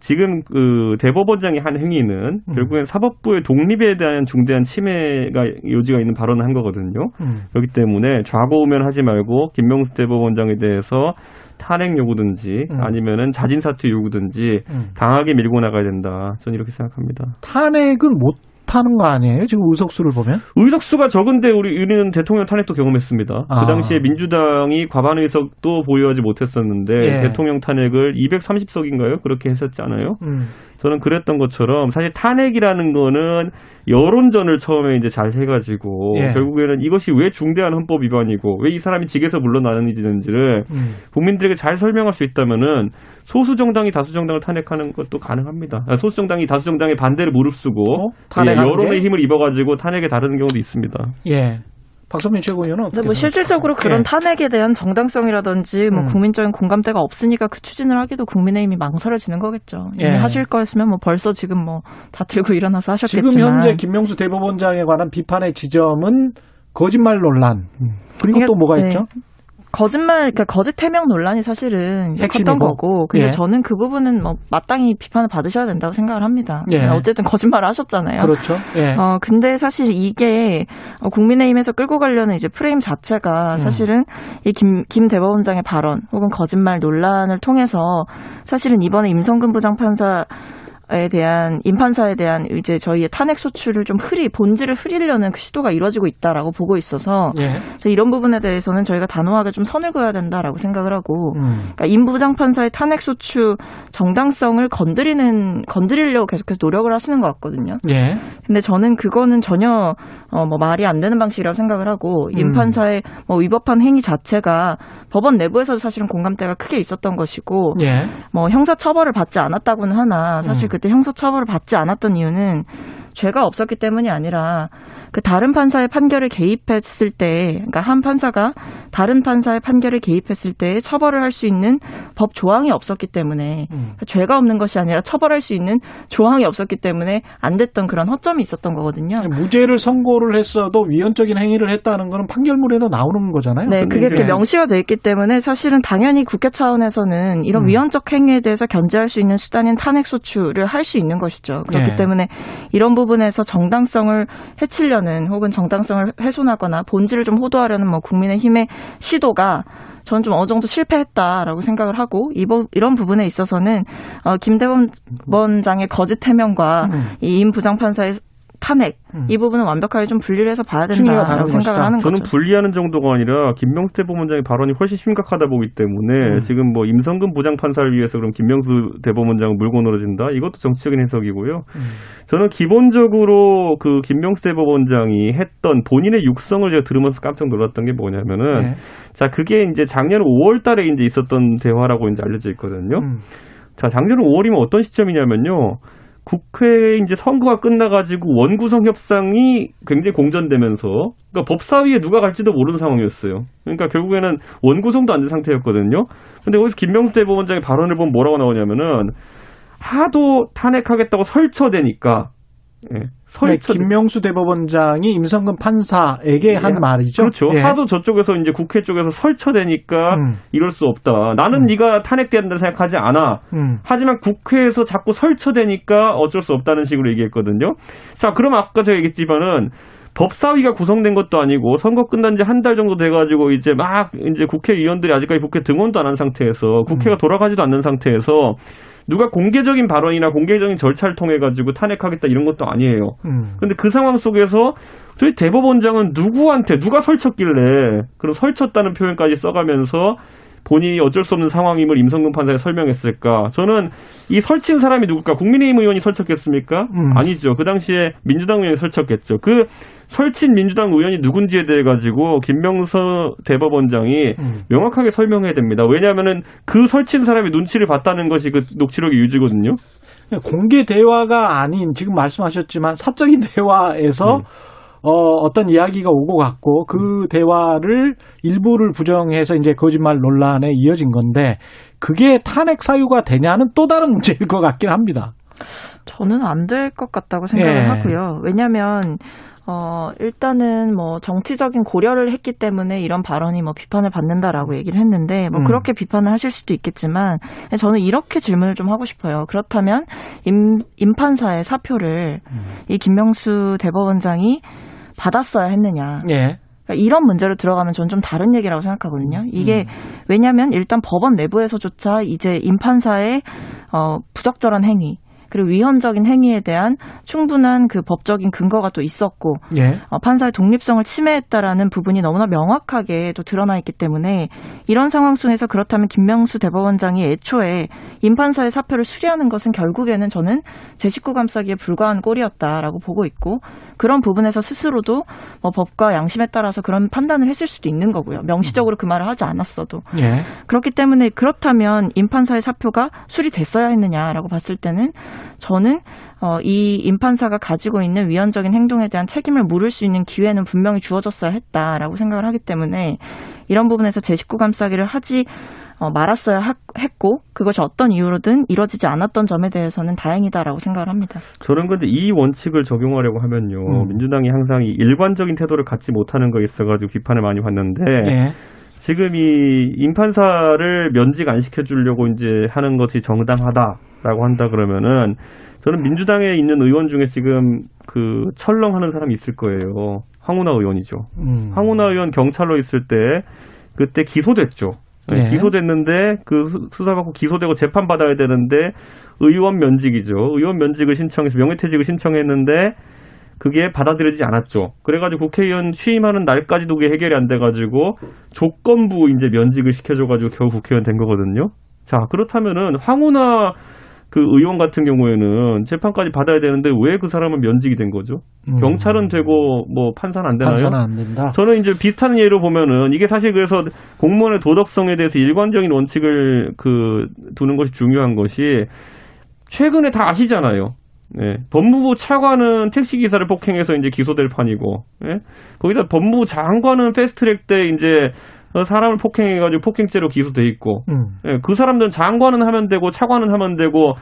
지금 0.00 0.42
그 0.42 0.96
대법원장이 1.00 1.60
한 1.60 1.78
행위는 1.78 2.40
음. 2.46 2.54
결국엔 2.54 2.84
사법부의 2.84 3.42
독립에 3.42 3.96
대한 3.96 4.24
중대한 4.26 4.64
침해가 4.64 5.46
요지가 5.64 6.00
있는 6.00 6.12
발언을 6.12 6.44
한 6.44 6.52
거거든요. 6.52 7.10
음. 7.20 7.46
그렇기 7.52 7.68
때문에 7.72 8.22
좌고우면 8.24 8.84
하지 8.84 9.02
말고 9.02 9.52
김명수 9.52 9.94
대법원장에 9.94 10.56
대해서 10.56 11.14
탄핵 11.58 11.96
요구든지 11.96 12.66
음. 12.70 12.80
아니면은 12.80 13.32
자진 13.32 13.60
사퇴 13.60 13.88
요구든지 13.90 14.62
음. 14.70 14.90
강하게 14.94 15.34
밀고 15.34 15.60
나가야 15.60 15.82
된다. 15.84 16.34
저는 16.40 16.54
이렇게 16.54 16.70
생각합니다. 16.70 17.36
탄핵은 17.40 18.18
못 18.18 18.36
하는 18.74 18.96
거 18.96 19.04
아니에요? 19.04 19.46
지금 19.46 19.64
의석수를 19.68 20.10
보면? 20.12 20.40
의석수가 20.56 21.08
적은데 21.08 21.50
우리 21.50 21.70
우리는 21.70 22.10
대통령 22.10 22.46
탄핵도 22.46 22.74
경험했습니다. 22.74 23.44
아. 23.48 23.60
그 23.60 23.66
당시에 23.66 24.00
민주당이 24.00 24.88
과반 24.88 25.18
의석도 25.18 25.82
보유하지 25.84 26.20
못했었는데 26.20 26.94
예. 26.94 27.28
대통령 27.28 27.60
탄핵을 27.60 28.14
230석인가요? 28.14 29.22
그렇게 29.22 29.50
했었잖아요. 29.50 30.16
음. 30.22 30.40
저는 30.78 30.98
그랬던 30.98 31.38
것처럼 31.38 31.90
사실 31.90 32.10
탄핵이라는 32.12 32.92
거는 32.92 33.50
여론전을 33.88 34.58
처음에 34.58 34.96
이제 34.96 35.08
잘 35.08 35.32
해가지고 35.32 36.14
예. 36.18 36.32
결국에는 36.32 36.80
이것이 36.80 37.12
왜 37.12 37.30
중대한 37.30 37.72
헌법 37.72 38.02
위반이고 38.02 38.58
왜 38.60 38.72
이 38.72 38.78
사람이 38.78 39.04
직에서 39.06 39.38
물러나는지를 39.38 40.64
음. 40.70 40.76
국민들에게 41.12 41.54
잘 41.56 41.76
설명할 41.76 42.14
수 42.14 42.24
있다면은 42.24 42.88
소수 43.24 43.56
정당이 43.56 43.90
다수 43.90 44.12
정당을 44.12 44.40
탄핵하는 44.40 44.92
것도 44.92 45.18
가능합니다. 45.18 45.84
아, 45.88 45.96
소수 45.96 46.16
정당이 46.16 46.46
다수 46.46 46.64
정당의 46.66 46.96
반대를 46.96 47.32
무릅쓰고 47.32 47.82
어? 47.82 48.06
예, 48.46 48.56
여론의 48.56 49.00
게? 49.00 49.04
힘을 49.06 49.22
입어가지고 49.24 49.76
탄핵에 49.76 50.08
다르는 50.08 50.36
경우도 50.38 50.58
있습니다. 50.58 51.04
예. 51.28 51.60
박선민 52.08 52.42
최고위원은 52.42 52.84
어떻게 52.84 52.96
근데 52.96 53.06
뭐 53.06 53.14
실질적으로 53.14 53.74
그런 53.74 54.00
예. 54.00 54.02
탄핵에 54.02 54.48
대한 54.50 54.74
정당성이라든지 54.74 55.88
뭐 55.90 56.02
음. 56.02 56.06
국민적인 56.08 56.52
공감대가 56.52 56.98
없으니까 57.00 57.46
그 57.46 57.62
추진을 57.62 57.98
하기도 58.00 58.26
국민의힘이 58.26 58.76
망설여지는 58.76 59.38
거겠죠. 59.38 59.92
이미 59.98 60.10
예. 60.10 60.16
하실 60.16 60.44
거였으면 60.44 60.90
뭐 60.90 60.98
벌써 61.00 61.32
지금 61.32 61.64
뭐 61.64 61.80
다 62.12 62.24
들고 62.24 62.52
일어나서 62.52 62.92
하셨겠지만 62.92 63.30
지금 63.30 63.46
현재 63.46 63.74
김명수 63.76 64.16
대법원장에 64.16 64.84
관한 64.84 65.08
비판의 65.08 65.54
지점은 65.54 66.32
거짓말 66.74 67.18
논란 67.20 67.68
그리고 68.20 68.38
그러니까, 68.38 68.46
또 68.46 68.54
뭐가 68.54 68.76
네. 68.76 68.88
있죠? 68.88 69.06
거짓말, 69.72 70.18
그러니까 70.32 70.44
거짓 70.44 70.80
해명 70.82 71.08
논란이 71.08 71.42
사실은. 71.42 72.14
컸던 72.16 72.58
거고. 72.58 73.06
근데 73.06 73.26
예. 73.26 73.30
저는 73.30 73.62
그 73.62 73.74
부분은 73.74 74.22
뭐 74.22 74.34
마땅히 74.50 74.94
비판을 74.98 75.28
받으셔야 75.28 75.66
된다고 75.66 75.92
생각을 75.92 76.22
합니다. 76.22 76.64
예. 76.70 76.86
어쨌든 76.86 77.24
거짓말을 77.24 77.66
하셨잖아요. 77.68 78.20
그렇죠. 78.20 78.54
예. 78.76 78.94
어, 78.98 79.18
근데 79.20 79.56
사실 79.56 79.90
이게 79.90 80.66
어, 81.02 81.08
국민의힘에서 81.08 81.72
끌고 81.72 81.98
가려는 81.98 82.34
이제 82.34 82.48
프레임 82.48 82.78
자체가 82.78 83.56
사실은 83.56 84.04
이 84.44 84.52
김, 84.52 84.84
김 84.88 85.08
대법원장의 85.08 85.62
발언 85.62 86.02
혹은 86.12 86.28
거짓말 86.28 86.78
논란을 86.78 87.38
통해서 87.40 88.04
사실은 88.44 88.82
이번에 88.82 89.08
임성근 89.08 89.52
부장판사 89.52 90.26
에 90.90 91.08
대한 91.08 91.60
임판사에 91.64 92.14
대한 92.16 92.46
이제 92.50 92.76
저희의 92.76 93.08
탄핵 93.10 93.38
소추를 93.38 93.84
좀 93.84 93.96
흐리 93.98 94.28
본질을 94.28 94.74
흐리려는 94.74 95.32
그 95.32 95.40
시도가 95.40 95.70
이루어지고 95.70 96.06
있다라고 96.06 96.50
보고 96.50 96.76
있어서 96.76 97.32
예. 97.38 97.90
이런 97.90 98.10
부분에 98.10 98.40
대해서는 98.40 98.84
저희가 98.84 99.06
단호하게 99.06 99.52
좀 99.52 99.64
선을 99.64 99.92
그어야 99.92 100.12
된다라고 100.12 100.58
생각을 100.58 100.92
하고 100.92 101.34
음. 101.36 101.72
그러니까 101.74 101.86
임 101.86 102.04
부장 102.04 102.34
판사의 102.34 102.70
탄핵 102.70 103.00
소추 103.00 103.56
정당성을 103.90 104.68
건드리는 104.68 105.62
건드리려고 105.62 106.26
계속해서 106.26 106.58
노력을 106.60 106.92
하시는 106.92 107.20
것 107.20 107.28
같거든요. 107.34 107.78
예. 107.88 108.16
근데 108.46 108.60
저는 108.60 108.96
그거는 108.96 109.40
전혀 109.40 109.94
어 110.30 110.52
뭐 110.52 110.58
말이 110.58 110.84
안 110.86 111.00
되는 111.00 111.18
방식이라고 111.18 111.54
생각을 111.54 111.88
하고 111.88 112.26
음. 112.26 112.38
임 112.38 112.50
판사의 112.50 113.02
뭐 113.26 113.38
위법한 113.38 113.80
행위 113.80 114.02
자체가 114.02 114.76
법원 115.10 115.36
내부에서도 115.36 115.78
사실은 115.78 116.08
공감대가 116.08 116.54
크게 116.54 116.78
있었던 116.78 117.16
것이고 117.16 117.74
예. 117.80 118.04
뭐 118.32 118.50
형사 118.50 118.74
처벌을 118.74 119.12
받지 119.12 119.38
않았다고는 119.38 119.96
하나 119.96 120.42
사실 120.42 120.66
음. 120.66 120.68
그때 120.72 120.88
형사 120.88 121.12
처벌을 121.12 121.44
받지 121.44 121.76
않았던 121.76 122.16
이유는 122.16 122.64
죄가 123.14 123.44
없었기 123.44 123.76
때문이 123.76 124.10
아니라 124.10 124.68
그 125.10 125.20
다른 125.20 125.52
판사의 125.52 125.88
판결에 125.88 126.28
개입했을 126.28 127.10
때, 127.10 127.52
그러니까 127.54 127.80
한 127.80 128.00
판사가 128.00 128.54
다른 128.90 129.22
판사의 129.22 129.60
판결에 129.60 129.98
개입했을 129.98 130.52
때 130.52 130.78
처벌을 130.80 131.20
할 131.20 131.32
수 131.32 131.46
있는 131.46 131.78
법 132.14 132.34
조항이 132.34 132.70
없었기 132.70 133.06
때문에 133.06 133.66
음. 133.72 133.76
그러니까 133.96 134.04
죄가 134.06 134.36
없는 134.36 134.58
것이 134.58 134.78
아니라 134.78 135.00
처벌할 135.00 135.40
수 135.40 135.54
있는 135.54 135.80
조항이 136.08 136.44
없었기 136.44 136.76
때문에 136.76 137.22
안 137.40 137.56
됐던 137.56 137.86
그런 137.86 138.06
허점이 138.08 138.42
있었던 138.42 138.74
거거든요. 138.74 139.22
무죄를 139.30 139.78
선고를 139.78 140.36
했어도 140.36 140.84
위헌적인 140.88 141.38
행위를 141.38 141.70
했다는 141.70 142.10
거는 142.10 142.26
판결문에도 142.26 142.88
나오는 142.88 143.32
거잖아요. 143.32 143.68
네, 143.68 143.86
그게 143.86 144.06
이렇게 144.06 144.24
예. 144.24 144.26
명시가 144.26 144.66
돼 144.66 144.78
있기 144.80 144.96
때문에 144.96 145.40
사실은 145.40 145.80
당연히 145.80 146.24
국회 146.24 146.50
차원에서는 146.50 147.46
이런 147.46 147.62
음. 147.62 147.68
위헌적 147.68 148.12
행위에 148.12 148.40
대해서 148.40 148.66
견제할 148.66 149.08
수 149.08 149.18
있는 149.20 149.38
수단인 149.38 149.74
탄핵 149.74 150.06
소추를 150.06 150.66
할 150.66 150.82
수 150.82 150.98
있는 150.98 151.18
것이죠. 151.20 151.62
그렇기 151.68 151.92
예. 151.92 151.94
때문에 151.94 152.26
이런 152.72 152.94
부분 152.96 153.01
에서 153.22 153.42
정당성을 153.42 154.26
해치려는 154.60 155.28
혹은 155.28 155.50
정당성을 155.50 156.12
훼손하거나 156.20 156.82
본질을 156.84 157.24
좀 157.24 157.38
호도하려는 157.38 157.88
뭐 157.88 158.00
국민의힘의 158.00 158.68
시도가 158.98 159.64
저는 160.04 160.22
좀 160.22 160.34
어느 160.34 160.46
정도 160.46 160.66
실패했다라고 160.66 161.60
생각을 161.60 161.98
하고 161.98 162.30
이번 162.34 162.66
이런 162.72 162.94
부분에 162.94 163.24
있어서는 163.26 163.84
어, 164.24 164.36
김대범 164.36 164.88
원장의 165.30 165.88
거짓 165.88 166.26
해명과 166.26 166.88
음. 166.92 167.04
이임 167.20 167.50
부장판사의 167.52 168.14
탄핵 168.62 168.98
음. 169.12 169.26
이 169.28 169.36
부분은 169.36 169.64
완벽하게 169.66 170.06
좀 170.06 170.20
분리를 170.20 170.48
해서 170.48 170.62
봐야 170.62 170.86
된다라고 170.86 171.48
생각을 171.48 171.48
것이다. 171.48 171.84
하는 171.84 171.98
저는 171.98 172.14
거죠. 172.20 172.30
분리하는 172.30 172.70
정도가 172.70 173.12
아니라 173.12 173.54
김명수 173.54 173.92
대법원장의 173.94 174.44
발언이 174.44 174.74
훨씬 174.78 174.96
심각하다 174.96 175.48
보기 175.48 175.74
때문에 175.74 176.36
음. 176.36 176.40
지금 176.40 176.72
뭐 176.72 176.86
임성근 176.86 177.34
부장판사를 177.34 177.92
위해서 177.92 178.18
그럼 178.18 178.30
김명수 178.30 179.02
대법원장을 179.02 179.56
물고 179.58 179.82
늘어진다 179.82 180.30
이것도 180.30 180.52
정치적인 180.60 181.00
해석이고요. 181.00 181.56
음. 181.56 181.80
저는 182.26 182.50
기본적으로 182.50 183.76
그 183.80 184.00
김명수 184.04 184.44
대법원장이 184.44 185.32
했던 185.32 185.82
본인의 185.82 186.22
육성을 186.24 186.70
제가 186.70 186.84
들으면서 186.84 187.20
깜짝 187.20 187.48
놀랐던 187.48 187.84
게 187.84 187.92
뭐냐면은 187.92 188.60
네. 188.60 188.74
자 189.12 189.28
그게 189.28 189.66
이제 189.68 189.84
작년 189.84 190.22
5월달에 190.22 190.92
이제 190.92 191.02
있었던 191.02 191.56
대화라고 191.56 192.08
이제 192.10 192.22
알려져 192.24 192.50
있거든요. 192.50 193.00
음. 193.00 193.18
자, 193.76 193.88
작년 193.88 194.18
5월이면 194.18 194.58
어떤 194.58 194.82
시점이냐면요. 194.82 195.78
국회 196.24 196.98
이제 197.02 197.14
선거가 197.14 197.60
끝나가지고 197.60 198.34
원구성 198.38 198.86
협상이 198.86 199.68
굉장히 199.86 200.12
공전되면서, 200.12 200.88
그러니까 200.88 201.48
법사위에 201.48 202.00
누가 202.00 202.20
갈지도 202.20 202.52
모르는 202.52 202.78
상황이었어요. 202.78 203.44
그러니까 203.64 203.88
결국에는 203.88 204.38
원구성도 204.62 205.12
안 205.12 205.20
된 205.20 205.28
상태였거든요. 205.28 206.06
근데 206.44 206.58
거기서 206.58 206.76
김명수 206.76 207.12
대법원장의 207.14 207.60
발언을 207.60 207.96
보면 207.96 208.12
뭐라고 208.12 208.38
나오냐면은, 208.38 209.10
하도 209.80 210.46
탄핵하겠다고 210.54 211.24
설쳐대니까, 211.24 212.28
예, 212.94 212.98
네, 212.98 213.04
설쳐 213.26 213.74
김명수 213.74 214.20
대법원장이 214.22 215.12
임성근 215.12 215.54
판사에게 215.60 216.56
한 216.56 216.74
예, 216.74 216.78
말이죠. 216.80 217.22
그렇죠. 217.22 217.50
예. 217.54 217.60
하도 217.60 217.84
저쪽에서 217.86 218.34
이제 218.34 218.50
국회 218.50 218.82
쪽에서 218.82 219.10
설쳐대니까 219.10 220.14
음. 220.16 220.34
이럴 220.50 220.70
수 220.72 220.86
없다. 220.86 221.34
나는 221.36 221.60
음. 221.62 221.66
네가 221.66 222.02
탄핵된다 222.02 222.56
생각하지 222.56 222.96
않아. 222.96 223.40
음. 223.54 223.78
하지만 223.84 224.18
국회에서 224.18 224.82
자꾸 224.84 225.12
설쳐대니까 225.12 226.14
어쩔 226.16 226.42
수 226.42 226.52
없다는 226.54 226.84
식으로 226.84 227.10
얘기했거든요. 227.12 227.74
자, 228.16 228.32
그럼 228.32 228.54
아까 228.54 228.82
제가 228.82 228.96
얘기했지만은 228.96 229.70
법사위가 230.14 230.72
구성된 230.72 231.14
것도 231.14 231.40
아니고 231.40 231.78
선거 231.78 232.04
끝난 232.04 232.36
지 232.36 232.42
한 232.42 232.60
달 232.60 232.76
정도 232.76 232.96
돼가지고 232.96 233.52
이제 233.52 233.72
막 233.72 234.10
이제 234.34 234.44
국회의원들이 234.44 235.10
아직까지 235.10 235.40
국회 235.40 235.60
등원도 235.60 236.00
안 236.00 236.06
한 236.06 236.16
상태에서 236.16 236.82
국회가 236.86 237.16
돌아가지도 237.16 237.62
않는 237.62 237.80
상태에서 237.80 238.54
누가 239.08 239.28
공개적인 239.28 239.86
발언이나 239.86 240.30
공개적인 240.30 240.76
절차를 240.76 241.14
통해 241.14 241.38
가지고 241.38 241.72
탄핵하겠다 241.72 242.28
이런 242.28 242.44
것도 242.44 242.66
아니에요. 242.66 243.16
음. 243.24 243.56
근데 243.58 243.74
그 243.76 243.90
상황 243.90 244.16
속에서 244.16 244.74
저희 245.16 245.34
대법원장은 245.34 246.12
누구한테 246.14 246.78
누가 246.78 247.00
설쳤길래 247.00 248.02
그런 248.18 248.32
설쳤다는 248.32 248.92
표현까지 248.92 249.36
써가면서 249.36 250.16
본인이 250.64 251.00
어쩔 251.00 251.24
수 251.24 251.34
없는 251.34 251.48
상황임을 251.48 251.98
임성근 251.98 252.32
판사에 252.32 252.56
설명했을까? 252.56 253.48
저는 253.52 253.90
이 254.30 254.40
설친 254.40 254.78
사람이 254.78 255.06
누굴까? 255.06 255.34
국민의힘 255.34 255.78
의원이 255.78 256.00
설쳤겠습니까? 256.00 256.88
음. 256.94 257.16
아니죠. 257.16 257.54
그 257.54 257.64
당시에 257.64 258.12
민주당 258.24 258.58
의원이 258.58 258.76
설쳤겠죠. 258.76 259.38
그 259.38 259.64
설친 260.06 260.54
민주당 260.54 260.90
의원이 260.92 261.18
누군지에 261.20 261.64
대해 261.66 261.82
가지고 261.82 262.40
김명서 262.40 263.34
대법원장이 263.44 264.34
음. 264.38 264.62
명확하게 264.68 265.10
설명해야 265.10 265.54
됩니다. 265.54 265.84
왜냐하면은 265.88 266.42
그 266.64 266.86
설친 266.86 267.24
사람이 267.24 267.50
눈치를 267.50 267.86
봤다는 267.86 268.28
것이 268.28 268.50
그 268.50 268.60
녹취록의 268.76 269.18
유지거든요. 269.18 269.76
공개 270.44 270.84
대화가 270.84 271.60
아닌 271.60 271.92
지금 271.94 272.14
말씀하셨지만 272.14 272.94
사적인 272.94 273.40
대화에서 273.54 274.38
음. 274.38 274.42
어, 275.02 275.10
어떤 275.10 275.68
이야기가 275.68 276.10
오고 276.10 276.36
갔고 276.36 276.86
그 276.86 277.26
대화를 277.28 278.14
일부를 278.42 278.92
부정해서 278.92 279.56
이제 279.56 279.74
거짓말 279.74 280.18
논란에 280.20 280.68
이어진 280.72 281.10
건데 281.10 281.58
그게 281.98 282.38
탄핵 282.38 282.82
사유가 282.82 283.22
되냐는 283.22 283.66
또 283.74 283.86
다른 283.86 284.10
문제일 284.12 284.38
것 284.46 284.60
같긴 284.60 284.90
합니다. 284.90 285.32
저는 286.04 286.44
안 286.44 286.66
될 286.66 286.90
것 286.90 287.12
같다고 287.12 287.46
생각을 287.46 287.82
예. 287.82 287.86
하고요. 287.86 288.40
왜냐하면 288.42 289.18
어 289.64 290.10
일단은 290.18 290.92
뭐 290.96 291.20
정치적인 291.20 291.84
고려를 291.84 292.32
했기 292.32 292.52
때문에 292.52 293.00
이런 293.00 293.22
발언이 293.22 293.62
뭐 293.62 293.72
비판을 293.72 294.10
받는다라고 294.10 294.74
얘기를 294.74 294.98
했는데 294.98 295.48
뭐 295.50 295.60
음. 295.60 295.64
그렇게 295.64 295.92
비판을 295.92 296.32
하실 296.32 296.50
수도 296.50 296.74
있겠지만 296.74 297.38
저는 297.78 298.00
이렇게 298.00 298.40
질문을 298.40 298.74
좀 298.74 298.88
하고 298.88 299.04
싶어요. 299.04 299.44
그렇다면 299.48 300.04
임 300.44 300.78
임판사의 300.96 301.62
사표를 301.62 302.40
음. 302.50 302.62
이 302.88 302.98
김명수 302.98 303.76
대법원장이 303.78 304.62
받았어야 305.16 305.66
했느냐? 305.66 306.20
예. 306.30 306.58
그러니까 306.84 307.04
이런 307.04 307.24
문제로 307.24 307.54
들어가면 307.54 307.92
저는 307.92 308.08
좀 308.08 308.20
다른 308.20 308.54
얘기라고 308.54 308.80
생각하거든요. 308.80 309.44
이게 309.52 309.86
왜냐하면 310.28 310.72
일단 310.72 311.00
법원 311.00 311.34
내부에서조차 311.34 312.20
이제 312.22 312.56
임판사의 312.62 313.42
어, 313.92 314.18
부적절한 314.34 314.84
행위 314.84 315.18
그리고 315.52 315.68
위헌적인 315.68 316.24
행위에 316.24 316.60
대한 316.60 316.96
충분한 317.24 317.86
그 317.86 318.00
법적인 318.00 318.50
근거가 318.50 318.88
또 318.88 319.02
있었고 319.02 319.56
예. 319.76 319.98
어, 320.08 320.18
판사의 320.18 320.50
독립성을 320.52 321.04
침해했다라는 321.04 321.90
부분이 321.90 322.22
너무나 322.22 322.46
명확하게 322.46 323.34
또 323.36 323.42
드러나 323.42 323.76
있기 323.76 323.92
때문에 323.92 324.48
이런 324.86 325.10
상황 325.10 325.34
속에서 325.34 325.66
그렇다면 325.66 326.08
김명수 326.08 326.58
대법원장이 326.58 327.22
애초에 327.24 327.88
임판사의 328.22 328.70
사표를 328.70 329.04
수리하는 329.04 329.50
것은 329.50 329.72
결국에는 329.72 330.26
저는 330.30 330.62
제 330.96 331.10
식구 331.10 331.34
감싸기에 331.34 331.74
불과한 331.74 332.22
꼴이었다라고 332.22 332.98
보고 332.98 333.26
있고 333.26 333.58
그런 333.98 334.22
부분에서 334.22 334.62
스스로도 334.62 335.24
뭐 335.60 335.70
법과 335.70 336.14
양심에 336.14 336.46
따라서 336.50 336.80
그런 336.80 337.10
판단을 337.10 337.48
했을 337.48 337.66
수도 337.66 337.90
있는 337.90 338.10
거고요. 338.10 338.40
명시적으로 338.44 338.96
그 338.96 339.04
말을 339.04 339.26
하지 339.26 339.44
않았어도 339.44 340.00
예. 340.16 340.40
그렇기 340.66 340.92
때문에 340.92 341.28
그렇다면 341.28 342.08
임판사의 342.14 342.62
사표가 342.62 343.10
수리됐어야 343.28 343.88
했느냐라고 343.88 344.48
봤을 344.48 344.78
때는 344.78 345.12
저는 345.58 346.00
어, 346.40 346.60
이 346.62 346.96
임판사가 346.96 347.58
가지고 347.58 348.02
있는 348.02 348.28
위헌적인 348.28 348.74
행동에 348.74 349.08
대한 349.08 349.26
책임을 349.26 349.64
물을 349.64 349.90
수 349.90 350.04
있는 350.04 350.24
기회는 350.24 350.64
분명히 350.64 351.00
주어졌어야 351.00 351.50
했다라고 351.52 352.16
생각을 352.16 352.44
하기 352.46 352.58
때문에 352.58 353.18
이런 353.68 353.88
부분에서 353.88 354.20
제 354.20 354.34
식구 354.34 354.56
감싸기를 354.58 355.04
하지 355.04 355.44
어, 356.02 356.10
말았어야 356.10 356.58
하, 356.58 356.74
했고 356.98 357.42
그것이 357.52 357.80
어떤 357.80 358.10
이유로든 358.10 358.64
이뤄지지 358.68 359.06
않았던 359.06 359.46
점에 359.46 359.70
대해서는 359.70 360.16
다행이다라고 360.16 360.80
생각을 360.80 361.08
합니다. 361.08 361.38
저는 361.60 361.86
근데 361.86 362.08
이 362.08 362.32
원칙을 362.32 362.82
적용하려고 362.82 363.38
하면요. 363.38 363.78
음. 363.78 364.08
민주당이 364.08 364.48
항상 364.48 364.82
이 364.82 364.88
일관적인 364.88 365.54
태도를 365.54 365.84
갖지 365.84 366.10
못하는 366.10 366.50
거에 366.50 366.64
있어가지고 366.64 367.12
비판을 367.12 367.40
많이 367.40 367.60
받는데 367.60 368.02
예. 368.26 368.48
지금 368.98 369.36
이 369.36 369.94
임판사를 369.96 371.10
면직 371.12 371.48
안 371.48 371.60
시켜주려고 371.60 372.26
이제 372.28 372.46
하는 372.70 372.96
것이 372.96 373.20
정당하다 373.20 373.98
라고 374.22 374.44
한다 374.44 374.68
그러면은 374.68 375.34
저는 375.80 376.02
민주당에 376.02 376.54
있는 376.54 376.80
의원 376.82 377.08
중에 377.08 377.26
지금 377.26 377.82
그 378.06 378.50
철렁하는 378.56 379.10
사람이 379.12 379.32
있을 379.34 379.56
거예요. 379.56 380.18
황운하 380.40 380.72
의원이죠. 380.72 381.16
음. 381.38 381.70
황운하 381.74 382.06
의원 382.10 382.30
경찰로 382.30 382.76
있을 382.78 383.06
때 383.08 383.16
그때 383.96 384.22
기소됐죠. 384.24 384.92
네, 385.32 385.44
네. 385.44 385.50
기소됐는데 385.50 386.36
그 386.44 386.64
수- 386.66 386.88
수사받고 386.92 387.32
기소되고 387.32 387.74
재판 387.74 388.06
받아야 388.06 388.34
되는데 388.36 388.76
의원 389.40 389.78
면직이죠. 389.78 390.34
의원 390.36 390.78
면직을 390.78 391.14
신청해서 391.14 391.58
명예퇴직을 391.58 392.04
신청했는데 392.04 392.94
그게 393.58 393.92
받아들여지지 393.92 394.42
않았죠. 394.42 394.92
그래가지고 395.04 395.46
국회의원 395.46 395.92
취임하는 395.92 396.44
날까지도 396.44 396.96
그게 396.96 397.12
해결이 397.12 397.34
안 397.34 397.46
돼가지고 397.46 398.16
조건부 398.50 399.28
이제 399.30 399.48
면직을 399.52 399.92
시켜줘가지고 399.92 400.50
겨우 400.50 400.68
국회의원 400.68 401.04
된 401.04 401.16
거거든요. 401.16 401.68
자 402.04 402.18
그렇다면은 402.30 402.96
황운하 402.98 403.72
그 404.32 404.40
의원 404.40 404.78
같은 404.78 405.04
경우에는 405.04 405.84
재판까지 405.84 406.30
받아야 406.32 406.58
되는데 406.58 406.88
왜 406.90 407.18
그 407.18 407.28
사람은 407.28 407.60
면직이 407.60 407.94
된 407.96 408.10
거죠? 408.10 408.40
음. 408.66 408.80
경찰은 408.80 409.28
되고 409.28 409.84
뭐 409.92 410.12
판사는 410.16 410.48
안 410.48 410.56
되나요? 410.56 410.72
판사는 410.72 410.98
안 410.98 411.14
된다. 411.14 411.52
저는 411.52 411.76
이제 411.76 411.90
비슷한 411.92 412.38
예로 412.38 412.60
보면은 412.60 413.12
이게 413.12 413.26
사실 413.26 413.52
그래서 413.52 413.84
공무원의 414.18 414.60
도덕성에 414.60 415.16
대해서 415.16 415.38
일관적인 415.38 415.92
원칙을 415.92 416.72
그 416.78 417.26
두는 417.54 417.76
것이 417.76 417.92
중요한 417.92 418.34
것이 418.34 418.86
최근에 419.68 420.10
다 420.10 420.28
아시잖아요. 420.30 420.94
네. 421.34 421.58
법무부 421.70 422.14
차관은 422.16 422.90
택시 422.90 423.18
기사를 423.18 423.46
폭행해서 423.46 423.94
이제 423.94 424.08
기소될 424.12 424.48
판이고, 424.48 425.04
예? 425.26 425.38
거기다 425.78 426.04
법무부 426.10 426.44
장관은 426.46 427.12
패스트트랙 427.12 427.66
때 427.66 427.84
이제 427.88 428.06
어, 428.08 428.61
사람을 428.84 429.16
폭행해가지고 429.16 429.80
폭행죄로 429.80 430.28
기소돼 430.28 430.66
있고, 430.68 431.04
음. 431.10 431.26
예, 431.46 431.58
그 431.62 431.74
사람들은 431.74 432.10
장관은 432.10 432.62
하면 432.66 432.88
되고 432.88 433.10
차관은 433.10 433.52
하면 433.52 433.76
되고 433.76 434.14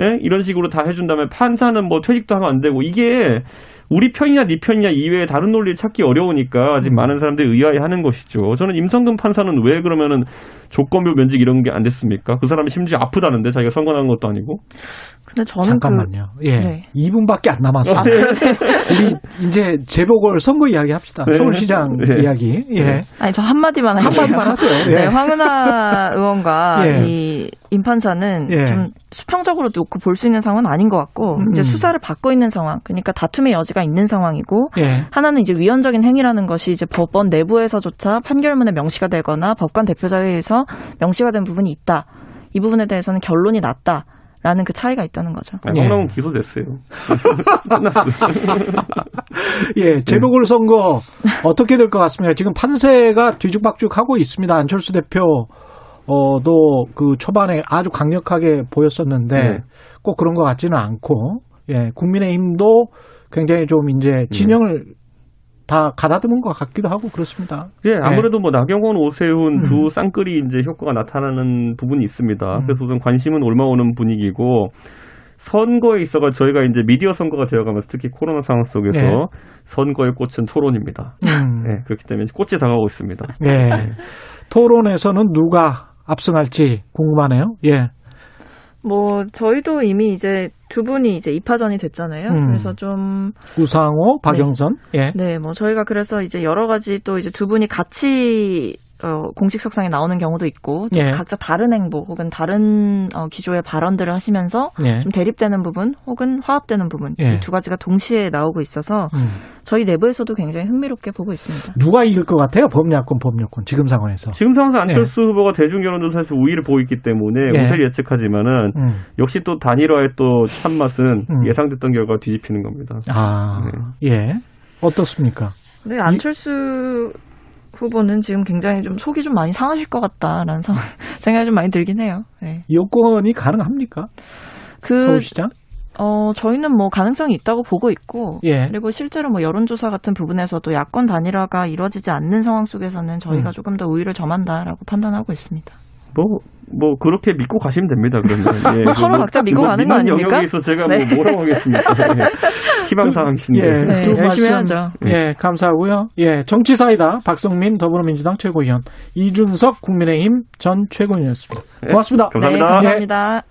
예? 0.00 0.18
이런 0.20 0.40
식으로 0.42 0.68
다 0.68 0.82
해준다면 0.86 1.28
판사는 1.28 1.82
뭐 1.86 2.00
퇴직도 2.00 2.34
하면 2.34 2.48
안 2.48 2.60
되고 2.60 2.82
이게 2.82 3.42
우리 3.90 4.10
편이냐 4.12 4.44
네 4.46 4.56
편이냐 4.60 4.90
이외에 4.90 5.26
다른 5.26 5.52
논리를 5.52 5.74
찾기 5.74 6.02
어려우니까 6.02 6.80
지금 6.82 6.96
많은 6.96 7.18
사람들이 7.18 7.48
의아해하는 7.48 8.02
것이죠. 8.02 8.56
저는 8.56 8.74
임성근 8.74 9.16
판사는 9.16 9.52
왜 9.62 9.82
그러면은 9.82 10.24
조건부 10.70 11.12
면직 11.14 11.40
이런 11.40 11.62
게 11.62 11.70
안 11.70 11.82
됐습니까? 11.84 12.38
그 12.38 12.46
사람이 12.46 12.70
심지어 12.70 12.98
아프다는데 12.98 13.52
자기가 13.52 13.70
선고난 13.70 14.08
것도 14.08 14.26
아니고. 14.26 14.58
근데 15.24 15.44
저는 15.44 15.68
잠깐만요. 15.68 16.24
그, 16.38 16.44
예. 16.44 16.58
네. 16.60 16.86
2분밖에 16.94 17.48
안 17.50 17.58
남았어요. 17.60 18.02
우리 18.90 19.46
이제 19.46 19.78
재보궐 19.86 20.38
선거 20.38 20.68
이야기 20.68 20.92
합시다. 20.92 21.24
네. 21.24 21.36
서울시장 21.36 21.96
네. 21.96 22.22
이야기. 22.22 22.64
예. 22.74 23.04
아니 23.18 23.32
저 23.32 23.40
한마디만 23.42 23.96
할게요. 23.96 24.20
한마디만 24.22 24.48
하세요. 24.48 24.70
예. 24.90 24.94
네, 24.94 25.06
황은하 25.06 26.10
의원과 26.16 26.82
예. 26.86 27.02
이 27.06 27.50
임판사는 27.70 28.48
예. 28.50 28.66
좀 28.66 28.90
수평적으로 29.10 29.70
놓고 29.74 29.98
볼 29.98 30.14
수 30.14 30.26
있는 30.28 30.40
상황은 30.40 30.66
아닌 30.70 30.88
것 30.88 30.96
같고 30.98 31.38
음. 31.38 31.50
이제 31.50 31.62
수사를 31.62 31.98
받고 31.98 32.30
있는 32.30 32.48
상황, 32.50 32.78
그러니까 32.84 33.10
다툼의 33.12 33.52
여지가 33.52 33.82
있는 33.82 34.06
상황이고 34.06 34.68
예. 34.78 35.06
하나는 35.10 35.40
이제 35.40 35.52
위헌적인 35.58 36.04
행위라는 36.04 36.46
것이 36.46 36.70
이제 36.70 36.86
법원 36.86 37.28
내부에서조차 37.30 38.20
판결문에 38.20 38.70
명시가 38.72 39.08
되거나 39.08 39.54
법관 39.54 39.86
대표자회에서 39.86 40.66
명시가 41.00 41.30
된 41.32 41.42
부분이 41.44 41.70
있다. 41.70 42.06
이 42.52 42.60
부분에 42.60 42.86
대해서는 42.86 43.18
결론이 43.20 43.58
났다. 43.60 44.04
라는 44.44 44.64
그 44.64 44.72
차이가 44.74 45.02
있다는 45.04 45.32
거죠. 45.32 45.56
아, 45.62 45.72
예. 45.74 45.80
황당은 45.80 46.08
기소됐어요. 46.08 46.64
예, 49.78 50.00
재보궐 50.00 50.44
선거 50.44 51.00
어떻게 51.42 51.78
될 51.78 51.88
것 51.88 51.98
같습니까? 51.98 52.34
지금 52.34 52.52
판세가 52.52 53.38
뒤죽박죽 53.38 53.96
하고 53.96 54.18
있습니다. 54.18 54.54
안철수 54.54 54.92
대표 54.92 55.46
어도 56.06 56.84
그 56.94 57.14
초반에 57.18 57.62
아주 57.70 57.88
강력하게 57.88 58.64
보였었는데 58.70 59.42
네. 59.48 59.58
꼭 60.02 60.18
그런 60.18 60.34
것 60.34 60.42
같지는 60.42 60.76
않고 60.76 61.38
예, 61.70 61.90
국민의힘도 61.94 62.88
굉장히 63.32 63.66
좀 63.66 63.88
이제 63.90 64.26
진영을 64.30 64.84
다 65.66 65.92
가다듬은 65.96 66.40
것 66.40 66.50
같기도 66.52 66.88
하고 66.88 67.08
그렇습니다. 67.08 67.68
예, 67.86 67.94
아무래도 68.02 68.38
뭐 68.38 68.50
나경원, 68.50 68.96
오세훈 68.96 69.60
음. 69.60 69.64
두 69.64 69.88
쌍끌이 69.88 70.42
이제 70.46 70.60
효과가 70.66 70.92
나타나는 70.92 71.76
부분이 71.76 72.04
있습니다. 72.04 72.46
음. 72.46 72.60
그래서 72.66 72.84
우선 72.84 72.98
관심은 72.98 73.42
올라오는 73.42 73.94
분위기고 73.94 74.68
선거에 75.38 76.00
있어가 76.02 76.30
저희가 76.30 76.62
이제 76.62 76.82
미디어 76.86 77.12
선거가 77.12 77.46
되어가면서 77.46 77.88
특히 77.90 78.08
코로나 78.08 78.40
상황 78.40 78.64
속에서 78.64 79.00
네. 79.00 79.26
선거의 79.64 80.12
꽃은 80.14 80.46
토론입니다. 80.48 81.16
음. 81.24 81.62
네, 81.64 81.82
그렇기 81.84 82.04
때문에 82.04 82.26
꽃이 82.32 82.58
다가오고 82.58 82.86
있습니다. 82.86 83.26
예. 83.46 83.92
토론에서는 84.50 85.32
누가 85.32 85.92
압승할지 86.06 86.82
궁금하네요. 86.92 87.56
예. 87.66 87.90
뭐 88.84 89.24
저희도 89.32 89.82
이미 89.82 90.12
이제 90.12 90.50
두 90.68 90.82
분이 90.82 91.16
이제 91.16 91.32
입하전이 91.32 91.78
됐잖아요. 91.78 92.28
음. 92.28 92.46
그래서 92.46 92.74
좀 92.74 93.32
우상호, 93.58 94.20
박영선. 94.22 94.76
예. 94.94 95.12
네, 95.14 95.38
뭐 95.38 95.52
저희가 95.52 95.84
그래서 95.84 96.20
이제 96.20 96.42
여러 96.42 96.66
가지 96.66 97.02
또 97.02 97.16
이제 97.16 97.30
두 97.30 97.46
분이 97.46 97.66
같이 97.66 98.76
어, 99.02 99.30
공식 99.34 99.60
석상에 99.60 99.88
나오는 99.88 100.16
경우도 100.18 100.46
있고 100.46 100.88
또 100.92 100.98
예. 100.98 101.10
각자 101.10 101.36
다른 101.36 101.72
행보 101.72 102.04
혹은 102.08 102.30
다른 102.30 103.08
어, 103.14 103.26
기조의 103.28 103.62
발언들을 103.62 104.12
하시면서 104.12 104.70
예. 104.84 105.00
좀 105.00 105.10
대립되는 105.10 105.62
부분 105.62 105.94
혹은 106.06 106.40
화합되는 106.42 106.88
부분 106.88 107.14
예. 107.18 107.34
이두 107.34 107.50
가지가 107.50 107.76
동시에 107.76 108.30
나오고 108.30 108.60
있어서 108.60 109.08
음. 109.14 109.28
저희 109.64 109.84
내부에서도 109.84 110.32
굉장히 110.34 110.66
흥미롭게 110.66 111.10
보고 111.10 111.32
있습니다. 111.32 111.78
누가 111.78 112.04
이길 112.04 112.24
것 112.24 112.36
같아요? 112.36 112.68
범야권, 112.68 113.18
법야권. 113.18 113.64
지금 113.64 113.86
상황에서. 113.86 114.30
지금 114.32 114.54
상황에서 114.54 114.78
안철수 114.80 115.22
후보가 115.22 115.52
대중 115.52 115.84
여론조사에서 115.84 116.34
우위를 116.36 116.62
보고 116.62 116.80
있기 116.80 117.02
때문에 117.02 117.40
예. 117.54 117.64
우세를 117.64 117.84
예측하지만은 117.86 118.72
음. 118.76 118.88
역시 119.18 119.40
또 119.40 119.58
단일화의 119.58 120.10
또 120.16 120.44
참맛은 120.46 121.04
음. 121.28 121.46
예상됐던 121.46 121.92
결과가 121.92 122.20
뒤집히는 122.20 122.62
겁니다. 122.62 122.98
아, 123.10 123.64
예. 124.04 124.34
어떻습니까? 124.80 125.50
근데 125.82 125.98
안철수 126.00 127.12
후보는 127.76 128.20
지금 128.20 128.42
굉장히 128.44 128.82
좀 128.82 128.96
속이 128.98 129.22
좀 129.22 129.34
많이 129.34 129.52
상하실 129.52 129.86
것 129.86 130.00
같다라는 130.00 130.62
상- 130.62 130.76
생각이 131.18 131.46
좀 131.46 131.54
많이 131.54 131.70
들긴 131.70 132.00
해요. 132.00 132.22
네. 132.40 132.64
여권이 132.72 133.32
가능합니까? 133.32 134.06
그 134.80 134.98
서울시장? 135.06 135.48
어, 135.98 136.32
저희는 136.34 136.76
뭐 136.76 136.88
가능성이 136.88 137.34
있다고 137.34 137.62
보고 137.62 137.90
있고, 137.90 138.40
예. 138.42 138.66
그리고 138.66 138.90
실제로 138.90 139.30
뭐 139.30 139.42
여론조사 139.42 139.90
같은 139.90 140.12
부분에서도 140.12 140.72
야권 140.72 141.06
단일화가 141.06 141.66
이루어지지 141.68 142.10
않는 142.10 142.42
상황 142.42 142.64
속에서는 142.64 143.20
저희가 143.20 143.50
음. 143.50 143.52
조금 143.52 143.76
더 143.76 143.86
우위를 143.86 144.12
점한다라고 144.12 144.80
판단하고 144.86 145.32
있습니다. 145.32 145.72
뭐, 146.16 146.38
뭐, 146.72 146.96
그렇게 146.96 147.32
믿고 147.32 147.58
가시면 147.58 147.88
됩니다, 147.88 148.20
그러면. 148.22 148.80
예, 148.80 148.90
서로 148.92 149.18
각자 149.18 149.42
믿고 149.42 149.62
가는 149.62 149.86
거 149.86 149.94
아닙니까? 149.94 150.28
영역에 150.28 150.44
있어 150.44 150.58
제가 150.58 150.86
네. 150.86 151.04
뭐 151.06 151.16
뭐라고 151.16 151.40
하겠습니까? 151.42 151.82
예. 152.18 152.88
희망사항이신데. 152.88 153.60
예, 153.60 153.70
네, 153.84 154.02
두 154.02 154.10
열심히 154.16 154.50
말씀, 154.50 154.76
하죠. 154.76 154.88
예, 155.06 155.34
감사하고요. 155.38 156.08
예, 156.18 156.42
정치사이다 156.44 157.20
박성민 157.24 157.78
더불어민주당 157.78 158.36
최고위원, 158.38 158.82
이준석 159.14 159.80
국민의힘 159.80 160.42
전 160.58 160.84
최고위원이었습니다. 160.90 161.88
고맙습니다. 161.88 162.28
감사합니다. 162.30 162.66
네, 162.66 162.72
감사합니다. 162.72 163.42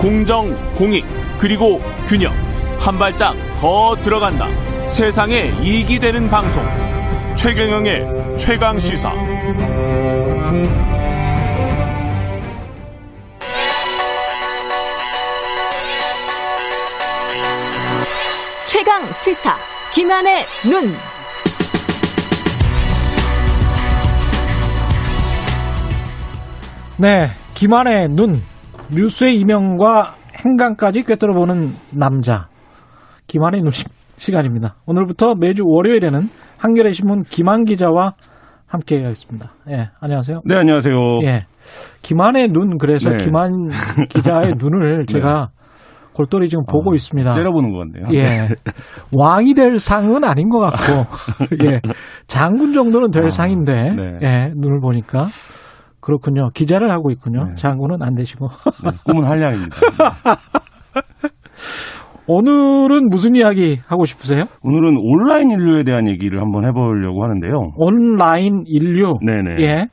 공정, 0.00 0.54
공익, 0.76 1.04
그리고 1.38 1.78
균형. 2.06 2.32
한 2.78 2.98
발짝 2.98 3.34
더 3.56 3.94
들어간다. 3.96 4.46
세상에 4.86 5.50
이익이 5.62 5.98
되는 5.98 6.28
방송. 6.28 6.62
최경영의 7.36 8.38
최강 8.38 8.78
시사. 8.78 9.10
최강 18.66 19.12
시사 19.12 19.56
김한의 19.94 20.44
눈. 20.68 20.94
네, 26.98 27.28
김한의 27.54 28.08
눈, 28.08 28.36
뉴스의 28.90 29.36
이명과 29.40 30.14
행간까지 30.44 31.02
꿰뚫어 31.02 31.34
보는 31.34 31.72
남자. 31.92 32.48
김한의 33.26 33.60
눈 33.62 33.70
시- 33.70 33.84
시간입니다. 34.16 34.76
오늘부터 34.86 35.34
매주 35.34 35.62
월요일에는 35.66 36.28
한겨레 36.66 36.90
신문 36.90 37.20
김한 37.20 37.64
기자와 37.64 38.14
함께 38.66 38.96
하겠습니다. 39.00 39.50
예, 39.70 39.88
안녕하세요. 40.00 40.40
네, 40.44 40.56
안녕하세요. 40.56 40.96
예. 41.24 41.44
김한의 42.02 42.48
눈 42.48 42.76
그래서 42.78 43.10
네. 43.10 43.18
김한 43.18 43.68
기자의 44.08 44.54
눈을 44.58 45.06
제가 45.06 45.50
골똘히 46.12 46.48
지금 46.48 46.64
보고 46.66 46.92
있습니다. 46.94 47.30
째려보는 47.30 47.72
건데요. 47.72 48.06
예. 48.14 48.48
왕이 49.16 49.54
될 49.54 49.78
상은 49.78 50.24
아닌 50.24 50.48
것 50.48 50.58
같고, 50.58 51.04
예. 51.66 51.80
장군 52.26 52.72
정도는 52.72 53.12
될 53.12 53.30
상인데, 53.30 53.72
네. 53.72 54.18
예. 54.22 54.50
눈을 54.56 54.80
보니까. 54.80 55.26
그렇군요. 56.00 56.50
기자를 56.50 56.90
하고 56.90 57.10
있군요. 57.10 57.54
장군은 57.56 58.02
안 58.02 58.14
되시고. 58.14 58.48
네, 58.84 58.90
꿈은 59.04 59.24
한량입니다. 59.24 59.76
오늘은 62.28 63.08
무슨 63.08 63.36
이야기 63.36 63.78
하고 63.86 64.04
싶으세요? 64.04 64.44
오늘은 64.62 64.96
온라인 64.98 65.50
인류에 65.50 65.84
대한 65.84 66.08
얘기를 66.08 66.40
한번 66.40 66.64
해보려고 66.66 67.22
하는데요. 67.22 67.52
온라인 67.76 68.64
인류. 68.66 69.14
네네. 69.24 69.62
예. 69.62 69.86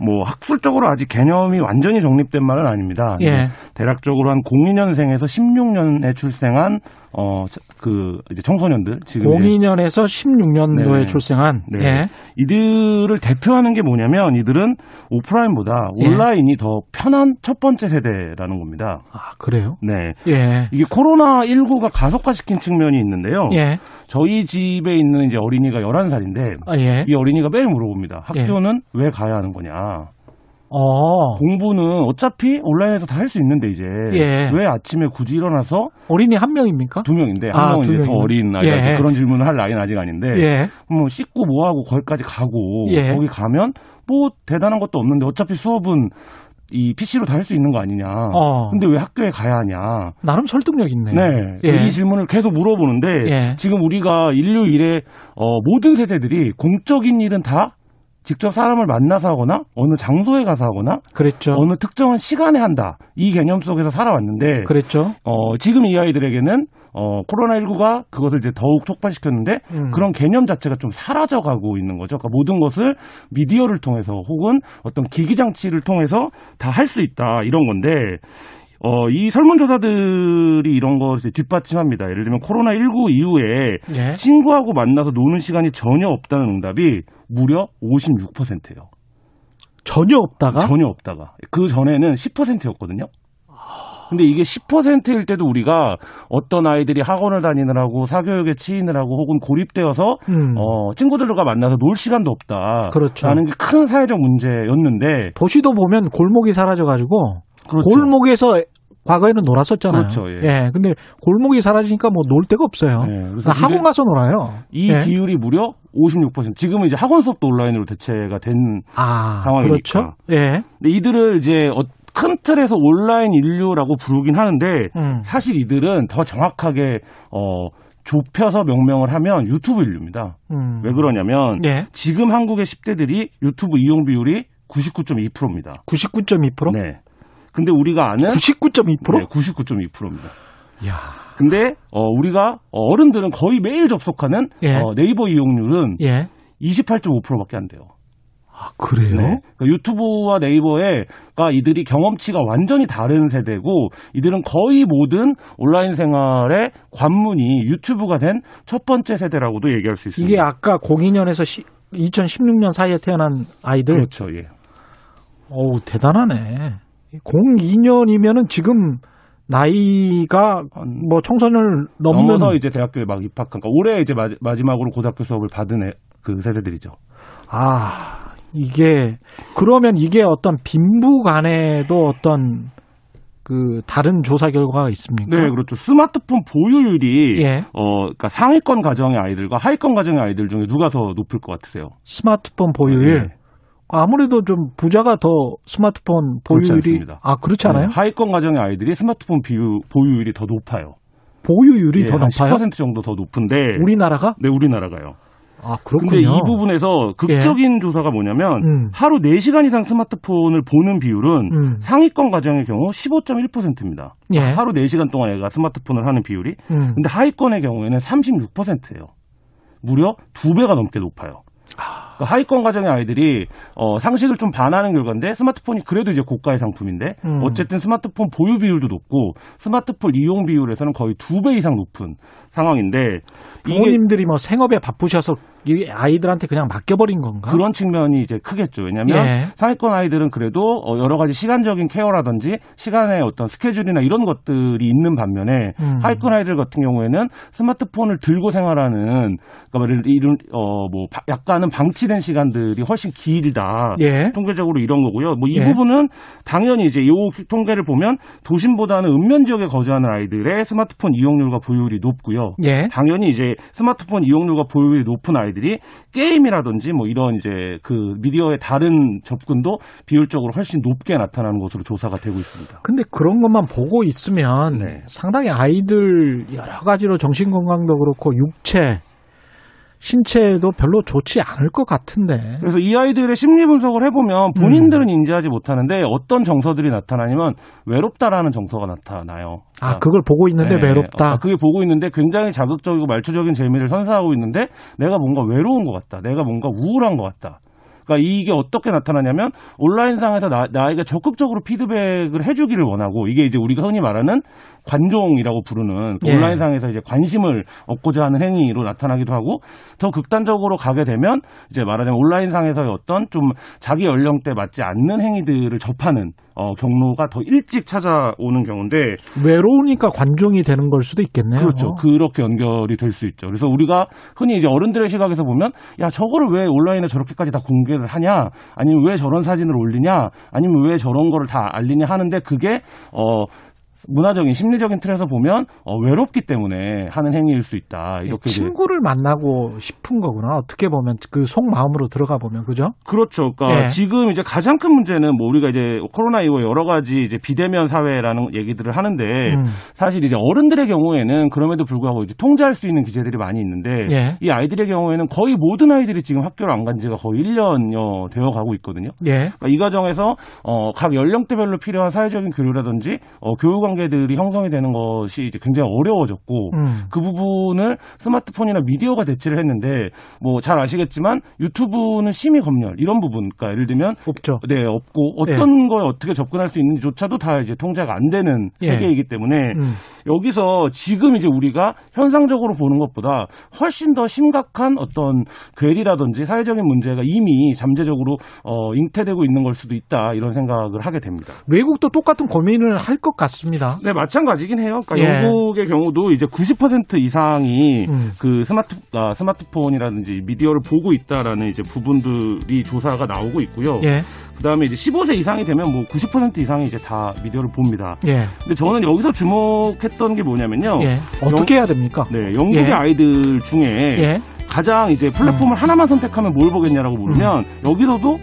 뭐 0.00 0.24
학술적으로 0.24 0.88
아직 0.88 1.08
개념이 1.08 1.60
완전히 1.60 2.00
정립된 2.00 2.44
말은 2.44 2.66
아닙니다. 2.66 3.16
예. 3.20 3.48
대략적으로 3.74 4.30
한 4.30 4.40
02년생에서 4.42 5.24
16년에 5.24 6.16
출생한 6.16 6.80
어 7.16 7.44
그 7.84 8.18
이제 8.30 8.40
청소년들 8.40 9.00
지금 9.04 9.34
이제 9.34 9.46
02년에서 9.58 10.06
16년도에 10.06 10.92
네네. 10.92 11.06
출생한. 11.06 11.64
네. 11.70 11.84
예. 11.84 12.08
이들을 12.36 13.18
대표하는 13.18 13.74
게 13.74 13.82
뭐냐면 13.82 14.36
이들은 14.36 14.76
오프라인보다 15.10 15.90
예. 15.98 16.08
온라인이 16.08 16.56
더 16.56 16.80
편한 16.92 17.34
첫 17.42 17.60
번째 17.60 17.88
세대라는 17.88 18.58
겁니다. 18.58 19.02
아, 19.12 19.34
그래요? 19.38 19.76
네. 19.82 20.14
예. 20.28 20.68
이게 20.72 20.84
코로나 20.88 21.44
19가 21.44 21.90
가속화시킨 21.92 22.58
측면이 22.58 22.98
있는데요. 23.00 23.42
예. 23.52 23.76
저희 24.06 24.46
집에 24.46 24.96
있는 24.96 25.24
이제 25.24 25.36
어린이가 25.38 25.80
11살인데 25.80 26.54
아, 26.66 26.78
예. 26.78 27.04
이 27.06 27.14
어린이가 27.14 27.50
매일 27.52 27.66
물어봅니다. 27.66 28.22
학교는 28.24 28.80
왜 28.94 29.10
가야 29.10 29.34
하는 29.34 29.52
거냐? 29.52 29.72
어. 30.74 31.34
공부는 31.38 32.04
어차피 32.08 32.60
온라인에서 32.62 33.06
다 33.06 33.14
할 33.18 33.28
수 33.28 33.38
있는데 33.38 33.68
이제 33.70 33.84
예. 34.12 34.50
왜 34.52 34.66
아침에 34.66 35.06
굳이 35.12 35.36
일어나서 35.36 35.88
어린이 36.08 36.34
한 36.36 36.52
명입니까? 36.52 37.02
두 37.04 37.14
명인데 37.14 37.48
한 37.50 37.56
아, 37.56 37.66
명은 37.72 37.82
두 37.82 37.94
이제 37.94 38.02
더? 38.04 38.12
어린 38.12 38.54
아이가 38.54 38.90
예. 38.90 38.94
그런 38.94 39.14
질문을 39.14 39.46
할 39.46 39.54
나이는 39.56 39.80
아직 39.80 39.96
아닌데 39.96 40.28
예. 40.38 40.66
뭐 40.88 41.08
씻고 41.08 41.46
뭐 41.46 41.66
하고 41.66 41.82
거기까지 41.84 42.22
가고 42.24 42.86
예. 42.90 43.14
거기 43.14 43.26
가면 43.26 43.72
뭐 44.06 44.30
대단한 44.46 44.78
것도 44.80 44.98
없는데 44.98 45.24
어차피 45.26 45.54
수업은 45.54 46.10
이 46.70 46.92
PC로 46.94 47.24
다 47.26 47.34
할 47.34 47.42
수 47.44 47.54
있는 47.54 47.70
거 47.70 47.78
아니냐. 47.78 48.04
어. 48.34 48.68
근데 48.70 48.86
왜 48.86 48.98
학교에 48.98 49.30
가야 49.30 49.52
하냐. 49.58 50.12
나름 50.22 50.44
설득력 50.46 50.90
있네. 50.90 51.12
네. 51.12 51.58
예. 51.64 51.84
이 51.86 51.90
질문을 51.90 52.26
계속 52.26 52.52
물어보는데 52.52 53.26
예. 53.30 53.56
지금 53.56 53.82
우리가 53.82 54.32
인류 54.32 54.66
일에 54.66 55.02
어, 55.36 55.60
모든 55.64 55.94
세대들이 55.94 56.52
공적인 56.56 57.20
일은 57.20 57.42
다 57.42 57.76
직접 58.24 58.50
사람을 58.52 58.86
만나서 58.86 59.28
하거나 59.28 59.60
어느 59.76 59.94
장소에 59.94 60.44
가서 60.44 60.64
하거나 60.64 60.98
그랬죠. 61.14 61.54
어느 61.56 61.76
특정한 61.76 62.18
시간에 62.18 62.58
한다. 62.58 62.98
이 63.14 63.32
개념 63.32 63.60
속에서 63.60 63.90
살아왔는데 63.90 64.62
그랬죠. 64.62 65.12
어, 65.24 65.56
지금 65.58 65.84
이 65.86 65.96
아이들에게는 65.98 66.66
어, 66.94 67.22
코로나19가 67.22 68.04
그것을 68.10 68.38
이제 68.38 68.50
더욱 68.54 68.84
촉발시켰는데 68.86 69.58
음. 69.72 69.90
그런 69.90 70.12
개념 70.12 70.46
자체가 70.46 70.76
좀 70.76 70.90
사라져 70.90 71.40
가고 71.40 71.76
있는 71.76 71.98
거죠. 71.98 72.18
그러니까 72.18 72.28
모든 72.32 72.60
것을 72.60 72.94
미디어를 73.30 73.78
통해서 73.80 74.12
혹은 74.28 74.60
어떤 74.84 75.04
기기 75.04 75.36
장치를 75.36 75.80
통해서 75.80 76.30
다 76.58 76.70
할 76.70 76.86
수 76.86 77.00
있다 77.02 77.40
이런 77.44 77.66
건데 77.66 77.98
어, 78.86 79.08
이 79.08 79.30
설문조사들이 79.30 80.70
이런 80.70 80.98
것을 80.98 81.32
뒷받침합니다. 81.32 82.04
예를 82.10 82.24
들면 82.24 82.40
코로나19 82.40 83.10
이후에 83.10 83.78
예. 83.96 84.14
친구하고 84.14 84.74
만나서 84.74 85.10
노는 85.12 85.38
시간이 85.38 85.70
전혀 85.70 86.06
없다는 86.08 86.46
응답이 86.56 87.00
무려 87.28 87.68
56%예요. 87.82 88.90
전혀 89.84 90.18
없다가 90.18 90.60
전혀 90.60 90.86
없다가. 90.86 91.32
그 91.50 91.66
전에는 91.66 92.12
10%였거든요. 92.12 93.06
근데 94.10 94.22
이게 94.24 94.42
10%일 94.42 95.24
때도 95.24 95.46
우리가 95.46 95.96
어떤 96.28 96.66
아이들이 96.66 97.00
학원을 97.00 97.40
다니느라고 97.40 98.04
사교육에 98.04 98.52
치이느라고 98.54 99.08
혹은 99.16 99.38
고립되어서 99.38 100.16
음. 100.28 100.54
어, 100.58 100.92
친구들과 100.94 101.42
만나서 101.44 101.76
놀 101.78 101.96
시간도 101.96 102.30
없다. 102.30 102.90
그렇죠. 102.92 103.26
라는 103.26 103.46
게 103.46 103.52
큰 103.58 103.86
사회적 103.86 104.20
문제였는데 104.20 105.30
도시도 105.34 105.72
보면 105.72 106.10
골목이 106.10 106.52
사라져 106.52 106.84
가지고 106.84 107.38
그렇죠. 107.66 107.88
골목에서 107.88 108.60
과거에는 109.04 109.42
놀았었잖아요. 109.44 110.02
그렇죠, 110.02 110.30
예. 110.30 110.70
근데 110.72 110.94
골목이 111.20 111.60
사라지니까 111.60 112.08
뭐 112.10 112.22
놀 112.28 112.44
데가 112.48 112.64
없어요. 112.64 113.04
네, 113.04 113.28
그래서 113.30 113.50
학원 113.50 113.82
가서 113.82 114.02
놀아요. 114.04 114.52
이 114.72 114.90
예. 114.90 115.04
비율이 115.04 115.36
무려 115.36 115.72
56%. 115.94 116.56
지금은 116.56 116.86
이제 116.86 116.96
학원 116.96 117.22
수업도 117.22 117.46
온라인으로 117.48 117.84
대체가 117.84 118.38
된 118.38 118.80
아, 118.96 119.42
상황이니까. 119.44 119.72
그렇죠. 119.72 120.12
예. 120.30 120.62
근데 120.78 120.90
이들을 120.96 121.36
이제 121.36 121.68
어- 121.68 121.84
큰 122.16 122.36
틀에서 122.42 122.76
온라인 122.78 123.32
인류라고 123.34 123.96
부르긴 123.96 124.36
하는데 124.38 124.88
음. 124.96 125.20
사실 125.24 125.56
이들은 125.56 126.06
더 126.06 126.22
정확하게 126.22 127.00
어 127.32 127.68
좁혀서 128.04 128.62
명명을 128.64 129.12
하면 129.14 129.46
유튜브 129.48 129.82
인류입니다. 129.82 130.36
음. 130.52 130.80
왜 130.84 130.92
그러냐면 130.92 131.58
예. 131.64 131.86
지금 131.92 132.30
한국의 132.30 132.66
10대들이 132.66 133.30
유튜브 133.42 133.78
이용 133.78 134.04
비율이 134.04 134.44
99.2%입니다. 134.68 135.74
99.2%? 135.86 136.72
네. 136.72 137.00
근데 137.54 137.70
우리가 137.70 138.10
아는 138.12 138.30
99.2%? 138.30 139.18
네, 139.18 139.26
99.2%입니다. 139.26 140.28
야. 140.86 140.94
근데 141.36 141.74
어 141.90 142.00
우리가 142.00 142.58
어른들은 142.70 143.30
거의 143.30 143.60
매일 143.60 143.88
접속하는 143.88 144.48
예. 144.62 144.76
어, 144.76 144.92
네이버 144.96 145.28
이용률은 145.28 145.96
예. 146.00 146.28
28.5%밖에 146.60 147.56
안 147.56 147.66
돼요. 147.68 147.82
아, 148.56 148.68
그래요? 148.76 149.10
네. 149.16 149.38
그러니까 149.56 149.66
유튜브와 149.66 150.38
네이버에가 150.38 151.50
이들이 151.52 151.82
경험치가 151.82 152.38
완전히 152.46 152.86
다른 152.86 153.28
세대고 153.28 153.88
이들은 154.14 154.42
거의 154.42 154.84
모든 154.84 155.34
온라인 155.58 155.94
생활의 155.96 156.70
관문이 156.92 157.62
유튜브가 157.66 158.18
된 158.18 158.42
첫 158.64 158.84
번째 158.84 159.16
세대라고도 159.16 159.72
얘기할 159.72 159.96
수 159.96 160.08
있습니다. 160.08 160.32
이게 160.32 160.40
아까 160.40 160.78
02년에서 160.78 161.64
2016년 161.92 162.72
사이에 162.72 162.98
태어난 162.98 163.44
아이들. 163.62 163.94
그렇죠. 163.96 164.26
예. 164.36 164.46
어우, 165.50 165.80
대단하네. 165.84 166.74
02년이면은 167.24 168.48
지금 168.48 168.98
나이가 169.46 170.62
뭐 171.08 171.20
청소년을 171.22 171.86
넘는 171.98 172.26
넘어서 172.26 172.54
이제 172.54 172.70
대학교에 172.70 173.04
막 173.04 173.22
입학한 173.22 173.60
그러니까 173.60 173.68
올해 173.70 174.00
이제 174.00 174.14
마지, 174.14 174.36
마지막으로 174.40 174.90
고등학교 174.90 175.22
수업을 175.22 175.48
받은 175.52 175.82
애, 175.82 175.92
그 176.22 176.40
세대들이죠. 176.40 176.90
아, 177.50 178.34
이게 178.54 179.18
그러면 179.56 179.96
이게 179.96 180.22
어떤 180.22 180.56
빈부 180.64 181.22
간에도 181.22 182.06
어떤 182.06 182.70
그 183.42 183.82
다른 183.86 184.22
조사 184.22 184.48
결과가 184.48 184.88
있습니까? 184.90 185.36
네, 185.36 185.50
그렇죠. 185.50 185.76
스마트폰 185.76 186.40
보유율이 186.50 187.42
예. 187.42 187.64
어 187.74 188.00
그러니까 188.00 188.30
상위권 188.30 188.80
가정의 188.80 189.18
아이들과 189.18 189.58
하위권 189.58 189.94
가정의 189.94 190.22
아이들 190.22 190.48
중에 190.48 190.66
누가 190.66 190.88
더 190.88 191.12
높을 191.14 191.40
것 191.40 191.52
같으세요? 191.52 191.90
스마트폰 192.04 192.72
보유율. 192.72 193.28
네. 193.28 193.34
아무래도 193.88 194.42
좀 194.42 194.70
부자가 194.76 195.16
더 195.16 195.28
스마트폰 195.66 196.40
보유율이. 196.44 197.04
아 197.22 197.36
그렇지 197.36 197.68
않아요? 197.68 197.86
네, 197.88 197.94
하위권 197.94 198.30
가정의 198.30 198.60
아이들이 198.60 198.94
스마트폰 198.94 199.40
비유, 199.42 199.80
보유율이 199.92 200.32
더 200.32 200.46
높아요. 200.48 200.94
보유율이 201.42 202.02
예, 202.02 202.06
더한 202.06 202.28
높아요? 202.30 202.56
10% 202.56 202.72
정도 202.72 203.02
더 203.02 203.12
높은데 203.12 203.76
우리나라가? 203.80 204.34
네, 204.40 204.48
우리나라가요. 204.48 205.14
아 205.62 205.76
근데 205.82 206.16
그렇군요. 206.20 206.36
이 206.36 206.40
부분에서 206.46 207.14
극적인 207.16 207.80
조사가 207.80 208.10
뭐냐면 208.10 208.52
음. 208.64 208.90
하루 208.92 209.18
4시간 209.20 209.64
이상 209.64 209.82
스마트폰을 209.82 210.62
보는 210.62 210.98
비율은 210.98 211.50
음. 211.52 211.76
상위권 211.80 212.30
가정의 212.30 212.64
경우 212.64 212.88
15.1%입니다. 212.90 214.14
예. 214.34 214.40
하루 214.40 214.72
4시간 214.72 215.10
동안 215.10 215.34
얘가 215.34 215.48
스마트폰을 215.48 216.06
하는 216.06 216.22
비율이. 216.22 216.56
음. 216.70 216.94
근데 216.94 217.08
하위권의 217.08 217.62
경우에는 217.62 217.96
36%예요. 217.98 219.06
무려 219.82 220.16
두 220.34 220.52
배가 220.52 220.74
넘게 220.74 220.98
높아요. 221.00 221.42
그러니까 221.74 222.13
하위권 222.18 222.62
가정의 222.62 222.90
아이들이 222.90 223.46
어, 223.74 223.98
상식을 223.98 224.36
좀 224.36 224.50
반하는 224.50 224.92
결과인데 224.92 225.34
스마트폰이 225.34 225.82
그래도 225.86 226.10
이제 226.10 226.22
고가의 226.26 226.58
상품인데 226.58 227.14
음. 227.24 227.40
어쨌든 227.42 227.78
스마트폰 227.78 228.28
보유 228.30 228.58
비율도 228.58 228.88
높고 228.88 229.34
스마트폰 229.58 230.12
이용 230.14 230.44
비율에서는 230.46 230.92
거의 230.92 231.14
두 231.18 231.44
배 231.44 231.54
이상 231.56 231.76
높은 231.76 232.14
상황인데 232.48 233.20
부모님들이 233.64 234.24
뭐 234.24 234.36
생업에 234.36 234.78
바쁘셔서 234.78 235.34
이 235.66 235.86
아이들한테 235.90 236.46
그냥 236.46 236.68
맡겨버린 236.68 237.20
건가? 237.20 237.50
그런 237.50 237.72
측면이 237.72 238.20
이제 238.20 238.38
크겠죠. 238.42 238.82
왜냐하면 238.82 239.16
예. 239.16 239.40
상위권 239.56 239.92
아이들은 239.94 240.28
그래도 240.30 240.60
어, 240.60 240.98
여러 240.98 241.16
가지 241.16 241.32
시간적인 241.32 241.88
케어라든지 241.88 242.58
시간의 242.76 243.22
어떤 243.22 243.48
스케줄이나 243.48 244.00
이런 244.00 244.24
것들이 244.24 244.86
있는 244.86 245.14
반면에 245.16 245.72
음. 245.80 245.98
하위권 246.02 246.32
아이들 246.34 246.56
같은 246.56 246.82
경우에는 246.82 247.28
스마트폰을 247.52 248.18
들고 248.20 248.50
생활하는 248.50 249.36
그러니까 249.70 250.02
이런 250.06 250.36
어뭐 250.52 251.06
약간은 251.28 251.70
방치 251.70 252.03
된 252.06 252.20
시간들이 252.20 252.82
훨씬 252.86 253.10
길다. 253.10 253.96
예. 254.00 254.30
통계적으로 254.34 254.80
이런 254.80 255.00
거고요. 255.00 255.36
뭐이 255.36 255.56
예. 255.56 255.64
부분은 255.64 256.08
당연히 256.44 256.86
이제 256.86 257.00
이 257.00 257.08
통계를 257.48 257.84
보면 257.84 258.18
도심보다는 258.44 259.08
읍면 259.08 259.44
지역에 259.44 259.66
거주하는 259.66 260.10
아이들의 260.10 260.64
스마트폰 260.64 261.14
이용률과 261.14 261.58
보유율이 261.58 262.00
높고요. 262.02 262.52
예. 262.64 262.88
당연히 262.90 263.30
이제 263.30 263.54
스마트폰 263.72 264.24
이용률과 264.24 264.64
보유율이 264.64 265.04
높은 265.04 265.36
아이들 265.36 265.54
아이들이 265.54 265.78
게임이라든지 266.12 266.92
뭐 266.92 267.06
이런 267.06 267.36
이제 267.36 267.78
그 267.82 268.14
미디어의 268.20 268.58
다른 268.60 269.20
접근도 269.24 269.78
비율적으로 270.06 270.52
훨씬 270.54 270.80
높게 270.82 271.16
나타나는 271.16 271.60
것으로 271.60 271.82
조사가 271.82 272.18
되고 272.18 272.36
있습니다. 272.36 272.80
근데 272.82 273.02
그런 273.10 273.40
것만 273.40 273.66
보고 273.66 274.04
있으면 274.04 274.78
네. 274.78 275.02
상당히 275.06 275.48
아이들 275.48 276.44
여러 276.54 276.80
가지로 276.80 277.16
정신 277.16 277.50
건강도 277.50 277.96
그렇고 277.98 278.32
육체 278.34 278.98
신체도 279.98 280.70
별로 280.72 281.02
좋지 281.02 281.40
않을 281.40 281.70
것 281.70 281.84
같은데. 281.84 282.58
그래서 282.60 282.78
이 282.78 282.94
아이들의 282.96 283.34
심리 283.36 283.66
분석을 283.66 284.04
해보면 284.04 284.52
본인들은 284.54 285.08
인지하지 285.08 285.48
못하는데 285.48 286.04
어떤 286.06 286.44
정서들이 286.44 286.90
나타나냐면 286.90 287.54
외롭다라는 287.86 288.50
정서가 288.50 288.86
나타나요. 288.86 289.62
아, 289.80 289.98
그걸 289.98 290.22
보고 290.26 290.48
있는데 290.48 290.76
네. 290.76 290.82
외롭다. 290.88 291.32
아, 291.32 291.36
그게 291.38 291.56
보고 291.56 291.82
있는데 291.82 292.10
굉장히 292.12 292.52
자극적이고 292.52 293.06
말초적인 293.06 293.54
재미를 293.54 293.88
선사하고 293.88 294.32
있는데 294.34 294.68
내가 294.98 295.18
뭔가 295.18 295.42
외로운 295.42 295.84
것 295.84 295.92
같다. 295.92 296.20
내가 296.22 296.44
뭔가 296.44 296.68
우울한 296.68 297.16
것 297.16 297.24
같다. 297.24 297.60
그러니까 298.04 298.28
이게 298.28 298.52
어떻게 298.52 298.90
나타나냐면 298.90 299.50
온라인상에서 299.78 300.48
나, 300.48 300.66
나에게 300.70 301.04
적극적으로 301.04 301.60
피드백을 301.60 302.44
해주기를 302.46 302.84
원하고 302.84 303.26
이게 303.28 303.44
이제 303.44 303.58
우리가 303.58 303.82
흔히 303.82 304.00
말하는 304.00 304.42
관종이라고 304.86 305.62
부르는 305.62 306.18
그 306.18 306.28
예. 306.28 306.36
온라인상에서 306.36 306.90
이제 306.90 307.00
관심을 307.04 307.64
얻고자 307.86 308.24
하는 308.24 308.42
행위로 308.42 308.82
나타나기도 308.82 309.32
하고 309.32 309.60
더 309.98 310.10
극단적으로 310.10 310.76
가게 310.76 311.04
되면 311.04 311.40
이제 311.70 311.84
말하자면 311.84 312.18
온라인상에서의 312.18 312.90
어떤 312.90 313.26
좀 313.30 313.52
자기 313.80 314.04
연령대 314.04 314.54
맞지 314.54 314.82
않는 314.82 315.20
행위들을 315.20 315.78
접하는 315.78 316.32
어, 316.54 316.74
경로가 316.74 317.28
더 317.28 317.40
일찍 317.44 317.86
찾아오는 317.86 318.62
경우인데 318.64 319.14
외로우니까 319.44 320.10
관종이 320.10 320.62
되는 320.62 320.90
걸 320.90 321.02
수도 321.02 321.22
있겠네요. 321.22 321.60
그렇죠. 321.60 321.94
그렇게 321.94 322.42
연결이 322.42 322.96
될 322.96 323.14
수 323.14 323.26
있죠. 323.26 323.46
그래서 323.46 323.68
우리가 323.68 324.06
흔히 324.36 324.56
이제 324.56 324.66
어른들의 324.66 325.08
시각에서 325.08 325.44
보면 325.44 325.70
야 326.00 326.10
저거를 326.10 326.48
왜 326.52 326.66
온라인에 326.68 327.06
저렇게까지 327.06 327.52
다 327.52 327.60
공개를 327.64 328.06
하냐, 328.06 328.50
아니면 328.74 329.06
왜 329.06 329.16
저런 329.16 329.42
사진을 329.42 329.74
올리냐, 329.76 330.30
아니면 330.50 330.84
왜 330.84 330.96
저런 330.96 331.30
거를 331.30 331.46
다 331.46 331.70
알리냐 331.72 332.06
하는데 332.08 332.38
그게 332.40 332.80
어 333.12 333.44
문화적인 334.08 334.52
심리적인 334.52 335.00
틀에서 335.00 335.26
보면 335.26 335.66
어, 335.84 335.98
외롭기 335.98 336.42
때문에 336.42 337.08
하는 337.10 337.34
행위일 337.34 337.62
수 337.62 337.76
있다. 337.76 338.20
이렇게 338.22 338.48
친구를 338.48 339.00
만나고 339.02 339.78
싶은 339.80 340.20
거구나. 340.20 340.56
어떻게 340.56 340.88
보면 340.88 341.16
그 341.30 341.44
속마음으로 341.44 342.06
들어가 342.08 342.38
보면 342.38 342.64
그죠? 342.64 342.90
그렇죠. 343.04 343.52
그러니까 343.56 343.84
예. 343.84 343.88
지금 343.88 344.30
이제 344.30 344.42
가장 344.42 344.78
큰 344.78 344.94
문제는 344.94 345.36
뭐 345.36 345.48
우리가 345.48 345.68
이제 345.68 346.00
코로나 346.12 346.40
이후 346.42 346.62
여러 346.62 346.84
가지 346.84 347.24
이제 347.24 347.38
비대면 347.38 347.88
사회라는 347.88 348.54
얘기들을 348.54 348.96
하는데 348.96 349.50
음. 349.54 349.64
사실 349.94 350.22
이제 350.24 350.36
어른들의 350.38 350.86
경우에는 350.86 351.48
그럼에도 351.50 351.84
불구하고 351.84 352.22
이제 352.22 352.34
통제할 352.38 352.74
수 352.74 352.86
있는 352.86 353.02
기제들이 353.02 353.36
많이 353.36 353.60
있는데 353.60 354.08
예. 354.12 354.36
이 354.40 354.50
아이들의 354.50 354.86
경우에는 354.86 355.26
거의 355.26 355.56
모든 355.58 355.90
아이들이 355.90 356.22
지금 356.22 356.42
학교를 356.44 356.72
안 356.72 356.84
간 356.84 356.98
지가 356.98 357.16
거의 357.16 357.42
1년여 357.42 358.30
되어 358.30 358.50
가고 358.50 358.74
있거든요. 358.74 359.08
예. 359.24 359.48
그러니까 359.58 359.68
이 359.68 359.76
과정에서 359.78 360.36
어, 360.64 360.92
각 360.92 361.14
연령대별로 361.14 361.78
필요한 361.78 362.10
사회적인 362.10 362.50
교류라든지 362.50 363.20
어, 363.40 363.54
교육 363.54 363.82
관계들이 363.94 364.36
형성이 364.36 364.68
되는 364.70 364.92
것이 364.92 365.44
이제 365.46 365.58
굉장히 365.62 365.88
어려워졌고 365.90 366.70
음. 366.74 367.02
그 367.10 367.20
부분을 367.20 367.96
스마트폰이나 368.18 368.80
미디어가 368.84 369.24
대체를 369.24 369.58
했는데 369.58 370.10
뭐 370.40 370.60
잘 370.64 370.78
아시겠지만 370.80 371.40
유튜브는 371.60 372.32
심의 372.32 372.62
검열 372.62 372.94
이런 372.96 373.20
부분 373.20 373.50
그러니까 373.54 373.72
예를 373.72 373.86
들면 373.86 374.14
없죠. 374.26 374.60
네 374.66 374.84
없고 374.86 375.34
어떤 375.36 375.88
거에 375.88 376.02
어떻게 376.02 376.32
접근할 376.32 376.68
수 376.70 376.78
있는지조차도 376.78 377.36
다 377.36 377.58
이제 377.58 377.74
통제가 377.74 378.14
안 378.14 378.30
되는 378.30 378.70
예. 378.82 378.92
세계이기 378.92 379.24
때문에 379.28 379.56
음. 379.76 379.92
여기서 380.26 380.88
지금 380.90 381.36
이제 381.36 381.46
우리가 381.52 381.94
현상적으로 382.14 382.72
보는 382.74 382.98
것보다 382.98 383.46
훨씬 383.78 384.14
더 384.14 384.26
심각한 384.26 384.96
어떤 384.98 385.44
괴리라든지 385.76 386.46
사회적인 386.46 386.82
문제가 386.86 387.20
이미 387.22 387.74
잠재적으로 387.74 388.38
어, 388.64 388.94
잉태되고 388.94 389.44
있는 389.44 389.62
걸 389.64 389.74
수도 389.74 389.94
있다 389.94 390.32
이런 390.34 390.52
생각을 390.52 391.00
하게 391.00 391.20
됩니다. 391.20 391.52
외국도 391.66 392.08
똑같은 392.08 392.46
고민을 392.46 392.96
할 392.96 393.14
것 393.24 393.36
같습니다. 393.36 393.83
네, 394.02 394.12
마찬가지긴 394.12 394.80
해요. 394.80 395.02
그러니까 395.06 395.18
예. 395.18 395.44
영국의 395.44 395.86
경우도 395.86 396.32
이제 396.32 396.46
90% 396.46 397.18
이상이 397.18 398.06
음. 398.08 398.32
그 398.38 398.64
스마트 398.64 398.96
아, 399.12 399.34
스마트폰이라든지 399.34 400.42
미디어를 400.44 400.80
보고 400.80 401.12
있다라는 401.12 401.68
이제 401.68 401.82
부분들이 401.82 402.84
조사가 402.84 403.26
나오고 403.26 403.60
있고요. 403.62 404.00
예. 404.04 404.22
그다음에 404.56 404.86
이제 404.86 404.94
15세 404.94 405.34
이상이 405.34 405.64
되면 405.64 405.92
뭐 405.92 406.04
90% 406.04 406.58
이상이 406.58 406.84
이제 406.86 406.98
다 406.98 407.34
미디어를 407.42 407.70
봅니다. 407.70 408.16
예. 408.26 408.44
근데 408.62 408.74
저는 408.74 409.02
여기서 409.02 409.32
주목했던 409.32 410.34
게 410.34 410.42
뭐냐면요. 410.42 411.00
예. 411.02 411.18
어떻게 411.42 411.74
해야 411.74 411.86
됩니까? 411.86 412.24
네, 412.30 412.52
영국의 412.54 412.86
예. 412.86 412.92
아이들 412.92 413.60
중에 413.60 413.82
예. 413.82 414.40
가장 414.68 415.10
이제 415.10 415.30
플랫폼을 415.30 415.76
하나만 415.76 416.06
선택하면 416.06 416.52
뭘 416.54 416.70
보겠냐라고 416.70 417.16
물으면 417.16 417.64
여기서도 417.86 418.38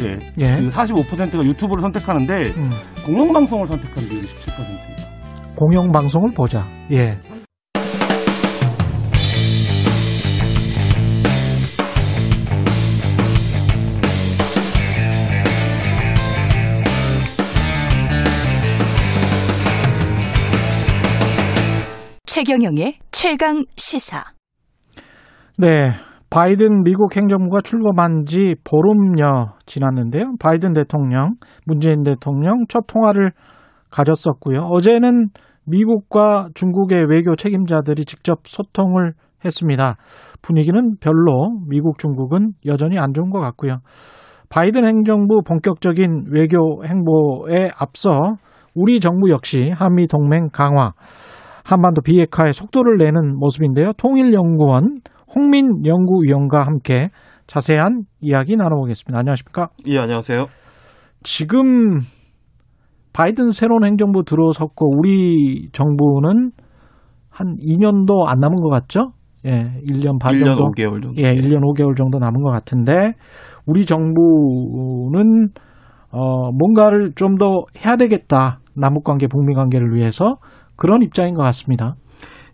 예, 0.00 0.08
음. 0.08 0.20
예. 0.38 0.56
그 0.56 0.68
45%가 0.68 1.44
유튜브를 1.44 1.80
선택하는데 1.80 2.52
음. 2.56 2.70
공영방송을 3.04 3.66
선택하는 3.66 4.08
비율이 4.08 4.26
17%입니다. 4.26 4.96
공영 5.56 5.90
방송을 5.90 6.32
보자. 6.34 6.66
예. 6.92 7.18
최경영의 22.26 22.98
최강 23.12 23.64
시사. 23.78 24.24
네. 25.56 25.94
바이든 26.36 26.82
미국 26.82 27.16
행정부가 27.16 27.62
출범한 27.62 28.26
지 28.26 28.56
보름여 28.62 29.54
지났는데요. 29.64 30.34
바이든 30.38 30.74
대통령, 30.74 31.36
문재인 31.64 32.02
대통령 32.02 32.66
첫 32.68 32.86
통화를 32.86 33.30
가졌었고요. 33.90 34.64
어제는 34.64 35.28
미국과 35.64 36.50
중국의 36.52 37.06
외교 37.08 37.36
책임자들이 37.36 38.04
직접 38.04 38.40
소통을 38.44 39.14
했습니다. 39.46 39.96
분위기는 40.42 40.96
별로 41.00 41.58
미국, 41.70 41.96
중국은 41.96 42.52
여전히 42.66 42.98
안 42.98 43.14
좋은 43.14 43.30
것 43.30 43.40
같고요. 43.40 43.78
바이든 44.50 44.86
행정부 44.86 45.40
본격적인 45.40 46.26
외교 46.32 46.84
행보에 46.84 47.70
앞서 47.80 48.36
우리 48.74 49.00
정부 49.00 49.30
역시 49.30 49.72
한미 49.74 50.06
동맹 50.06 50.50
강화, 50.52 50.92
한반도 51.64 52.02
비핵화에 52.02 52.52
속도를 52.52 52.98
내는 52.98 53.38
모습인데요. 53.38 53.94
통일연구원 53.96 55.00
홍민 55.36 55.84
연구위원과 55.84 56.62
함께 56.66 57.10
자세한 57.46 58.04
이야기 58.20 58.56
나눠보겠습니다. 58.56 59.18
안녕하십니까? 59.20 59.68
예, 59.86 59.98
안녕하세요. 59.98 60.46
지금 61.22 62.00
바이든 63.12 63.50
새로운 63.50 63.84
행정부 63.84 64.24
들어섰고 64.24 64.98
우리 64.98 65.68
정부는 65.72 66.52
한 67.28 67.56
2년도 67.58 68.26
안 68.26 68.38
남은 68.40 68.56
것 68.62 68.70
같죠? 68.70 69.12
예, 69.44 69.78
1년 69.86 70.18
반 70.18 70.34
1년 70.34 70.56
정도. 70.56 70.64
5개월 70.70 71.02
정도. 71.02 71.12
예, 71.18 71.34
1년 71.34 71.60
5개월 71.60 71.96
정도 71.96 72.18
남은 72.18 72.42
것 72.42 72.50
같은데 72.50 73.12
우리 73.66 73.84
정부는 73.84 75.50
어 76.10 76.50
뭔가를 76.50 77.12
좀 77.14 77.36
더 77.36 77.64
해야 77.84 77.96
되겠다. 77.96 78.60
남북 78.74 79.04
관계, 79.04 79.26
북미 79.26 79.54
관계를 79.54 79.94
위해서 79.94 80.36
그런 80.76 81.02
입장인 81.02 81.34
것 81.34 81.42
같습니다. 81.42 81.94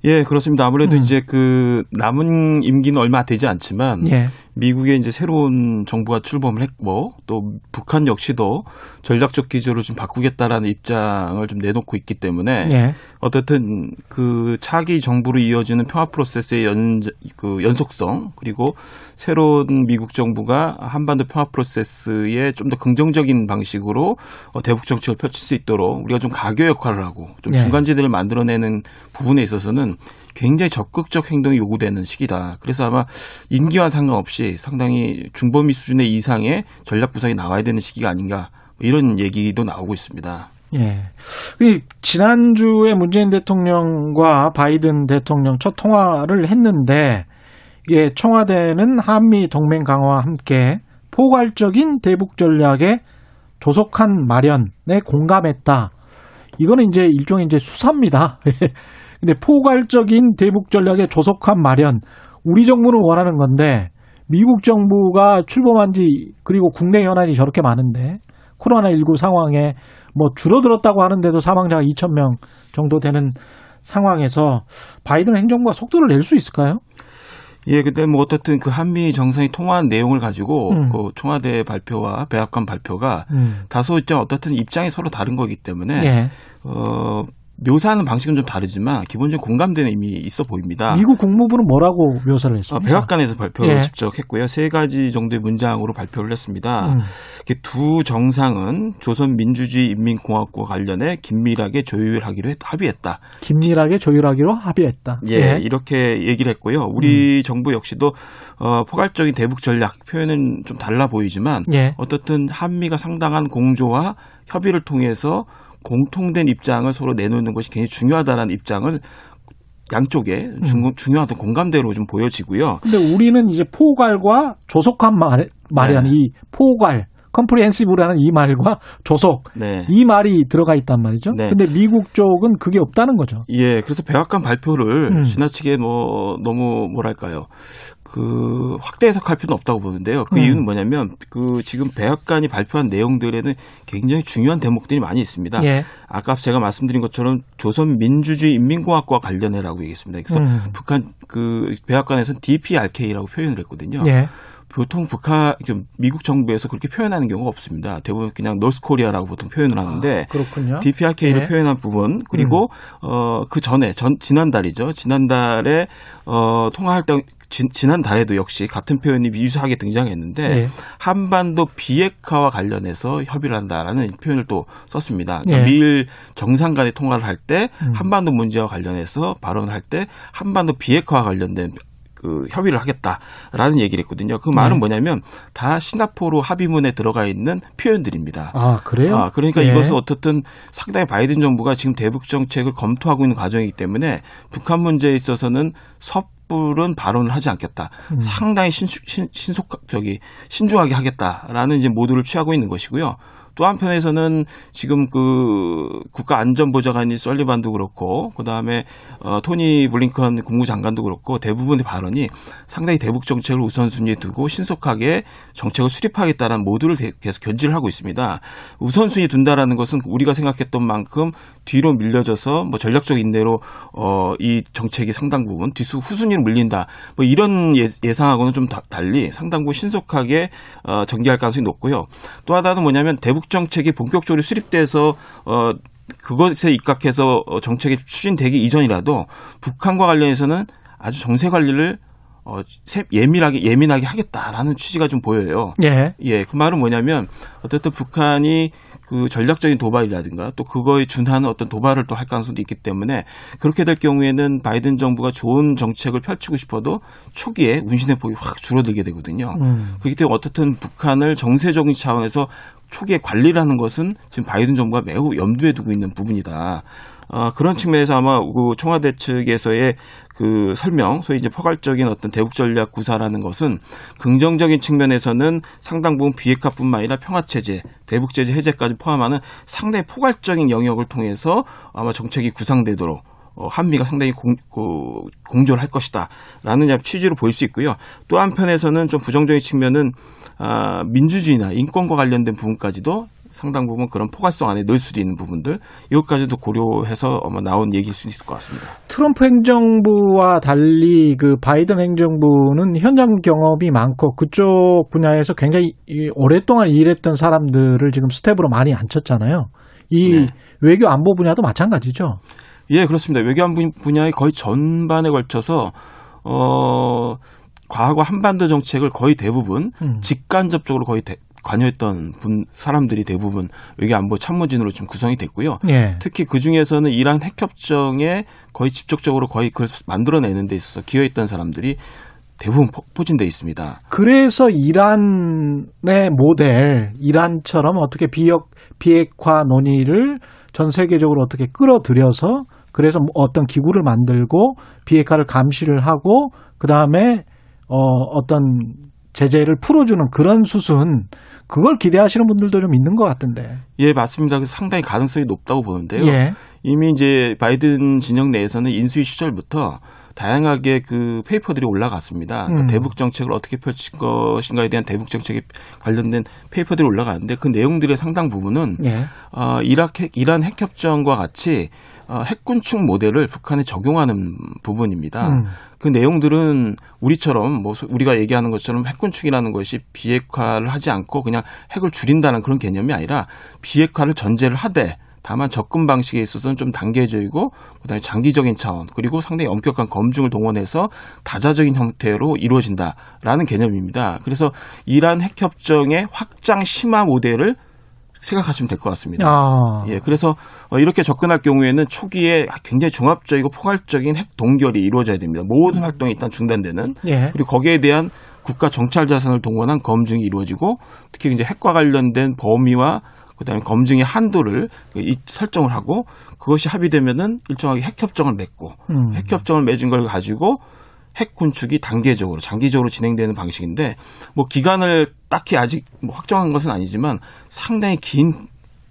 예, 0.04 0.22
그렇습니다. 0.24 0.66
아무래도 0.66 0.96
음. 0.96 1.02
이제 1.02 1.22
그 1.24 1.84
남은 1.92 2.62
임기는 2.64 3.00
얼마 3.00 3.24
되지 3.24 3.46
않지만 3.46 4.08
예. 4.08 4.28
미국의 4.54 4.98
이제 4.98 5.10
새로운 5.10 5.86
정부가 5.86 6.20
출범을 6.20 6.60
했고 6.62 7.12
또 7.26 7.54
북한 7.70 8.06
역시도 8.06 8.64
전략적 9.02 9.48
기조를 9.48 9.82
좀 9.82 9.96
바꾸겠다라는 9.96 10.68
입장을 10.68 11.46
좀 11.46 11.58
내놓고 11.58 11.96
있기 11.96 12.14
때문에 12.14 12.68
예. 12.70 12.94
어떻든 13.20 13.92
그 14.08 14.56
차기 14.60 15.00
정부로 15.00 15.38
이어지는 15.38 15.86
평화 15.86 16.06
프로세스의 16.06 16.64
연, 16.64 17.00
그 17.36 17.62
연속성 17.62 18.32
그리고 18.36 18.74
새로운 19.14 19.66
미국 19.86 20.12
정부가 20.12 20.76
한반도 20.80 21.24
평화 21.24 21.44
프로세스에 21.44 22.50
좀 22.52 22.72
더 22.72 22.78
긍정적인 22.78 23.46
방식으로 23.46 24.16
어, 24.52 24.62
대북 24.62 24.86
정책을 24.86 25.16
펼칠 25.16 25.42
수 25.42 25.54
있도록 25.54 26.02
우리가 26.04 26.18
좀 26.18 26.30
가교 26.30 26.64
역할을 26.64 27.04
하고 27.04 27.28
좀 27.42 27.54
예. 27.54 27.58
중간지대를 27.58 28.08
만들어내는 28.08 28.82
부분에 29.12 29.42
있어서는 29.42 29.96
굉장히 30.34 30.70
적극적 30.70 31.30
행동이 31.30 31.58
요구되는 31.58 32.04
시기다. 32.04 32.56
그래서 32.60 32.86
아마 32.86 33.04
임기와 33.50 33.88
상관없이 33.88 34.56
상당히 34.56 35.28
중범위 35.32 35.72
수준의 35.72 36.12
이상의 36.14 36.64
전략 36.84 37.12
구상이 37.12 37.34
나와야 37.34 37.62
되는 37.62 37.80
시기가 37.80 38.08
아닌가 38.08 38.50
뭐 38.78 38.88
이런 38.88 39.18
얘기도 39.18 39.64
나오고 39.64 39.94
있습니다. 39.94 40.48
예. 40.74 41.02
이 41.60 41.80
지난주에 42.00 42.94
문재인 42.94 43.30
대통령과 43.30 44.52
바이든 44.52 45.06
대통령 45.06 45.58
첫 45.58 45.74
통화를 45.76 46.48
했는데 46.48 47.26
이게 47.88 48.12
청와대는 48.14 48.98
한미 49.00 49.48
동맹 49.48 49.82
강화와 49.84 50.20
함께 50.22 50.80
포괄적인 51.10 52.00
대북 52.00 52.36
전략에 52.36 53.00
조속한 53.60 54.26
마련에 54.26 55.00
공감했다. 55.04 55.90
이거는 56.58 56.88
이제 56.88 57.06
일종의 57.06 57.46
이제 57.46 57.58
수사입니다. 57.58 58.38
근데 59.22 59.34
포괄적인 59.38 60.34
대북 60.36 60.72
전략의 60.72 61.06
조속한 61.08 61.62
마련 61.62 62.00
우리 62.42 62.66
정부는 62.66 62.98
원하는 63.00 63.36
건데 63.36 63.90
미국 64.28 64.64
정부가 64.64 65.42
출범한 65.46 65.92
지 65.92 66.32
그리고 66.42 66.70
국내 66.70 67.04
현안이 67.04 67.32
저렇게 67.34 67.62
많은데 67.62 68.18
코로나19 68.58 69.16
상황에 69.16 69.74
뭐 70.12 70.30
줄어들었다고 70.34 71.02
하는데도 71.02 71.38
사망자가 71.38 71.82
2천 71.82 72.12
명 72.12 72.32
정도 72.72 72.98
되는 72.98 73.32
상황에서 73.80 74.64
바이든 75.04 75.36
행정부가 75.36 75.72
속도를 75.72 76.08
낼 76.08 76.22
수 76.24 76.34
있을까요? 76.34 76.78
예, 77.68 77.82
근데 77.82 78.06
뭐 78.06 78.22
어떻든 78.22 78.58
그 78.58 78.70
한미 78.70 79.12
정상이 79.12 79.50
통화한 79.50 79.86
내용을 79.86 80.18
가지고 80.18 80.72
음. 80.72 80.88
그 80.88 81.10
청와대 81.14 81.62
발표와 81.62 82.24
백악관 82.24 82.66
발표가 82.66 83.24
음. 83.30 83.62
다소 83.68 83.98
이제 83.98 84.14
어떻든 84.14 84.52
입장이 84.52 84.90
서로 84.90 85.10
다른 85.10 85.36
거기 85.36 85.54
때문에 85.54 86.04
예. 86.04 86.28
어 86.64 87.22
묘사하는 87.64 88.04
방식은 88.04 88.34
좀 88.36 88.44
다르지만 88.44 89.02
기본적인 89.04 89.40
공감대는 89.40 89.90
이미 89.90 90.08
있어 90.12 90.44
보입니다. 90.44 90.94
미국 90.96 91.18
국무부는 91.18 91.64
뭐라고 91.66 92.14
묘사를 92.26 92.54
어, 92.54 92.58
했습니까? 92.58 92.86
백악관에서 92.86 93.36
발표를 93.36 93.76
예. 93.76 93.80
직접 93.82 94.18
했고요. 94.18 94.46
세 94.46 94.68
가지 94.68 95.10
정도의 95.10 95.40
문장으로 95.40 95.92
발표를 95.92 96.32
했습니다. 96.32 96.94
음. 96.94 97.00
두 97.62 98.02
정상은 98.04 98.94
조선민주주의인민공화국과 99.00 100.64
관련해 100.64 101.16
긴밀하게 101.22 101.82
조율하기로 101.82 102.50
했- 102.50 102.58
합의했다. 102.62 103.18
긴밀하게 103.40 103.98
조율하기로 103.98 104.52
합의했다. 104.54 105.20
예, 105.30 105.58
이렇게 105.60 106.26
얘기를 106.26 106.50
했고요. 106.50 106.86
우리 106.92 107.36
음. 107.36 107.42
정부 107.42 107.72
역시도 107.72 108.12
어, 108.58 108.84
포괄적인 108.84 109.34
대북 109.34 109.62
전략 109.62 109.94
표현은 110.08 110.62
좀 110.66 110.76
달라 110.78 111.06
보이지만 111.06 111.64
예. 111.72 111.94
어떻든 111.98 112.48
한미가 112.48 112.96
상당한 112.96 113.48
공조와 113.48 114.14
협의를 114.46 114.82
통해서 114.84 115.44
공통된 115.82 116.48
입장을 116.48 116.90
서로 116.92 117.14
내놓는 117.14 117.54
것이 117.54 117.70
굉장히 117.70 117.88
중요하다는 117.88 118.50
입장을 118.50 119.00
양쪽에 119.92 120.46
음. 120.46 120.62
중, 120.62 120.94
중요하단 120.94 121.36
공감대로 121.36 121.92
좀 121.92 122.06
보여지고요. 122.06 122.78
근데 122.82 122.96
우리는 123.14 123.48
이제 123.48 123.64
포괄과 123.70 124.56
조속한 124.66 125.18
말, 125.18 125.48
말이라는 125.70 126.10
네. 126.10 126.16
이 126.16 126.28
포괄, 126.50 127.06
comprehensive라는 127.32 128.16
이 128.18 128.30
말과 128.30 128.78
조속 129.04 129.44
네. 129.54 129.84
이 129.88 130.04
말이 130.04 130.44
들어가 130.48 130.74
있단 130.74 131.00
말이죠. 131.02 131.32
네. 131.36 131.48
근데 131.48 131.66
미국 131.66 132.14
쪽은 132.14 132.58
그게 132.58 132.78
없다는 132.78 133.16
거죠. 133.16 133.42
예, 133.48 133.80
그래서 133.80 134.02
백악관 134.02 134.42
발표를 134.42 135.18
음. 135.18 135.22
지나치게 135.24 135.78
뭐 135.78 136.36
너무 136.42 136.88
뭐랄까요. 136.92 137.46
그 138.12 138.76
확대 138.82 139.06
해석할 139.06 139.36
필요는 139.36 139.54
없다고 139.54 139.80
보는데요. 139.80 140.24
그 140.24 140.36
음. 140.36 140.42
이유는 140.42 140.64
뭐냐면 140.64 141.16
그 141.30 141.62
지금 141.64 141.88
백악관이 141.88 142.48
발표한 142.48 142.88
내용들에는 142.88 143.54
굉장히 143.86 144.22
중요한 144.22 144.60
대목들이 144.60 145.00
많이 145.00 145.20
있습니다. 145.20 145.64
예. 145.64 145.84
아까 146.08 146.34
제가 146.34 146.60
말씀드린 146.60 147.00
것처럼 147.00 147.40
조선 147.56 147.96
민주주의 147.98 148.52
인민공화국과 148.52 149.20
관련해라고 149.20 149.80
얘기했습니다. 149.80 150.22
그래서 150.26 150.44
음. 150.44 150.60
북한 150.74 151.12
그 151.26 151.74
백악관에서는 151.86 152.40
DPRK라고 152.42 153.26
표현을 153.26 153.58
했거든요. 153.60 154.02
예. 154.06 154.28
보통 154.72 155.06
북한 155.06 155.54
좀 155.64 155.84
미국 155.98 156.24
정부에서 156.24 156.68
그렇게 156.68 156.88
표현하는 156.88 157.28
경우가 157.28 157.48
없습니다. 157.48 158.00
대부분 158.00 158.30
그냥 158.34 158.58
노스코리아라고 158.58 159.26
보통 159.26 159.48
표현을 159.48 159.78
하는데 159.78 160.26
그렇군요. 160.30 160.80
DPRK를 160.80 161.42
예. 161.42 161.46
표현한 161.46 161.76
부분 161.76 162.22
그리고 162.30 162.68
어그 163.00 163.60
전에 163.60 163.92
전 163.92 164.16
지난달이죠. 164.18 164.92
지난달에 164.92 165.86
어 166.24 166.70
통화할 166.72 167.04
때 167.04 167.14
지, 167.50 167.64
지난달에도 167.70 168.34
역시 168.34 168.66
같은 168.66 168.98
표현이 168.98 169.28
유사하게 169.34 169.76
등장했는데 169.76 170.42
예. 170.42 170.68
한반도 170.98 171.66
비핵화와 171.76 172.48
관련해서 172.48 173.22
협의를 173.24 173.54
한다라는 173.54 174.08
표현을 174.22 174.46
또 174.48 174.64
썼습니다. 174.86 175.40
그러니까 175.40 175.68
예. 175.68 175.70
미일 175.70 176.06
정상 176.34 176.72
간의 176.72 176.92
통화를 176.92 177.24
할때 177.24 177.68
음. 177.82 177.92
한반도 177.94 178.32
문제와 178.32 178.66
관련해서 178.66 179.34
발언을 179.42 179.72
할때 179.72 180.06
한반도 180.32 180.72
비핵화와 180.72 181.24
관련된 181.24 181.72
그 182.22 182.46
협의를 182.50 182.78
하겠다라는 182.78 183.80
얘기를 183.80 184.02
했거든요. 184.04 184.38
그 184.38 184.50
말은 184.50 184.76
네. 184.76 184.78
뭐냐면 184.78 185.20
다 185.52 185.80
싱가포르 185.80 186.38
합의문에 186.38 186.92
들어가 186.92 187.26
있는 187.26 187.60
표현들입니다. 187.76 188.52
아 188.54 188.80
그래요? 188.84 189.16
아, 189.16 189.30
그러니까 189.30 189.64
예. 189.64 189.68
이것은 189.68 189.94
어떻든 189.94 190.42
상당히 190.70 191.04
바이든 191.06 191.40
정부가 191.40 191.74
지금 191.74 191.94
대북 191.94 192.28
정책을 192.28 192.72
검토하고 192.72 193.24
있는 193.24 193.34
과정이기 193.34 193.72
때문에 193.72 194.20
북한 194.50 194.80
문제에 194.80 195.14
있어서는 195.14 195.72
섣불은 195.98 196.94
발언을 196.94 197.32
하지 197.32 197.50
않겠다. 197.50 197.90
음. 198.12 198.20
상당히 198.20 198.70
신수, 198.70 199.00
신, 199.04 199.28
신속 199.32 199.88
저기 199.88 200.20
신중하게 200.48 200.94
하겠다라는 200.94 201.76
이제 201.76 201.88
모드를 201.88 202.22
취하고 202.22 202.54
있는 202.54 202.68
것이고요. 202.68 203.16
또 203.54 203.66
한편에서는 203.66 204.44
지금 204.72 205.06
그 205.08 206.00
국가안전보좌관이 206.12 207.16
썰리반도 207.18 207.72
그렇고 207.72 208.30
그다음에 208.30 208.84
어 209.20 209.40
토니 209.42 209.88
블링컨 209.90 210.42
국무장관도 210.42 211.02
그렇고 211.02 211.38
대부분의 211.38 211.84
발언이 211.84 212.28
상당히 212.66 212.98
대북 212.98 213.26
정책을 213.26 213.60
우선순위에 213.62 214.16
두고 214.16 214.48
신속하게 214.48 215.22
정책을 215.52 215.90
수립하겠다는 215.90 216.64
모두를 216.64 216.96
대- 216.96 217.12
계속 217.20 217.40
견지를 217.42 217.74
하고 217.74 217.88
있습니다. 217.88 218.40
우선순위에 218.78 219.26
둔다라는 219.28 219.76
것은 219.76 220.00
우리가 220.06 220.32
생각했던 220.34 220.84
만큼 220.86 221.30
뒤로 221.64 221.92
밀려져서 221.94 222.64
뭐 222.64 222.78
전략적 222.78 223.18
인내로 223.18 223.60
어 223.94 224.34
이 224.38 224.62
정책이 224.72 225.12
상당 225.12 225.44
부분 225.46 225.72
뒤수 225.72 225.98
후순위로 225.98 226.42
물린다. 226.42 226.86
뭐 227.16 227.24
이런 227.24 227.76
예, 227.76 227.88
예상하고는 228.02 228.52
좀 228.52 228.66
다- 228.66 228.80
달리 228.88 229.30
상당 229.30 229.60
부분 229.60 229.74
신속하게 229.74 230.48
어 230.84 231.04
전개할 231.04 231.38
가능성이 231.38 231.64
높고요. 231.64 232.06
또 232.46 232.54
하나는 232.56 232.82
뭐냐면 232.82 233.16
대북 233.20 233.41
정책이 233.50 233.92
본격적으로 233.92 234.42
수립돼서 234.42 235.14
어 235.44 235.72
그것에 236.18 236.72
입각해서 236.72 237.42
어, 237.46 237.60
정책이 237.60 237.98
추진되기 238.04 238.62
이전이라도 238.64 239.26
북한과 239.60 240.06
관련해서는 240.06 240.66
아주 240.98 241.20
정세 241.20 241.48
관리를 241.48 241.98
어, 242.44 242.60
세- 242.84 243.04
예민하게 243.12 243.62
예민하게 243.62 244.04
하겠다라는 244.04 244.74
취지가 244.76 245.06
좀 245.06 245.20
보여요. 245.20 245.74
예. 245.84 246.14
예, 246.22 246.42
그 246.44 246.56
말은 246.56 246.80
뭐냐면 246.80 247.28
어쨌든 247.62 247.92
북한이 247.92 248.72
그 249.06 249.28
전략적인 249.28 249.78
도발이라든가 249.78 250.50
또 250.56 250.64
그거에 250.64 251.04
준하는 251.04 251.48
어떤 251.48 251.68
도발을 251.68 252.06
또 252.08 252.16
할 252.16 252.26
가능성도 252.26 252.60
있기 252.62 252.74
때문에 252.74 253.24
그렇게 253.60 253.84
될 253.84 253.94
경우에는 253.94 254.60
바이든 254.62 254.96
정부가 254.96 255.30
좋은 255.30 255.76
정책을 255.76 256.20
펼치고 256.20 256.56
싶어도 256.56 257.00
초기에 257.30 257.80
운신의 257.84 258.16
폭이 258.16 258.34
확 258.36 258.56
줄어들게 258.60 259.04
되거든요. 259.04 259.54
음. 259.60 259.94
그렇기 260.00 260.16
때문에 260.16 260.34
어떻든 260.34 260.74
북한을 260.74 261.36
정세적인 261.36 261.94
차원에서 261.94 262.48
초기에 262.92 263.18
관리를 263.18 263.60
하는 263.60 263.76
것은 263.76 264.14
지금 264.30 264.44
바이든 264.44 264.76
정부가 264.76 265.02
매우 265.02 265.34
염두에 265.34 265.72
두고 265.72 265.90
있는 265.90 266.10
부분이다. 266.14 266.82
어, 267.28 267.50
그런 267.52 267.74
측면에서 267.74 268.14
아마 268.14 268.40
그 268.40 268.76
청와대 268.76 269.16
측에서의 269.16 269.94
그 270.36 270.74
설명, 270.76 271.22
소위 271.22 271.38
이제 271.38 271.48
포괄적인 271.48 272.06
어떤 272.06 272.30
대북 272.30 272.52
전략 272.52 272.92
구사라는 272.92 273.40
것은 273.40 273.78
긍정적인 274.20 274.80
측면에서는 274.80 275.62
상당 275.80 276.18
부분 276.18 276.34
비핵화뿐만 276.34 277.00
아니라 277.00 277.16
평화 277.16 277.42
체제, 277.42 277.82
대북 278.06 278.34
제재 278.34 278.52
해제까지 278.52 278.96
포함하는 278.98 279.38
상당히 279.64 280.04
포괄적인 280.06 280.68
영역을 280.70 281.06
통해서 281.06 281.64
아마 281.94 282.12
정책이 282.12 282.50
구상되도록 282.50 283.31
어, 283.54 283.66
한미가 283.68 284.04
상당히 284.04 284.32
공, 284.32 284.56
그, 284.72 285.28
공조를 285.48 285.80
할 285.80 285.88
것이다라는 285.88 286.98
취지로 287.02 287.34
보일 287.34 287.52
수 287.52 287.64
있고요. 287.64 287.94
또 288.28 288.38
한편에서는 288.38 289.08
좀 289.08 289.20
부정적인 289.20 289.60
측면은 289.60 290.12
아, 290.58 291.02
민주주의나 291.04 291.72
인권과 291.72 292.16
관련된 292.16 292.54
부분까지도 292.54 293.26
상당 293.52 293.86
부분 293.86 294.08
그런 294.08 294.28
포괄성 294.30 294.70
안에 294.70 294.82
넣을 294.84 294.98
수도 294.98 295.20
있는 295.20 295.36
부분들 295.36 295.78
이것까지도 296.10 296.56
고려해서 296.56 297.40
아마 297.44 297.60
나온 297.60 297.94
얘기일 297.94 298.14
수 298.14 298.28
있을 298.28 298.46
것 298.46 298.54
같습니다. 298.54 298.86
트럼프 299.08 299.44
행정부와 299.44 300.60
달리 300.60 301.36
그 301.36 301.56
바이든 301.60 302.00
행정부는 302.00 302.96
현장 302.96 303.40
경험이 303.42 303.90
많고 303.90 304.34
그쪽 304.36 305.10
분야에서 305.10 305.52
굉장히 305.54 305.92
이 306.06 306.30
오랫동안 306.34 306.88
일했던 306.88 307.34
사람들을 307.34 308.10
지금 308.12 308.30
스태프로 308.30 308.68
많이 308.70 308.94
앉혔잖아요. 308.94 309.66
이 310.08 310.32
네. 310.32 310.46
외교 310.80 311.08
안보 311.08 311.34
분야도 311.34 311.62
마찬가지죠. 311.62 312.40
예, 312.90 313.06
그렇습니다. 313.06 313.44
외교안 313.46 313.74
분야의 314.02 314.32
거의 314.32 314.52
전반에 314.52 315.30
걸쳐서 315.30 315.92
어 316.44 317.36
과거 317.88 318.22
한반도 318.22 318.68
정책을 318.68 319.10
거의 319.10 319.34
대부분 319.34 319.92
음. 320.02 320.20
직간접적으로 320.20 321.04
거의 321.04 321.22
대- 321.22 321.36
관여했던 321.64 322.32
분 322.40 322.64
사람들이 322.72 323.22
대부분 323.24 323.68
외교 323.96 324.16
안보 324.16 324.36
참모진으로 324.36 324.90
좀 324.90 325.06
구성이 325.06 325.36
됐고요. 325.36 325.78
예. 325.88 326.16
특히 326.18 326.44
그 326.44 326.58
중에서는 326.58 327.08
이란 327.12 327.40
핵협정에 327.40 328.44
거의 328.72 328.90
직접적으로 328.90 329.46
거의 329.46 329.70
그걸 329.70 329.86
만들어내는 330.06 330.66
데 330.66 330.74
있어서 330.74 331.02
기여했던 331.06 331.46
사람들이 331.46 331.96
대부분 332.58 332.88
포- 332.92 333.04
포진돼 333.14 333.44
있습니다. 333.44 334.00
그래서 334.08 334.70
이란의 334.70 336.30
모델, 336.36 337.12
이란처럼 337.20 337.96
어떻게 337.98 338.26
비핵, 338.26 338.58
비핵화 338.98 339.62
논의를 339.64 340.38
전 340.72 340.90
세계적으로 340.90 341.42
어떻게 341.42 341.66
끌어들여서 341.72 342.64
그래서 342.92 343.18
뭐 343.18 343.28
어떤 343.34 343.66
기구를 343.66 344.02
만들고 344.02 344.74
비핵화를 345.06 345.46
감시를 345.46 345.98
하고 346.00 346.50
그 346.78 346.86
다음에 346.86 347.44
어, 347.88 347.96
어떤 347.96 348.60
제재를 349.32 349.76
풀어주는 349.80 350.30
그런 350.30 350.62
수순 350.64 351.24
그걸 351.66 351.96
기대하시는 351.96 352.46
분들도 352.46 352.80
좀 352.80 352.94
있는 352.94 353.14
것 353.14 353.24
같은데. 353.24 353.78
예, 353.98 354.12
맞습니다. 354.12 354.56
그래서 354.56 354.76
상당히 354.76 355.02
가능성이 355.02 355.46
높다고 355.46 355.82
보는데요. 355.82 356.26
예. 356.26 356.52
이미 356.82 357.10
이제 357.10 357.54
바이든 357.58 358.18
진영 358.18 358.50
내에서는 358.50 358.90
인수위 358.90 359.24
시절부터 359.24 359.98
다양하게 360.34 361.00
그 361.00 361.42
페이퍼들이 361.46 361.86
올라갔습니다. 361.86 362.64
그러니까 362.66 362.82
음. 362.82 362.86
대북 362.88 363.16
정책을 363.16 363.52
어떻게 363.52 363.76
펼칠 363.76 364.18
것인가에 364.18 364.88
대한 364.88 365.04
대북 365.04 365.28
정책에 365.28 365.62
관련된 366.00 366.44
페이퍼들이 366.70 367.06
올라가는데 367.06 367.56
그 367.56 367.68
내용들의 367.68 368.16
상당 368.16 368.48
부분은 368.48 368.98
예. 369.04 369.18
어, 369.52 369.78
이rak 369.82 370.20
핵, 370.20 370.36
이란 370.36 370.62
핵 370.62 370.80
협정과 370.80 371.36
같이 371.36 371.88
어, 372.28 372.42
핵군축 372.42 373.04
모델을 373.04 373.46
북한에 373.46 373.82
적용하는 373.82 374.56
부분입니다. 374.82 375.48
음. 375.48 375.64
그 375.98 376.08
내용들은 376.08 376.96
우리처럼 377.20 377.82
뭐 377.82 377.94
소- 377.94 378.06
우리가 378.10 378.38
얘기하는 378.38 378.70
것처럼 378.70 379.06
핵군축이라는 379.06 379.72
것이 379.72 379.98
비핵화를 380.12 380.88
하지 380.88 381.10
않고 381.10 381.42
그냥 381.42 381.62
핵을 381.94 382.10
줄인다는 382.10 382.62
그런 382.62 382.78
개념이 382.78 383.12
아니라 383.12 383.44
비핵화를 383.82 384.34
전제를 384.34 384.76
하되 384.76 385.16
다만 385.42 385.68
접근 385.68 386.06
방식에 386.06 386.40
있어서는 386.40 386.76
좀 386.76 386.90
단계적이고 386.92 387.70
그다음에 388.02 388.20
장기적인 388.20 388.76
차원 388.76 389.06
그리고 389.14 389.40
상당히 389.40 389.68
엄격한 389.68 390.06
검증을 390.06 390.50
동원해서 390.50 391.08
다자적인 391.44 391.94
형태로 391.96 392.56
이루어진다라는 392.58 393.64
개념입니다. 393.66 394.38
그래서 394.44 394.70
이란 395.06 395.40
핵 395.40 395.60
협정의 395.60 396.26
확장 396.30 396.80
심화 396.84 397.24
모델을 397.24 397.74
생각하시면 398.40 398.88
될 398.88 398.98
것 398.98 399.10
같습니다. 399.10 399.46
아. 399.48 400.04
예, 400.08 400.18
그래서 400.18 400.56
어, 400.90 400.98
이렇게 400.98 401.22
접근할 401.22 401.60
경우에는 401.60 402.06
초기에 402.08 402.66
굉장히 402.82 403.10
종합적이고 403.12 403.70
포괄적인 403.70 404.36
핵 404.36 404.56
동결이 404.56 405.00
이루어져야 405.00 405.36
됩니다. 405.38 405.64
모든 405.66 406.02
활동이 406.02 406.32
일단 406.32 406.50
중단되는 406.50 407.14
예. 407.26 407.50
그리고 407.52 407.68
거기에 407.68 407.98
대한 407.98 408.30
국가 408.62 408.88
정찰 408.88 409.26
자산을 409.26 409.60
동원한 409.60 410.00
검증이 410.00 410.42
이루어지고 410.42 410.96
특히 411.30 411.52
이제 411.52 411.64
핵과 411.64 411.92
관련된 411.92 412.56
범위와 412.56 413.20
그다음에 413.62 413.80
검증의 413.82 414.24
한도를 414.24 414.88
이- 415.16 415.36
설정을 415.46 415.92
하고 415.92 416.24
그것이 416.58 416.88
합의되면은 416.88 417.60
일정하게 417.68 418.02
핵 418.02 418.20
협정을 418.22 418.54
맺고 418.54 418.92
음. 419.10 419.32
핵 419.34 419.50
협정을 419.50 419.82
맺은 419.84 420.10
걸 420.10 420.24
가지고 420.24 420.76
핵 421.36 421.54
군축이 421.54 421.98
단계적으로 422.00 422.60
장기적으로 422.60 423.08
진행되는 423.08 423.54
방식인데 423.54 424.16
뭐 424.54 424.66
기간을 424.68 425.28
딱히 425.48 425.76
아직 425.76 426.04
뭐 426.20 426.34
확정한 426.34 426.72
것은 426.72 426.90
아니지만 426.90 427.38
상당히 427.68 428.16
긴 428.18 428.52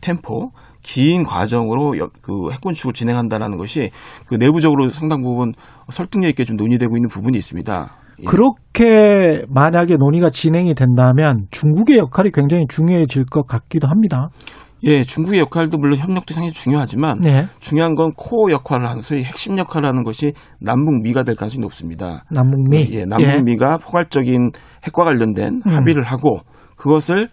템포 0.01 0.51
긴 0.83 1.23
과정으로 1.23 1.97
여- 1.99 2.09
그 2.21 2.51
핵군축을 2.51 2.93
진행한다라는 2.93 3.57
것이 3.57 3.91
그 4.25 4.35
내부적으로 4.35 4.89
상당 4.89 5.21
부분 5.21 5.53
설득력 5.89 6.29
있게 6.29 6.43
좀 6.43 6.57
논의되고 6.57 6.95
있는 6.97 7.07
부분이 7.09 7.37
있습니다. 7.37 7.95
예. 8.21 8.25
그렇게 8.25 9.43
만약에 9.49 9.97
논의가 9.97 10.29
진행이 10.29 10.73
된다면 10.73 11.47
중국의 11.51 11.97
역할이 11.97 12.31
굉장히 12.33 12.65
중요해질 12.69 13.25
것 13.25 13.47
같기도 13.47 13.87
합니다. 13.87 14.29
예, 14.83 15.03
중국의 15.03 15.39
역할도 15.41 15.77
물론 15.77 15.99
협력도 15.99 16.33
상당히 16.33 16.51
중요하지만 16.51 17.19
네. 17.19 17.43
중요한 17.59 17.93
건 17.93 18.11
코어 18.17 18.49
역할을 18.51 18.89
하는 18.89 19.01
소위 19.01 19.23
핵심 19.23 19.57
역할을 19.59 19.87
하는 19.87 20.03
것이 20.03 20.33
남북미가 20.59 21.23
될 21.23 21.35
가능성이 21.35 21.61
높습니다. 21.61 22.23
남북미. 22.31 22.89
예, 22.91 23.05
남북미가 23.05 23.77
포괄적인 23.77 24.51
핵과 24.85 25.03
관련된 25.03 25.61
음. 25.65 25.71
합의를 25.71 26.01
하고 26.01 26.39
그것을 26.77 27.29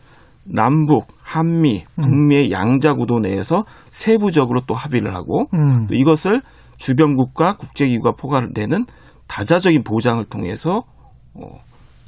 남북, 0.47 1.07
한미, 1.23 1.85
음. 1.99 2.03
북미의 2.03 2.51
양자 2.51 2.95
구도 2.95 3.19
내에서 3.19 3.65
세부적으로 3.91 4.61
또 4.67 4.75
합의를 4.75 5.15
하고 5.15 5.47
음. 5.55 5.87
또 5.87 5.95
이것을 5.95 6.43
주변국과 6.77 7.57
국제기구가 7.57 8.13
포괄되는 8.13 8.85
다자적인 9.29 9.85
보장을 9.85 10.23
통해서 10.25 10.85
어, 11.35 11.61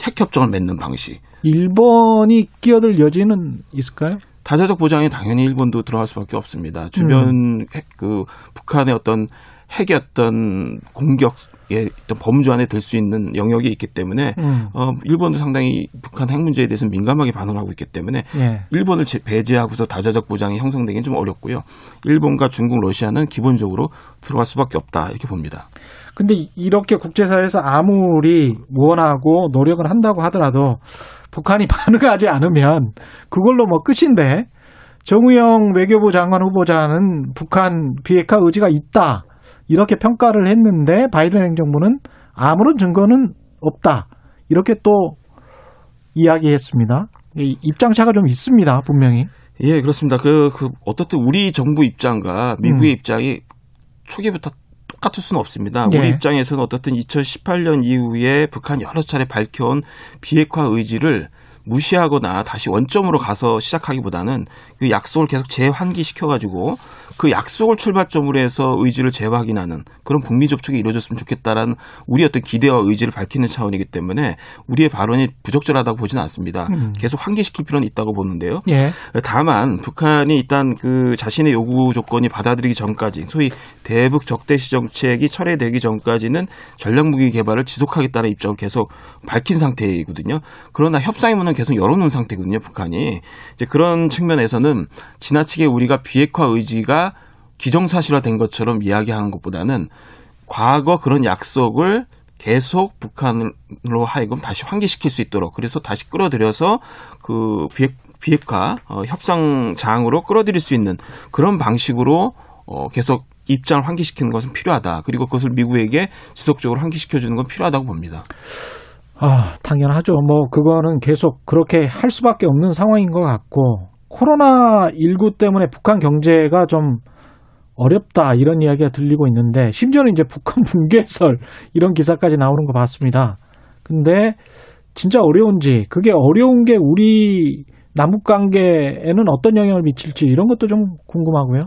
핵 0.02 0.18
협정을 0.20 0.48
맺는 0.48 0.76
방식. 0.78 1.20
일본이 1.42 2.48
끼어들 2.60 2.98
여지는 2.98 3.62
있을까요? 3.72 4.18
다자적 4.42 4.78
보장에 4.78 5.08
당연히 5.08 5.44
일본도 5.44 5.82
들어갈 5.82 6.06
수밖에 6.06 6.36
없습니다. 6.36 6.88
주변 6.90 7.60
음. 7.60 7.66
핵, 7.74 7.86
그 7.96 8.24
북한의 8.54 8.94
어떤 8.94 9.26
핵의 9.70 9.96
어떤 9.96 10.80
공격의 10.92 11.90
어떤 12.02 12.18
범주 12.18 12.52
안에 12.52 12.66
들 12.66 12.80
수 12.80 12.96
있는 12.96 13.36
영역이 13.36 13.68
있기 13.68 13.86
때문에 13.86 14.34
음. 14.38 14.68
어, 14.72 14.90
일본도 15.04 15.38
상당히 15.38 15.86
북한 16.02 16.28
핵 16.30 16.40
문제에 16.42 16.66
대해서 16.66 16.86
민감하게 16.86 17.30
반응하고 17.30 17.70
있기 17.70 17.84
때문에 17.84 18.24
예. 18.36 18.62
일본을 18.72 19.04
제- 19.04 19.20
배제하고서 19.20 19.86
다자적 19.86 20.26
보장이 20.26 20.58
형성되기는 20.58 21.04
좀 21.04 21.14
어렵고요. 21.14 21.62
일본과 22.04 22.48
중국, 22.48 22.80
러시아는 22.80 23.26
기본적으로 23.26 23.90
들어갈 24.20 24.44
수밖에 24.44 24.76
없다 24.76 25.10
이렇게 25.10 25.28
봅니다. 25.28 25.68
근데 26.14 26.34
이렇게 26.56 26.96
국제사회에서 26.96 27.60
아무리 27.60 28.56
원하고 28.76 29.48
노력을 29.52 29.88
한다고 29.88 30.22
하더라도 30.22 30.78
북한이 31.30 31.66
반응하지 31.68 32.28
않으면 32.28 32.92
그걸로 33.28 33.66
뭐 33.66 33.82
끝인데 33.82 34.44
정우영 35.04 35.72
외교부 35.74 36.10
장관 36.12 36.42
후보자는 36.42 37.32
북한 37.34 37.94
비핵화 38.04 38.36
의지가 38.40 38.68
있다 38.68 39.24
이렇게 39.68 39.96
평가를 39.96 40.46
했는데 40.46 41.06
바이든 41.10 41.42
행정부는 41.42 42.00
아무런 42.34 42.76
증거는 42.76 43.34
없다 43.60 44.08
이렇게 44.48 44.74
또 44.82 45.16
이야기했습니다. 46.14 47.06
이 47.36 47.56
입장차가 47.62 48.12
좀 48.12 48.26
있습니다 48.26 48.80
분명히. 48.84 49.26
예, 49.62 49.80
그렇습니다. 49.80 50.16
그, 50.16 50.50
그, 50.50 50.70
어떻든 50.86 51.18
우리 51.18 51.52
정부 51.52 51.84
입장과 51.84 52.56
미국의 52.60 52.90
음. 52.90 52.96
입장이 52.96 53.40
초기부터 54.04 54.50
똑같을 55.00 55.22
수는 55.22 55.40
없습니다. 55.40 55.88
네. 55.88 55.98
우리 55.98 56.08
입장에서는 56.10 56.62
어떻든 56.62 56.92
2018년 56.92 57.84
이후에 57.84 58.46
북한 58.46 58.80
여러 58.82 59.02
차례 59.02 59.24
밝혀온 59.24 59.82
비핵화 60.20 60.64
의지를 60.64 61.28
무시하거나 61.64 62.42
다시 62.44 62.68
원점으로 62.70 63.18
가서 63.18 63.60
시작하기보다는 63.60 64.46
그 64.78 64.90
약속을 64.90 65.26
계속 65.26 65.48
재환기시켜가지고 65.48 66.78
그 67.20 67.30
약속을 67.30 67.76
출발점으로 67.76 68.38
해서 68.38 68.76
의지를 68.78 69.10
재확인하는 69.10 69.84
그런 70.04 70.22
북미 70.22 70.48
접촉이 70.48 70.78
이루어졌으면 70.78 71.18
좋겠다라는 71.18 71.74
우리 72.06 72.24
어떤 72.24 72.40
기대와 72.40 72.78
의지를 72.80 73.12
밝히는 73.12 73.46
차원이기 73.46 73.84
때문에 73.84 74.36
우리의 74.68 74.88
발언이 74.88 75.28
부적절하다고 75.42 75.98
보지는 75.98 76.22
않습니다. 76.22 76.68
음. 76.70 76.94
계속 76.98 77.26
환기시킬 77.26 77.66
필요는 77.66 77.86
있다고 77.88 78.14
보는데요. 78.14 78.60
예. 78.70 78.92
다만 79.22 79.82
북한이 79.82 80.34
일단 80.34 80.74
그 80.76 81.14
자신의 81.18 81.52
요구 81.52 81.92
조건이 81.92 82.30
받아들이기 82.30 82.74
전까지 82.74 83.26
소위 83.28 83.50
대북 83.82 84.24
적대시 84.24 84.70
정책이 84.70 85.28
철회되기 85.28 85.78
전까지는 85.78 86.46
전략 86.78 87.10
무기 87.10 87.30
개발을 87.30 87.66
지속하겠다는 87.66 88.30
입장을 88.30 88.56
계속 88.56 88.90
밝힌 89.26 89.58
상태이거든요. 89.58 90.40
그러나 90.72 90.98
협상의 90.98 91.36
문은 91.36 91.52
계속 91.52 91.76
열어놓은 91.76 92.08
상태거든요. 92.08 92.60
북한이 92.60 93.20
이제 93.52 93.66
그런 93.66 94.08
측면에서는 94.08 94.86
지나치게 95.18 95.66
우리가 95.66 96.00
비핵화 96.00 96.46
의지가 96.46 97.09
기정사실화된 97.60 98.38
것처럼 98.38 98.82
이야기하는 98.82 99.30
것보다는 99.30 99.88
과거 100.46 100.98
그런 100.98 101.24
약속을 101.24 102.06
계속 102.38 102.98
북한으로 102.98 104.06
하여금 104.06 104.38
다시 104.38 104.64
환기시킬 104.64 105.10
수 105.10 105.20
있도록 105.20 105.52
그래서 105.54 105.78
다시 105.78 106.08
끌어들여서 106.08 106.78
그 107.22 107.66
비핵, 107.74 107.96
비핵화 108.20 108.76
어, 108.88 109.02
협상장으로 109.04 110.22
끌어들일 110.22 110.58
수 110.58 110.74
있는 110.74 110.96
그런 111.30 111.58
방식으로 111.58 112.32
어, 112.66 112.88
계속 112.88 113.24
입장을 113.46 113.86
환기시키는 113.86 114.30
것은 114.30 114.52
필요하다. 114.52 115.02
그리고 115.04 115.26
그것을 115.26 115.50
미국에게 115.54 116.08
지속적으로 116.34 116.80
환기시켜주는 116.80 117.34
건 117.34 117.46
필요하다고 117.46 117.84
봅니다. 117.84 118.22
아, 119.18 119.54
당연하죠. 119.62 120.14
뭐, 120.26 120.48
그거는 120.48 121.00
계속 121.00 121.44
그렇게 121.44 121.84
할 121.84 122.10
수밖에 122.10 122.46
없는 122.46 122.70
상황인 122.70 123.10
것 123.10 123.20
같고, 123.20 123.88
코로나19 124.08 125.36
때문에 125.36 125.66
북한 125.70 125.98
경제가 125.98 126.66
좀 126.66 126.98
어렵다, 127.80 128.34
이런 128.34 128.60
이야기가 128.60 128.90
들리고 128.90 129.26
있는데, 129.28 129.70
심지어는 129.72 130.12
이제 130.12 130.22
북한 130.22 130.62
붕괴설, 130.64 131.38
이런 131.72 131.94
기사까지 131.94 132.36
나오는 132.36 132.66
거 132.66 132.72
봤습니다. 132.72 133.38
근데, 133.82 134.34
진짜 134.94 135.20
어려운지, 135.22 135.86
그게 135.88 136.12
어려운 136.14 136.64
게 136.64 136.76
우리 136.78 137.64
남북 137.94 138.24
관계에는 138.24 139.24
어떤 139.28 139.56
영향을 139.56 139.82
미칠지, 139.82 140.26
이런 140.26 140.46
것도 140.46 140.66
좀 140.66 140.96
궁금하고요. 141.06 141.62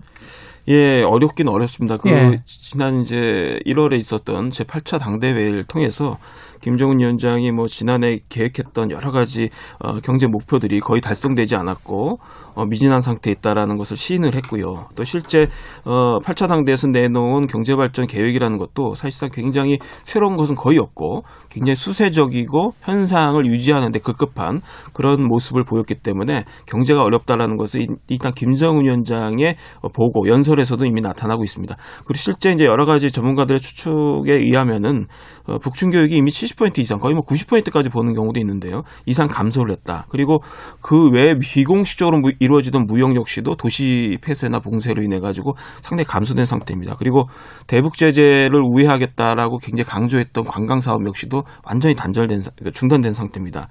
예, 0.69 1.03
어렵긴 1.03 1.49
어렵습니다. 1.49 1.97
그 1.97 2.09
예. 2.09 2.41
지난 2.45 3.01
이제 3.01 3.59
1월에 3.65 3.97
있었던 3.97 4.49
제 4.49 4.63
8차 4.63 4.97
당대회를 4.97 5.65
통해서 5.65 6.17
김정은 6.61 6.99
위원장이 6.99 7.51
뭐 7.51 7.67
지난해 7.67 8.19
계획했던 8.29 8.89
여러 8.91 9.11
가지 9.11 9.49
어, 9.79 9.99
경제 9.99 10.25
목표들이 10.27 10.79
거의 10.79 11.01
달성되지 11.01 11.57
않았고 11.57 12.19
어, 12.55 12.65
미진한 12.65 13.01
상태에 13.01 13.33
있다라는 13.33 13.77
것을 13.77 13.97
시인을 13.97 14.35
했고요. 14.35 14.87
또 14.95 15.03
실제 15.03 15.47
어, 15.85 16.19
8차 16.23 16.47
당대에서 16.47 16.87
내놓은 16.87 17.47
경제 17.47 17.75
발전 17.75 18.07
계획이라는 18.07 18.57
것도 18.57 18.95
사실상 18.95 19.29
굉장히 19.31 19.79
새로운 20.03 20.35
것은 20.35 20.55
거의 20.55 20.77
없고 20.77 21.23
굉장히 21.49 21.75
수세적이고 21.75 22.73
현상을 22.81 23.45
유지하는데 23.45 23.99
급급한 23.99 24.61
그런 24.93 25.23
모습을 25.27 25.63
보였기 25.63 25.95
때문에 25.95 26.43
경제가 26.67 27.03
어렵다라는 27.03 27.57
것을 27.57 27.87
일단 28.07 28.33
김정은 28.33 28.83
위원장의 28.85 29.55
어, 29.81 29.89
보고 29.89 30.27
연설에서도 30.27 30.83
이미 30.85 31.01
나타나고 31.01 31.43
있습니다. 31.43 31.75
그리고 32.05 32.17
실제 32.17 32.51
이제 32.51 32.65
여러 32.65 32.85
가지 32.85 33.11
전문가들의 33.11 33.59
추측에 33.61 34.33
의하면은 34.33 35.07
어, 35.47 35.57
북중 35.59 35.89
교육이 35.89 36.15
이미 36.15 36.31
30% 36.31 36.79
이상 36.79 36.99
거의 36.99 37.13
뭐 37.15 37.23
90%까지 37.23 37.89
보는 37.89 38.13
경우도 38.13 38.39
있는데요. 38.39 38.83
이상 39.05 39.27
감소를 39.27 39.71
했다. 39.71 40.05
그리고 40.09 40.39
그외 40.81 41.35
비공식적으로 41.39 42.19
무- 42.19 42.31
이루어지던 42.43 42.85
무역 42.85 43.15
역시도 43.15 43.55
도시 43.55 44.17
폐쇄나 44.21 44.59
봉쇄로 44.59 45.01
인해 45.01 45.19
가지고 45.19 45.55
상당히 45.81 46.05
감소된 46.07 46.45
상태입니다. 46.45 46.95
그리고 46.99 47.27
대북 47.67 47.95
제재를 47.97 48.61
우회하겠다라고 48.63 49.57
굉장히 49.59 49.87
강조했던 49.87 50.43
관광 50.43 50.79
사업 50.79 51.05
역시도 51.05 51.43
완전히 51.65 51.95
단절된 51.95 52.41
사- 52.41 52.51
그러니까 52.55 52.77
중단된 52.77 53.13
상태입니다. 53.13 53.67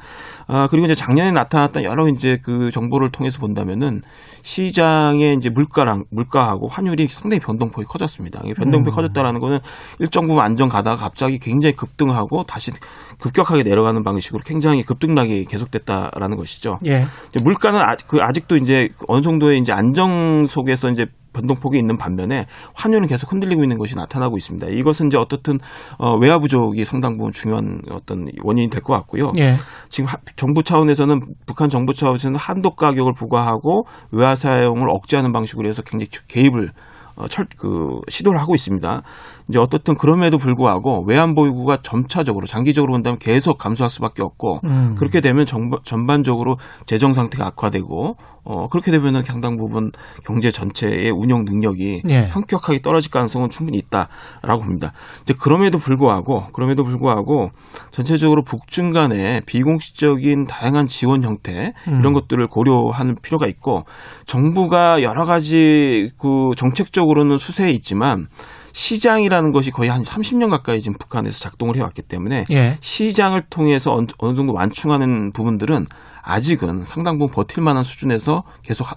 아 0.47 0.67
그리고 0.71 0.87
이제 0.87 0.95
작년에 0.95 1.33
나타났던 1.33 1.85
여러 1.85 2.09
이제 2.09 2.39
그 2.43 2.71
정보를 2.71 3.11
통해서 3.11 3.39
본다면은 3.39 4.03
시장의 4.43 5.35
이제 5.37 5.51
물가랑 5.51 6.05
물가하고 6.11 6.69
환율이 6.69 7.07
상당히 7.09 7.41
변동폭이 7.41 7.87
커졌습니다. 7.87 8.41
변동폭이 8.57 8.93
음. 8.93 8.97
커졌다라는 8.97 9.41
거는 9.41 9.59
일정 9.99 10.27
부분 10.27 10.43
안정 10.43 10.69
가다가 10.69 10.97
갑자기 10.97 11.39
굉장히 11.39 11.75
급등하고 11.75 12.43
다시 12.45 12.73
급격하게 13.21 13.63
내려가는 13.63 14.03
방식으로 14.03 14.43
굉장히 14.45 14.83
급등락이 14.83 15.45
계속됐다라는 15.45 16.37
것이죠. 16.37 16.79
예. 16.87 17.05
물가는 17.45 17.79
아, 17.81 17.97
그 18.07 18.19
아직도 18.21 18.57
이제 18.63 18.89
어느 19.09 19.21
정도의 19.21 19.59
이제 19.59 19.73
안정 19.73 20.47
속에서 20.47 20.91
이제 20.91 21.07
변동폭이 21.35 21.79
있는 21.79 21.97
반면에 21.97 22.47
환율은 22.75 23.07
계속 23.09 23.33
흔들리고 23.33 23.63
있는 23.63 23.79
것이 23.79 23.95
나타나고 23.97 24.37
있습니다. 24.37 24.67
이것은 24.69 25.07
이제 25.07 25.17
어떻든 25.17 25.59
어, 25.99 26.15
외화 26.19 26.39
부족이 26.39 26.85
상당 26.85 27.17
부분 27.17 27.31
중요한 27.33 27.81
어떤 27.91 28.29
원인이 28.43 28.69
될 28.69 28.83
것 28.83 28.93
같고요. 28.95 29.33
예. 29.39 29.57
지금 29.89 30.09
하- 30.09 30.19
정부 30.37 30.63
차원에서는 30.63 31.21
북한 31.47 31.69
정부 31.71 31.95
차원에서는 31.95 32.37
한도 32.39 32.75
가격을 32.75 33.15
부과하고 33.15 33.87
외화 34.11 34.37
사용을 34.37 34.89
억제하는 34.91 35.33
방식으로 35.33 35.67
해서 35.69 35.81
굉장히 35.83 36.09
개입을 36.29 36.71
어, 37.15 37.29
철, 37.29 37.47
그, 37.59 38.01
시도를 38.09 38.41
하고 38.41 38.55
있습니다. 38.55 39.03
이제 39.49 39.59
어떻든 39.59 39.95
그럼에도 39.95 40.39
불구하고 40.39 41.05
외환 41.07 41.35
보유고가 41.35 41.79
점차적으로 41.83 42.47
장기적으로 42.47 42.93
본다면 42.93 43.19
계속 43.19 43.59
감소할 43.59 43.91
수밖에 43.91 44.23
없고 44.23 44.61
음. 44.65 44.95
그렇게 44.97 45.21
되면 45.21 45.47
정, 45.47 45.71
전반적으로 45.83 46.57
재정 46.87 47.13
상태가 47.13 47.47
악화되고 47.49 48.17
어, 48.45 48.67
그렇게 48.69 48.91
되면은 48.91 49.23
상당 49.23 49.57
부분 49.57 49.93
경제 50.25 50.51
전체의 50.51 51.11
운영 51.11 51.45
능력이 51.45 52.03
예. 52.11 52.29
현격하게 52.33 52.81
떨어질 52.81 53.13
가능성은 53.13 53.51
충분히 53.51 53.79
있다라고 53.79 54.63
봅니다. 54.65 54.93
이제 55.23 55.33
그럼에도 55.41 55.79
불구하고 55.79 56.47
그럼에도 56.53 56.83
불구하고 56.83 57.51
전체적으로 57.93 58.43
북중 58.43 58.93
간의 58.93 59.43
비공식적인 59.47 60.47
다양한 60.47 60.87
지원 60.87 61.23
형태 61.23 61.73
음. 61.87 62.01
이런 62.01 62.13
것들을 62.15 62.45
고려하는 62.49 63.17
필요가 63.23 63.47
있고 63.47 63.85
정부가 64.27 65.03
여러 65.03 65.25
가지 65.25 66.11
그 66.21 66.51
정책적으로는 66.57 67.37
수세에 67.39 67.71
있지만 67.71 68.27
시장이라는 68.73 69.53
것이 69.53 69.71
거의 69.71 69.91
한 69.91 70.03
30년 70.03 70.51
가까이 70.51 70.81
지금 70.81 70.97
북한에서 70.99 71.39
작동을 71.41 71.77
해왔기 71.77 72.03
때문에 72.03 72.45
예. 72.51 72.77
시장을 72.81 73.45
통해서 73.51 73.93
어느- 73.93 74.35
정도 74.35 74.53
완충하는 74.55 75.33
부분들은 75.33 75.87
아직은 76.23 76.85
상당 76.85 77.19
부분 77.19 77.33
버틸 77.35 77.63
만한 77.63 77.83
수준에서 77.83 78.43
계속 78.63 78.91
하- 78.91 78.97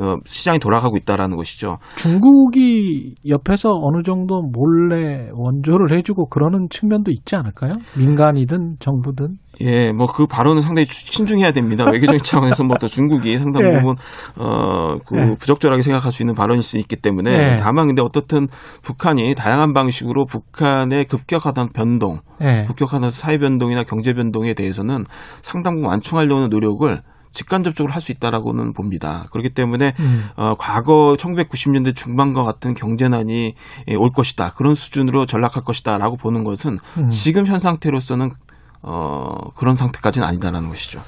어, 0.00 0.16
시장이 0.24 0.58
돌아가고 0.58 0.96
있다라는 0.96 1.36
것이죠. 1.36 1.76
중국이 1.96 3.14
옆에서 3.28 3.70
어느 3.74 4.02
정도 4.02 4.40
몰래 4.40 5.28
원조를 5.34 5.92
해주고 5.96 6.28
그러는 6.28 6.68
측면도 6.70 7.10
있지 7.10 7.36
않을까요? 7.36 7.72
민간이든 7.98 8.76
정부든. 8.80 9.36
예, 9.60 9.92
뭐 9.92 10.06
그 10.06 10.26
발언은 10.26 10.62
상당히 10.62 10.86
추- 10.86 11.12
신중해야 11.12 11.52
됩니다. 11.52 11.84
외교적 11.84 12.22
차원에서 12.24 12.64
뭐 12.64 12.76
또 12.80 12.88
중국이 12.88 13.36
상당 13.38 13.62
예. 13.62 13.78
부분 13.80 13.96
어그 14.36 15.16
예. 15.16 15.34
부적절하게 15.38 15.82
생각할 15.82 16.10
수 16.10 16.22
있는 16.22 16.34
발언일 16.34 16.62
수 16.62 16.78
있기 16.78 16.96
때문에 16.96 17.30
예. 17.54 17.56
다만 17.60 17.86
근데 17.86 18.02
어떻든 18.02 18.48
북한이 18.82 19.34
다양한 19.34 19.72
방식으로 19.72 20.24
북한의 20.24 21.04
급격하던 21.04 21.70
변동, 21.74 22.20
예. 22.40 22.64
급격한 22.66 23.10
사회 23.10 23.38
변동이나 23.38 23.84
경제 23.84 24.12
변동에 24.14 24.54
대해서는 24.54 25.04
상당 25.42 25.74
부분 25.76 25.90
완충하려는 25.90 26.48
노력을 26.48 27.02
직간접적으로 27.34 27.92
할 27.94 28.02
수 28.02 28.12
있다라고는 28.12 28.74
봅니다. 28.74 29.24
그렇기 29.32 29.50
때문에 29.54 29.94
음. 30.00 30.24
어, 30.36 30.54
과거 30.58 31.16
1990년대 31.18 31.94
중반과 31.96 32.42
같은 32.42 32.74
경제난이 32.74 33.54
예, 33.88 33.94
올 33.94 34.10
것이다. 34.10 34.50
그런 34.56 34.74
수준으로 34.74 35.24
전락할 35.24 35.62
것이다라고 35.64 36.16
보는 36.18 36.44
것은 36.44 36.78
음. 36.98 37.06
지금 37.08 37.46
현 37.46 37.58
상태로서는 37.58 38.30
어, 38.82 39.50
그런 39.56 39.74
상태까지는 39.74 40.26
아니다라는 40.26 40.68
것이죠. 40.68 40.98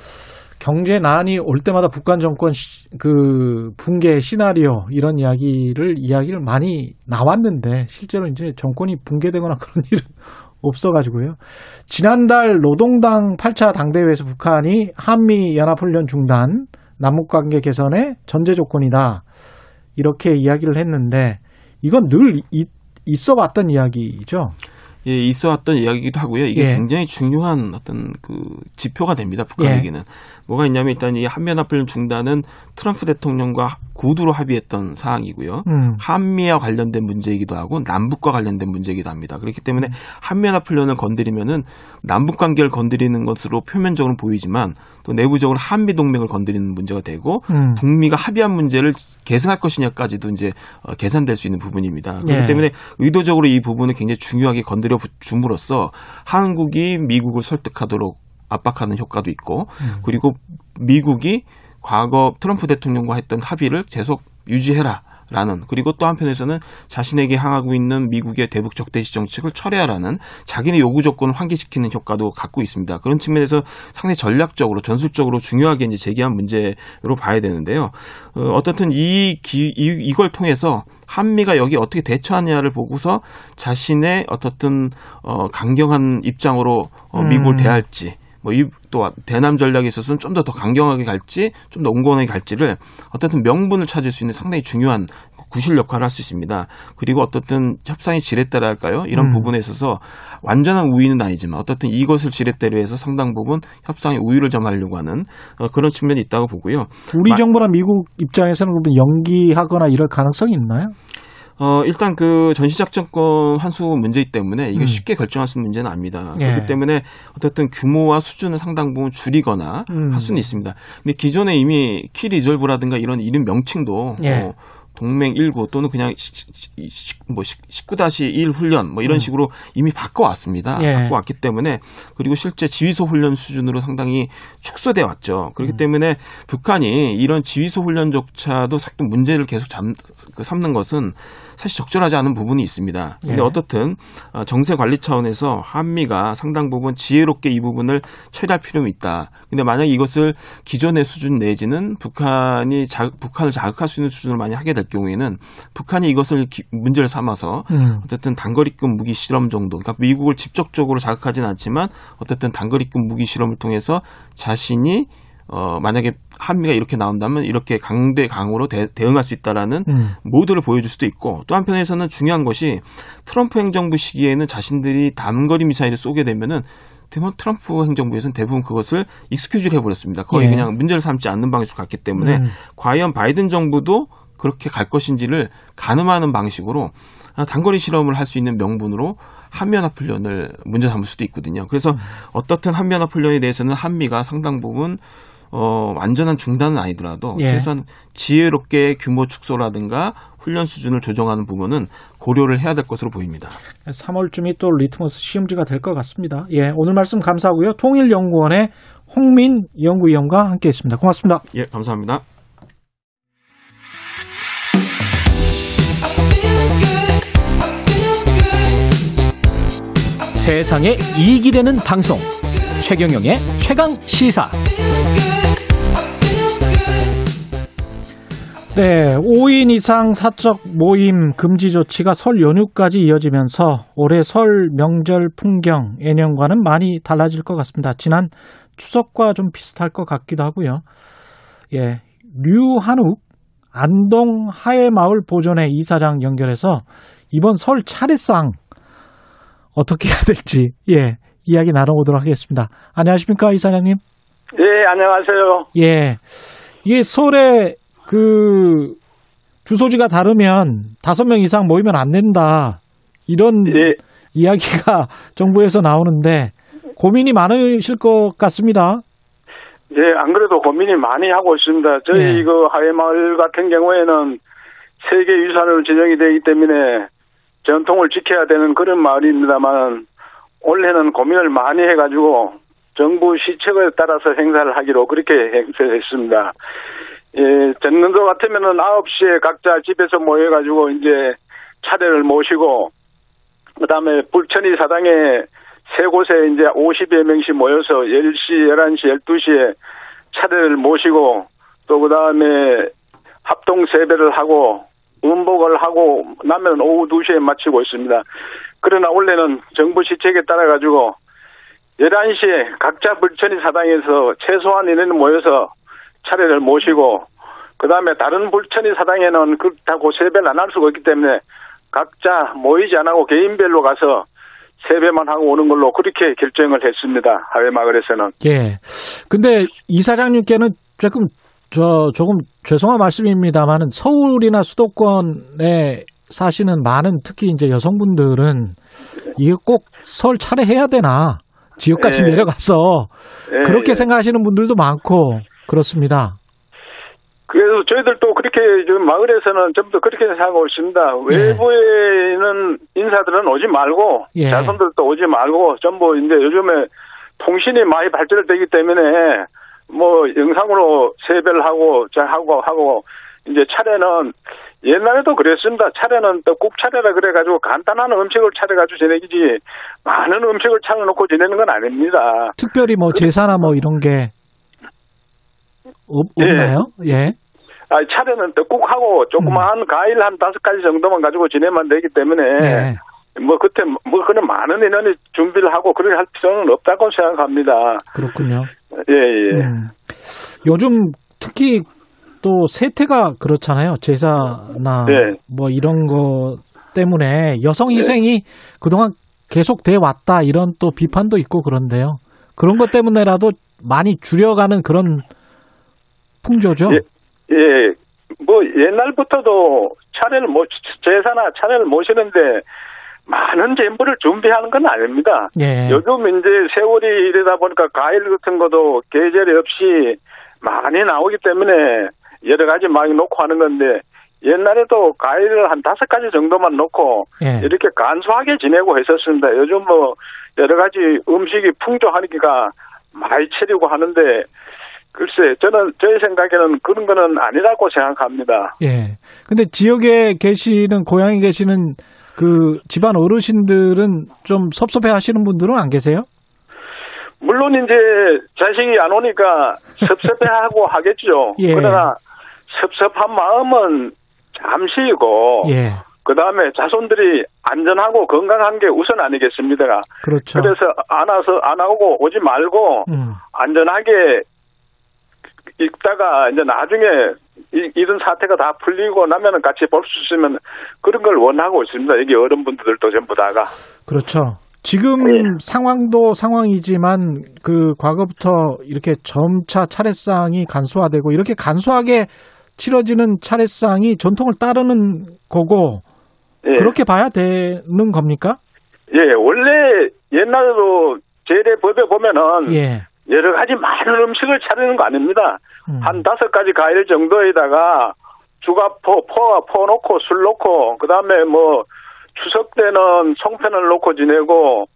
경제난이 0.61 1.39
올 1.41 1.59
때마다 1.63 1.89
북한 1.89 2.19
정권 2.21 2.53
시- 2.53 2.89
그 2.99 3.71
붕괴 3.77 4.21
시나리오 4.21 4.87
이런 4.91 5.19
이야기를 5.19 5.97
이야기를 5.99 6.41
많이 6.41 6.95
나왔는데 7.07 7.87
실제로 7.89 8.27
이제 8.29 8.53
정권이 8.57 8.97
붕괴되거나 9.05 9.57
그런 9.61 9.85
일은 9.93 10.01
없어가지고요. 10.63 11.35
지난달 11.85 12.61
노동당 12.63 13.37
8차 13.37 13.75
당대회에서 13.75 14.25
북한이 14.25 14.93
한미 14.97 15.57
연합훈련 15.59 16.07
중단, 16.07 16.67
남북관계 16.99 17.61
개선의 17.61 18.15
전제 18.25 18.55
조건이다 18.55 19.23
이렇게 19.97 20.35
이야기를 20.35 20.79
했는데 20.79 21.41
이건 21.83 22.09
늘 22.09 22.41
이- 22.51 22.65
있어 23.05 23.35
왔던 23.37 23.69
이야기죠. 23.69 24.49
예, 25.07 25.27
있어 25.27 25.51
왔던 25.51 25.77
이야기이기도 25.77 26.21
하고요. 26.21 26.47
이게 26.47 26.63
예. 26.63 26.75
굉장히 26.75 27.07
중요한 27.07 27.73
어떤 27.75 28.13
그 28.21 28.35
지표가 28.77 29.15
됩니다. 29.15 29.45
예. 29.45 29.49
북한에게는. 29.49 30.03
뭐가 30.47 30.67
있냐면 30.67 30.91
일단 30.91 31.17
이 31.17 31.25
한미연합훈련 31.25 31.87
중단은 31.87 32.43
트럼프 32.77 33.07
대통령과 33.07 33.79
구두로 33.95 34.33
합의했던 34.33 34.95
사항이고요. 34.95 35.63
음. 35.67 35.97
한미와 35.99 36.59
관련된 36.59 37.05
문제이기도 37.05 37.57
하고 37.57 37.81
남북과 37.81 38.33
관련된 38.33 38.71
문제이기도 38.71 39.09
합니다. 39.09 39.39
그렇기 39.39 39.61
때문에 39.61 39.89
한미연합훈련을 40.21 40.97
건드리면은 40.97 41.63
남북 42.03 42.37
관계를 42.37 42.71
건드리는 42.71 43.25
것으로 43.25 43.63
표면적으로 43.63 44.17
보이지만 44.17 44.75
또 45.05 45.13
내부적으로 45.13 45.59
한미 45.59 45.95
동맹을 45.95 46.27
건드리는 46.27 46.75
문제가 46.75 47.01
되고 47.01 47.43
음. 47.51 47.75
북미가 47.75 48.17
합의한 48.17 48.53
문제를 48.53 48.93
계승할 49.25 49.59
것이냐까지도 49.59 50.31
이제 50.31 50.53
어, 50.83 50.95
계산될 50.95 51.37
수 51.37 51.47
있는 51.47 51.59
부분입니다. 51.59 52.21
그렇기 52.25 52.33
예. 52.33 52.47
때문에 52.47 52.71
의도적으로 52.99 53.47
이 53.47 53.61
부분을 53.61 53.95
굉장히 53.95 54.19
중요하게 54.19 54.63
건드려 54.63 54.94
줌으로써 55.21 55.91
한국이 56.25 56.99
미국을 56.99 57.43
설득하도록 57.43 58.19
압박하는 58.49 58.99
효과도 58.99 59.31
있고 59.31 59.69
음. 59.81 59.97
그리고 60.03 60.35
미국이 60.81 61.45
과거 61.81 62.35
트럼프 62.41 62.67
대통령과 62.67 63.15
했던 63.15 63.41
합의를 63.43 63.85
계속 63.85 64.23
유지해라. 64.49 65.03
라는 65.31 65.63
그리고 65.69 65.93
또 65.93 66.07
한편에서는 66.07 66.59
자신에게 66.87 67.37
향하고 67.37 67.75
있는 67.75 68.11
미국의 68.11 68.49
대북 68.49 68.77
적 68.77 68.93
대시 68.93 69.15
정책을 69.15 69.53
철회하라는 69.53 70.19
자기네 70.45 70.79
요구 70.81 71.01
조건을 71.01 71.33
환기시키는 71.35 71.91
효과도 71.95 72.31
갖고 72.31 72.61
있습니다. 72.61 72.99
그런 72.99 73.19
측면에서 73.19 73.63
상당히 73.93 74.17
전략적으로 74.17 74.83
전술적으로 74.83 75.39
중요하게 75.39 75.87
이제 75.87 75.97
제기한 75.97 76.35
문제로 76.35 77.17
봐야 77.19 77.41
되는데요. 77.41 77.91
어, 78.35 78.41
어떻든 78.51 78.91
이, 78.93 79.39
기, 79.43 79.73
이 79.75 79.97
이걸 80.03 80.31
통해서 80.31 80.85
한미가 81.15 81.57
여기 81.57 81.77
어떻게 81.77 82.03
대처하냐를 82.03 82.73
보고서 82.73 83.21
자신의 83.57 84.27
어떻든 84.29 84.91
어 85.23 85.49
강경한 85.49 86.21
입장으로 86.25 86.91
어, 87.11 87.23
미국을 87.23 87.55
음. 87.55 87.57
대할지 87.57 88.17
뭐이또 88.43 89.11
대남 89.25 89.57
전략에 89.57 89.87
있어서는 89.87 90.19
좀 90.19 90.35
더 90.35 90.43
더 90.43 90.53
강경하게 90.53 91.05
갈지 91.05 91.53
좀 91.71 91.83
더 91.83 91.91
온건하게 91.91 92.27
갈지를 92.27 92.77
어떻든 93.11 93.43
명분을 93.43 93.87
찾을 93.87 94.13
수 94.13 94.25
있는 94.25 94.33
상당히 94.35 94.63
중요한 94.63 95.07
구실 95.51 95.77
역할을 95.77 96.05
할 96.05 96.11
수 96.11 96.21
있습니다. 96.23 96.67
그리고 96.97 97.21
어떻든 97.23 97.77
협상의 97.87 98.21
지렛대라 98.21 98.67
할까요? 98.67 99.05
이런 99.07 99.27
음. 99.27 99.33
부분에 99.33 99.59
있어서 99.59 99.99
완전한 100.43 100.87
우위는 100.93 101.21
아니지만 101.23 101.59
어떻든 101.61 101.89
이것을 101.91 102.31
지렛대로 102.31 102.79
해서 102.79 102.97
상당 102.97 103.35
부분 103.35 103.61
협상의 103.85 104.19
우위를 104.23 104.51
점하려고 104.51 104.97
하는 104.97 105.25
어, 105.59 105.69
그런 105.69 105.91
측면이 105.91 106.21
있다고 106.23 106.47
보고요. 106.47 106.87
우리 107.17 107.31
마- 107.31 107.37
정부나 107.37 107.69
미국 107.69 108.07
입장에서는 108.21 108.73
그러면 108.83 108.97
연기하거나 108.97 109.87
이럴 109.89 110.09
가능성이 110.09 110.53
있나요? 110.55 110.87
어, 111.57 111.85
일단 111.87 112.17
그 112.17 112.53
전시작전권 112.57 113.61
환수 113.61 113.85
문제이기 113.85 114.33
때문에 114.33 114.71
이게 114.71 114.81
음. 114.81 114.87
쉽게 114.87 115.15
결정할 115.15 115.47
수 115.47 115.59
있는 115.59 115.67
문제는 115.69 115.89
아닙니다. 115.91 116.35
예. 116.41 116.47
그렇기 116.51 116.67
때문에 116.67 117.03
어쨌든 117.37 117.69
규모와 117.71 118.19
수준을 118.21 118.59
상당 118.59 118.93
부분 118.93 119.11
줄이거나 119.13 119.85
음. 119.91 120.13
할 120.13 120.21
수는 120.21 120.39
있습니다. 120.39 120.75
근데 121.03 121.13
기존에 121.17 121.57
이미 121.57 122.09
키 122.13 122.29
리졸브라든가 122.29 122.97
이런 122.97 123.21
이름 123.21 123.45
명칭도 123.45 124.17
예. 124.25 124.31
어, 124.43 124.53
동맹 124.97 125.35
19 125.37 125.69
또는 125.71 125.89
그냥 125.89 126.15
뭐 127.27 127.43
19-1 127.43 128.53
훈련 128.53 128.93
뭐 128.93 129.03
이런 129.03 129.17
음. 129.17 129.19
식으로 129.19 129.51
이미 129.75 129.91
바꿔왔습니다. 129.93 130.79
예. 130.83 130.95
바꿔왔기 130.95 131.35
때문에 131.35 131.81
그리고 132.17 132.35
실제 132.35 132.67
지휘소 132.67 133.05
훈련 133.05 133.35
수준으로 133.35 133.81
상당히 133.81 134.29
축소돼 134.61 135.03
왔죠. 135.03 135.51
그렇기 135.55 135.75
음. 135.75 135.77
때문에 135.77 136.17
북한이 136.47 137.15
이런 137.17 137.43
지휘소 137.43 137.83
훈련조차도 137.83 138.79
문제를 138.99 139.45
계속 139.45 139.69
잠, 139.69 139.95
그 140.35 140.45
삼는 140.45 140.73
것은 140.73 141.13
사실 141.57 141.77
적절하지 141.79 142.17
않은 142.17 142.35
부분이 142.35 142.63
있습니다. 142.63 143.19
근데 143.23 143.37
예. 143.37 143.41
어떻든 143.41 143.97
어, 144.33 144.45
정세 144.45 144.75
관리 144.75 144.99
차원에서 144.99 145.61
한미가 145.65 146.35
상당 146.35 146.71
부분 146.71 146.95
지혜롭게 146.95 147.51
이 147.51 147.61
부분을 147.61 148.03
처리할 148.33 148.61
필요는 148.61 148.89
있다. 148.91 149.31
근데 149.51 149.63
만약 149.63 149.85
이것을 149.85 150.35
기존의 150.65 151.05
수준 151.05 151.39
내지는 151.39 151.97
북한이 151.97 152.87
자, 152.87 153.11
북한을 153.21 153.53
자극할 153.53 153.89
수 153.89 154.01
있는 154.01 154.09
수준으로 154.09 154.39
많이 154.39 154.55
하게 154.55 154.73
될될 154.73 154.91
경우에는 154.91 155.39
북한이 155.75 156.09
이것을 156.11 156.47
기- 156.51 156.65
문제를 156.71 157.09
삼아서 157.09 157.65
음. 157.71 158.01
어쨌든 158.05 158.35
단거리급 158.35 158.91
무기 158.91 159.15
실험 159.15 159.49
정도, 159.49 159.79
그러니까 159.79 159.95
미국을 159.99 160.37
직접적으로 160.37 160.99
자극하지는 160.99 161.49
않지만 161.51 161.89
어쨌든 162.19 162.53
단거리급 162.53 163.01
무기 163.03 163.27
실험을 163.27 163.57
통해서 163.57 164.03
자신이 164.35 165.07
어 165.47 165.79
만약에 165.81 166.13
한미가 166.39 166.75
이렇게 166.75 166.97
나온다면 166.97 167.45
이렇게 167.45 167.79
강대 167.79 168.27
강으로 168.27 168.69
대, 168.69 168.89
응할수 169.01 169.35
있다라는 169.35 169.85
음. 169.89 170.11
모드를 170.23 170.63
보여줄 170.63 170.91
수도 170.91 171.07
있고 171.07 171.45
또 171.47 171.55
한편에서는 171.55 172.09
중요한 172.09 172.45
것이 172.45 172.81
트럼프 173.25 173.59
행정부 173.59 173.97
시기에는 173.97 174.47
자신들이 174.47 175.15
단거리 175.15 175.65
미사일을 175.65 175.97
쏘게 175.97 176.25
되면은 176.25 176.63
대부분 177.11 177.35
트럼프 177.37 177.85
행정부에서는 177.85 178.33
대부분 178.33 178.63
그것을 178.63 179.07
익스큐즈를 179.31 179.79
해버렸습니다. 179.79 180.25
거의 180.25 180.47
예. 180.47 180.51
그냥 180.51 180.77
문제를 180.77 181.01
삼지 181.01 181.29
않는 181.29 181.51
방식으로 181.51 181.77
갔기 181.77 181.99
때문에 181.99 182.39
음. 182.39 182.49
과연 182.77 183.13
바이든 183.13 183.49
정부도 183.49 184.09
그렇게 184.37 184.69
갈 184.69 184.89
것인지를 184.89 185.49
가늠하는 185.77 186.33
방식으로 186.33 186.91
아, 187.37 187.45
단거리 187.45 187.79
실험을 187.79 188.15
할 188.15 188.27
수 188.27 188.39
있는 188.39 188.57
명분으로 188.57 189.17
한미연합 189.51 189.99
훈련을 189.99 190.53
문제 190.65 190.89
삼을 190.89 191.05
수도 191.05 191.25
있거든요. 191.25 191.67
그래서 191.67 191.91
음. 191.91 191.97
어떻든 192.33 192.75
한미연합 192.75 193.15
훈련에 193.15 193.39
대해서는 193.39 193.75
한미가 193.75 194.23
상당 194.25 194.61
부분 194.61 194.99
어, 195.51 195.95
완전한 195.97 196.37
중단은 196.37 196.79
아니더라도 196.79 197.37
예. 197.41 197.47
최소한 197.47 197.85
지혜롭게 198.13 198.97
규모 198.99 199.27
축소라든가 199.27 200.15
훈련 200.39 200.67
수준을 200.67 201.01
조정하는 201.01 201.47
부분은 201.47 201.87
고려를 202.19 202.61
해야 202.61 202.75
될 202.75 202.87
것으로 202.87 203.11
보입니다. 203.11 203.49
3월쯤이 203.87 204.57
또 204.59 204.71
리트머스 204.71 205.19
시험지가 205.19 205.65
될 205.65 205.81
것 205.81 205.95
같습니다. 205.95 206.47
예, 206.51 206.73
오늘 206.75 206.95
말씀 206.95 207.21
감사하고요. 207.21 207.75
통일연구원의 207.75 208.71
홍민 209.17 209.63
연구위원과 209.83 210.51
함께했습니다. 210.51 210.97
고맙습니다. 210.97 211.41
예, 211.55 211.65
감사합니다. 211.65 212.21
세상에 220.37 220.97
이익이 221.17 221.51
되는 221.51 221.77
방송 221.77 222.19
최경영의 222.81 223.39
최강 223.59 223.97
시사 224.07 224.51
네, 228.77 229.15
5인 229.17 229.71
이상 229.71 230.15
사적 230.15 230.63
모임 230.77 231.31
금지 231.37 231.71
조치가 231.71 232.13
설 232.13 232.43
연휴까지 232.43 232.99
이어지면서 232.99 233.85
올해 233.95 234.25
설 234.25 234.69
명절 234.77 235.29
풍경 235.37 235.97
예년과는 236.01 236.61
많이 236.65 236.99
달라질 237.05 237.45
것 237.45 237.55
같습니다. 237.55 237.93
지난 237.93 238.31
추석과 238.77 239.35
좀 239.35 239.53
비슷할 239.53 239.91
것 239.91 240.05
같기도 240.07 240.43
하고요. 240.43 240.81
예, 241.73 242.01
류한욱 242.43 243.21
안동 243.73 244.49
하회마을 244.51 245.21
보존회 245.25 245.69
이사장 245.71 246.23
연결해서 246.23 246.81
이번 247.31 247.53
설 247.53 247.85
차례상 247.85 248.51
어떻게 249.77 250.09
해야 250.09 250.17
될지 250.27 250.71
예 250.91 251.19
이야기 251.45 251.71
나눠보도록 251.71 252.23
하겠습니다. 252.23 252.67
안녕하십니까 252.93 253.53
이사장님? 253.53 253.95
예, 254.59 254.85
안녕하세요. 254.85 255.67
예. 255.79 256.17
이게 256.85 257.05
설에 257.05 257.77
그 258.07 258.95
주소지가 259.65 260.09
다르면 260.09 260.97
다섯 261.03 261.25
명 261.25 261.39
이상 261.39 261.67
모이면 261.67 261.97
안 261.97 262.11
된다. 262.11 262.81
이런 263.27 263.67
예. 263.69 263.95
이야기가 264.35 265.07
정부에서 265.35 265.81
나오는데 265.81 266.53
고민이 266.97 267.33
많으실 267.33 267.97
것 267.99 268.33
같습니다. 268.39 269.01
예, 269.97 270.13
안 270.19 270.33
그래도 270.33 270.61
고민이 270.61 270.97
많이 270.97 271.31
하고 271.31 271.55
있습니다. 271.55 272.01
저희 272.05 272.39
예. 272.39 272.43
그 272.43 272.67
하회마을 272.71 273.37
같은 273.37 273.71
경우에는 273.71 274.39
세계 275.11 275.33
유산으로 275.33 275.83
지정이 275.83 276.17
되기 276.17 276.41
때문에 276.41 277.07
전통을 277.65 278.09
지켜야 278.11 278.47
되는 278.47 278.75
그런 278.75 278.99
마을입니다만 278.99 280.07
올해는 280.63 281.13
고민을 281.13 281.49
많이 281.51 281.83
해가지고 281.83 282.55
정부 282.97 283.37
시책에 283.37 283.91
따라서 283.97 284.33
행사를 284.37 284.77
하기로 284.77 285.07
그렇게 285.07 285.33
행사했습니다. 285.35 286.53
예, 287.37 287.75
전년도 287.83 288.25
같으면은 288.25 288.77
9시에 288.77 289.41
각자 289.41 289.81
집에서 289.85 290.19
모여가지고 290.19 290.91
이제 290.91 291.35
차례를 291.87 292.23
모시고 292.23 292.91
그 293.79 293.87
다음에 293.87 294.23
불천이 294.33 294.77
사당에 294.77 295.43
세 295.97 296.07
곳에 296.07 296.33
이제 296.53 296.63
50여 296.63 297.25
명씩 297.25 297.55
모여서 297.57 297.95
10시, 297.95 298.69
11시, 298.71 299.25
12시에 299.25 299.75
차례를 300.37 300.77
모시고 300.77 301.47
또 301.87 302.01
그 302.01 302.09
다음에 302.09 302.89
합동 303.43 303.85
세배를 303.87 304.31
하고 304.31 304.85
음복을 305.25 305.77
하고 305.77 306.27
나면 306.45 306.81
오후 306.81 307.07
2시에 307.09 307.39
마치고 307.39 307.83
있습니다. 307.83 308.23
그러나 308.81 309.09
원래는 309.11 309.61
정부 309.77 310.03
시책에 310.03 310.43
따라 310.47 310.67
가지고 310.67 311.15
11시에 312.01 312.79
각자 312.79 313.15
불천이 313.15 313.61
사당에서 313.61 314.35
최소한 314.41 314.89
인원 314.89 315.11
모여서 315.17 315.73
차례를 316.31 316.61
모시고 316.61 317.25
그 317.77 317.89
다음에 317.89 318.15
다른 318.19 318.51
불천이 318.51 318.95
사당에는 318.97 319.59
그렇다고 319.59 320.11
세배를 320.13 320.49
안 320.49 320.59
할 320.59 320.69
수가 320.73 320.89
있기 320.89 321.03
때문에 321.03 321.39
각자 321.91 322.53
모이지 322.57 322.97
않고 322.97 323.27
개인별로 323.27 323.83
가서 323.83 324.25
세배만 324.89 325.29
하고 325.29 325.51
오는 325.53 325.69
걸로 325.69 325.93
그렇게 325.93 326.35
결정을 326.39 326.81
했습니다. 326.87 327.31
하회마을에서는. 327.53 328.31
예. 328.47 328.79
근데 329.29 329.65
이사장님께는 329.89 330.71
조금 330.99 331.23
저 331.71 332.11
조금 332.15 332.37
죄송한 332.65 332.99
말씀입니다만은 332.99 333.89
서울이나 333.91 334.63
수도권에 334.63 336.05
사시는 336.29 336.83
많은 336.83 337.21
특히 337.25 337.49
이제 337.49 337.69
여성분들은 337.71 338.75
이게 339.39 339.53
꼭 339.65 339.85
설 340.05 340.37
차례 340.37 340.65
해야 340.65 340.87
되나 340.87 341.39
지역까지 341.79 342.23
예. 342.27 342.31
내려가서 342.31 343.07
예, 343.53 343.63
그렇게 343.63 343.93
예. 343.93 343.95
생각하시는 343.95 344.43
분들도 344.43 344.75
많고 344.75 345.41
그렇습니다. 345.67 346.39
그래서 347.47 347.85
저희들도 347.85 348.35
그렇게 348.35 348.85
지금 348.85 349.07
마을에서는 349.07 349.75
전부 349.75 349.93
다 349.93 349.99
그렇게 350.03 350.27
생각하고 350.27 350.67
있습니다. 350.67 351.01
예. 351.31 351.37
외부에 351.37 352.33
있는 352.33 352.79
인사들은 352.97 353.47
오지 353.47 353.67
말고 353.69 354.27
예. 354.37 354.51
자손들도 354.51 355.07
오지 355.07 355.27
말고 355.27 355.77
전부 355.81 356.17
이제 356.19 356.35
요즘에 356.35 356.87
통신이 357.39 357.85
많이 357.85 358.11
발전되기 358.11 358.67
때문에 358.73 359.45
뭐 359.93 360.27
영상으로 360.35 361.15
세배를 361.29 361.65
하고 361.65 362.09
자 362.15 362.25
하고 362.25 362.61
하고 362.61 363.05
이제 363.47 363.65
차례는 363.77 364.33
옛날에도 364.85 365.37
그랬습니다. 365.37 365.91
차례는 365.95 366.43
떡국 366.45 366.75
차례라 366.83 367.13
그래가지고 367.15 367.59
간단한 367.61 368.11
음식을 368.13 368.51
차려가지고 368.59 368.99
지내기지 368.99 369.59
많은 370.05 370.43
음식을 370.43 370.81
차려놓고 370.87 371.27
지내는 371.27 371.57
건 371.57 371.69
아닙니다. 371.69 372.51
특별히 372.57 372.97
뭐 372.97 373.13
제사나 373.13 373.59
뭐 373.59 373.75
이런 373.75 374.01
게 374.01 374.33
없, 376.09 376.27
예. 376.41 376.51
없나요? 376.51 376.87
예. 377.07 377.33
아, 377.91 377.97
차례는 378.11 378.55
떡국하고 378.55 379.29
조그마한 379.29 379.87
과일 379.87 380.21
한 380.23 380.37
다섯 380.39 380.61
가지 380.63 380.83
정도만 380.83 381.21
가지고 381.21 381.49
지내면 381.49 381.89
되기 381.89 382.09
때문에 382.15 382.43
예. 382.63 383.41
뭐 383.41 383.59
그때 383.59 383.83
뭐 383.85 384.25
그런 384.27 384.47
많은 384.47 384.79
인원이 384.79 385.15
준비를 385.33 385.73
하고 385.75 385.93
그렇게 385.93 386.17
할 386.17 386.25
필요는 386.33 386.73
없다고 386.73 387.11
생각합니다. 387.11 387.73
그렇군요. 388.15 388.63
예, 389.09 389.15
예. 389.15 389.67
음. 389.67 389.89
요즘 390.67 391.13
특히 391.41 391.83
또 392.43 392.67
세태가 392.67 393.35
그렇잖아요. 393.41 393.97
제사나 394.01 395.07
네. 395.07 395.39
뭐 395.49 395.69
이런 395.71 396.07
거 396.07 396.57
때문에 396.95 397.57
여성 397.63 397.91
희생이 397.91 398.43
그동안 398.81 399.11
계속 399.51 399.83
돼 399.83 399.97
왔다 399.97 400.43
이런 400.43 400.73
또 400.81 400.91
비판도 400.91 401.39
있고 401.39 401.63
그런데요. 401.63 402.17
그런 402.57 402.77
것 402.77 402.91
때문에라도 402.91 403.51
많이 403.83 404.17
줄여가는 404.17 404.83
그런 404.83 405.23
풍조죠. 406.45 406.89
예, 406.93 407.57
예. 407.57 407.93
뭐 408.45 408.65
옛날부터도 408.65 409.91
차례를 410.17 410.49
모 410.49 410.65
제사나 411.03 411.51
차례를 411.57 411.87
모시는데 411.87 412.61
많은 413.27 413.77
전부를 413.77 414.17
준비하는 414.21 414.71
건 414.71 414.87
아닙니다. 414.87 415.49
예. 415.59 415.89
요즘 415.91 416.39
이제 416.39 416.49
세월이 416.75 417.07
이러다 417.07 417.57
보니까 417.57 417.89
과일 417.89 418.29
같은 418.31 418.59
것도 418.59 419.03
계절이 419.11 419.57
없이 419.57 420.17
많이 420.61 421.03
나오기 421.05 421.39
때문에 421.43 422.09
여러 422.47 422.67
가지 422.67 422.87
많이 422.89 423.15
놓고 423.15 423.43
하는 423.43 423.59
건데 423.59 424.01
옛날에도 424.43 425.15
과일을 425.15 425.71
한 425.71 425.81
다섯 425.83 426.07
가지 426.09 426.31
정도만 426.31 426.77
놓고 426.77 427.27
예. 427.43 427.61
이렇게 427.65 427.89
간소하게 427.95 428.59
지내고 428.59 428.99
했었습니다. 428.99 429.57
요즘 429.57 429.85
뭐 429.85 430.15
여러 430.59 430.77
가지 430.77 430.99
음식이 431.27 431.73
풍조하니까 431.81 432.71
많이 433.13 433.49
차리고 433.59 433.87
하는데 433.87 434.43
글쎄 435.15 435.55
저는 435.61 435.93
저희 436.01 436.19
생각에는 436.21 436.81
그런 436.83 437.07
거는 437.07 437.39
아니라고 437.39 437.89
생각합니다. 437.89 438.75
예. 438.83 439.17
근데 439.49 439.65
지역에 439.65 440.35
계시는 440.41 441.05
고향에 441.05 441.39
계시는 441.39 441.95
그 442.37 442.81
집안 442.89 443.15
어르신들은 443.17 444.27
좀 444.43 444.71
섭섭해 444.73 445.11
하시는 445.11 445.45
분들은 445.45 445.79
안 445.79 445.89
계세요? 445.89 446.25
물론 447.41 447.75
이제 447.75 447.95
자식이 448.59 448.99
안 449.01 449.13
오니까 449.13 449.75
섭섭해하고 450.03 450.87
하겠죠. 450.91 451.53
예. 451.61 451.75
그러나 451.75 452.15
섭섭한 452.81 453.31
마음은 453.31 454.11
잠시이고 454.59 455.63
예. 455.69 455.91
그 456.25 456.35
다음에 456.35 456.73
자손들이 456.77 457.45
안전하고 457.71 458.27
건강한 458.27 458.81
게 458.81 458.89
우선 458.89 459.21
아니겠습니까? 459.21 460.01
그렇죠. 460.25 460.61
그래서 460.61 460.93
안 461.09 461.29
와서 461.29 461.61
안 461.63 461.79
오고 461.81 462.25
오지 462.25 462.39
말고 462.41 463.05
음. 463.11 463.35
안전하게 463.53 464.43
있다가 465.79 466.51
이제 466.51 466.63
나중에 466.63 467.05
이, 467.73 467.91
이런 467.95 468.19
사태가 468.19 468.57
다 468.57 468.73
풀리고 468.85 469.27
나면은 469.27 469.61
같이 469.63 469.87
볼 469.91 470.03
수 470.05 470.09
있으면 470.25 470.59
그런 471.01 471.23
걸 471.23 471.37
원하고 471.37 471.83
있습니다. 471.83 472.19
여기 472.21 472.35
어른분들도 472.35 473.11
전부 473.11 473.35
다가. 473.35 473.65
그렇죠. 474.07 474.59
지금 474.83 475.59
상황도 475.59 476.35
상황이지만 476.35 477.43
그 477.65 477.95
과거부터 477.99 478.77
이렇게 478.85 479.15
점차 479.25 479.87
차례상이 479.87 480.67
간소화되고 480.67 481.33
이렇게 481.33 481.55
간소하게 481.55 482.27
치러지는 482.77 483.37
차례상이 483.41 484.17
전통을 484.19 484.53
따르는 484.61 485.25
거고 485.49 486.01
예. 486.67 486.75
그렇게 486.75 487.05
봐야 487.05 487.29
되는 487.29 488.11
겁니까? 488.13 488.57
예, 489.15 489.19
원래 489.39 490.11
옛날에도 490.33 491.17
제례법에 491.47 492.03
보면은 492.09 492.75
예. 492.75 493.07
여러 493.31 493.53
가지 493.53 493.75
많은 493.75 494.15
음식을 494.23 494.61
차리는 494.61 494.97
거 494.97 495.05
아닙니다. 495.05 495.59
음. 495.89 496.01
한 496.05 496.23
다섯 496.23 496.51
가지 496.51 496.73
과일 496.73 497.07
정도에다가 497.07 498.13
주가포, 498.61 499.27
포, 499.27 499.65
포 499.67 499.87
넣고 499.87 500.19
술 500.21 500.43
넣고 500.43 500.99
그 500.99 501.07
다음에 501.07 501.45
뭐 501.45 501.85
추석 502.43 502.75
때는 502.75 503.35
송편을 503.39 503.89
넣고 503.89 504.15
지내고 504.15 504.87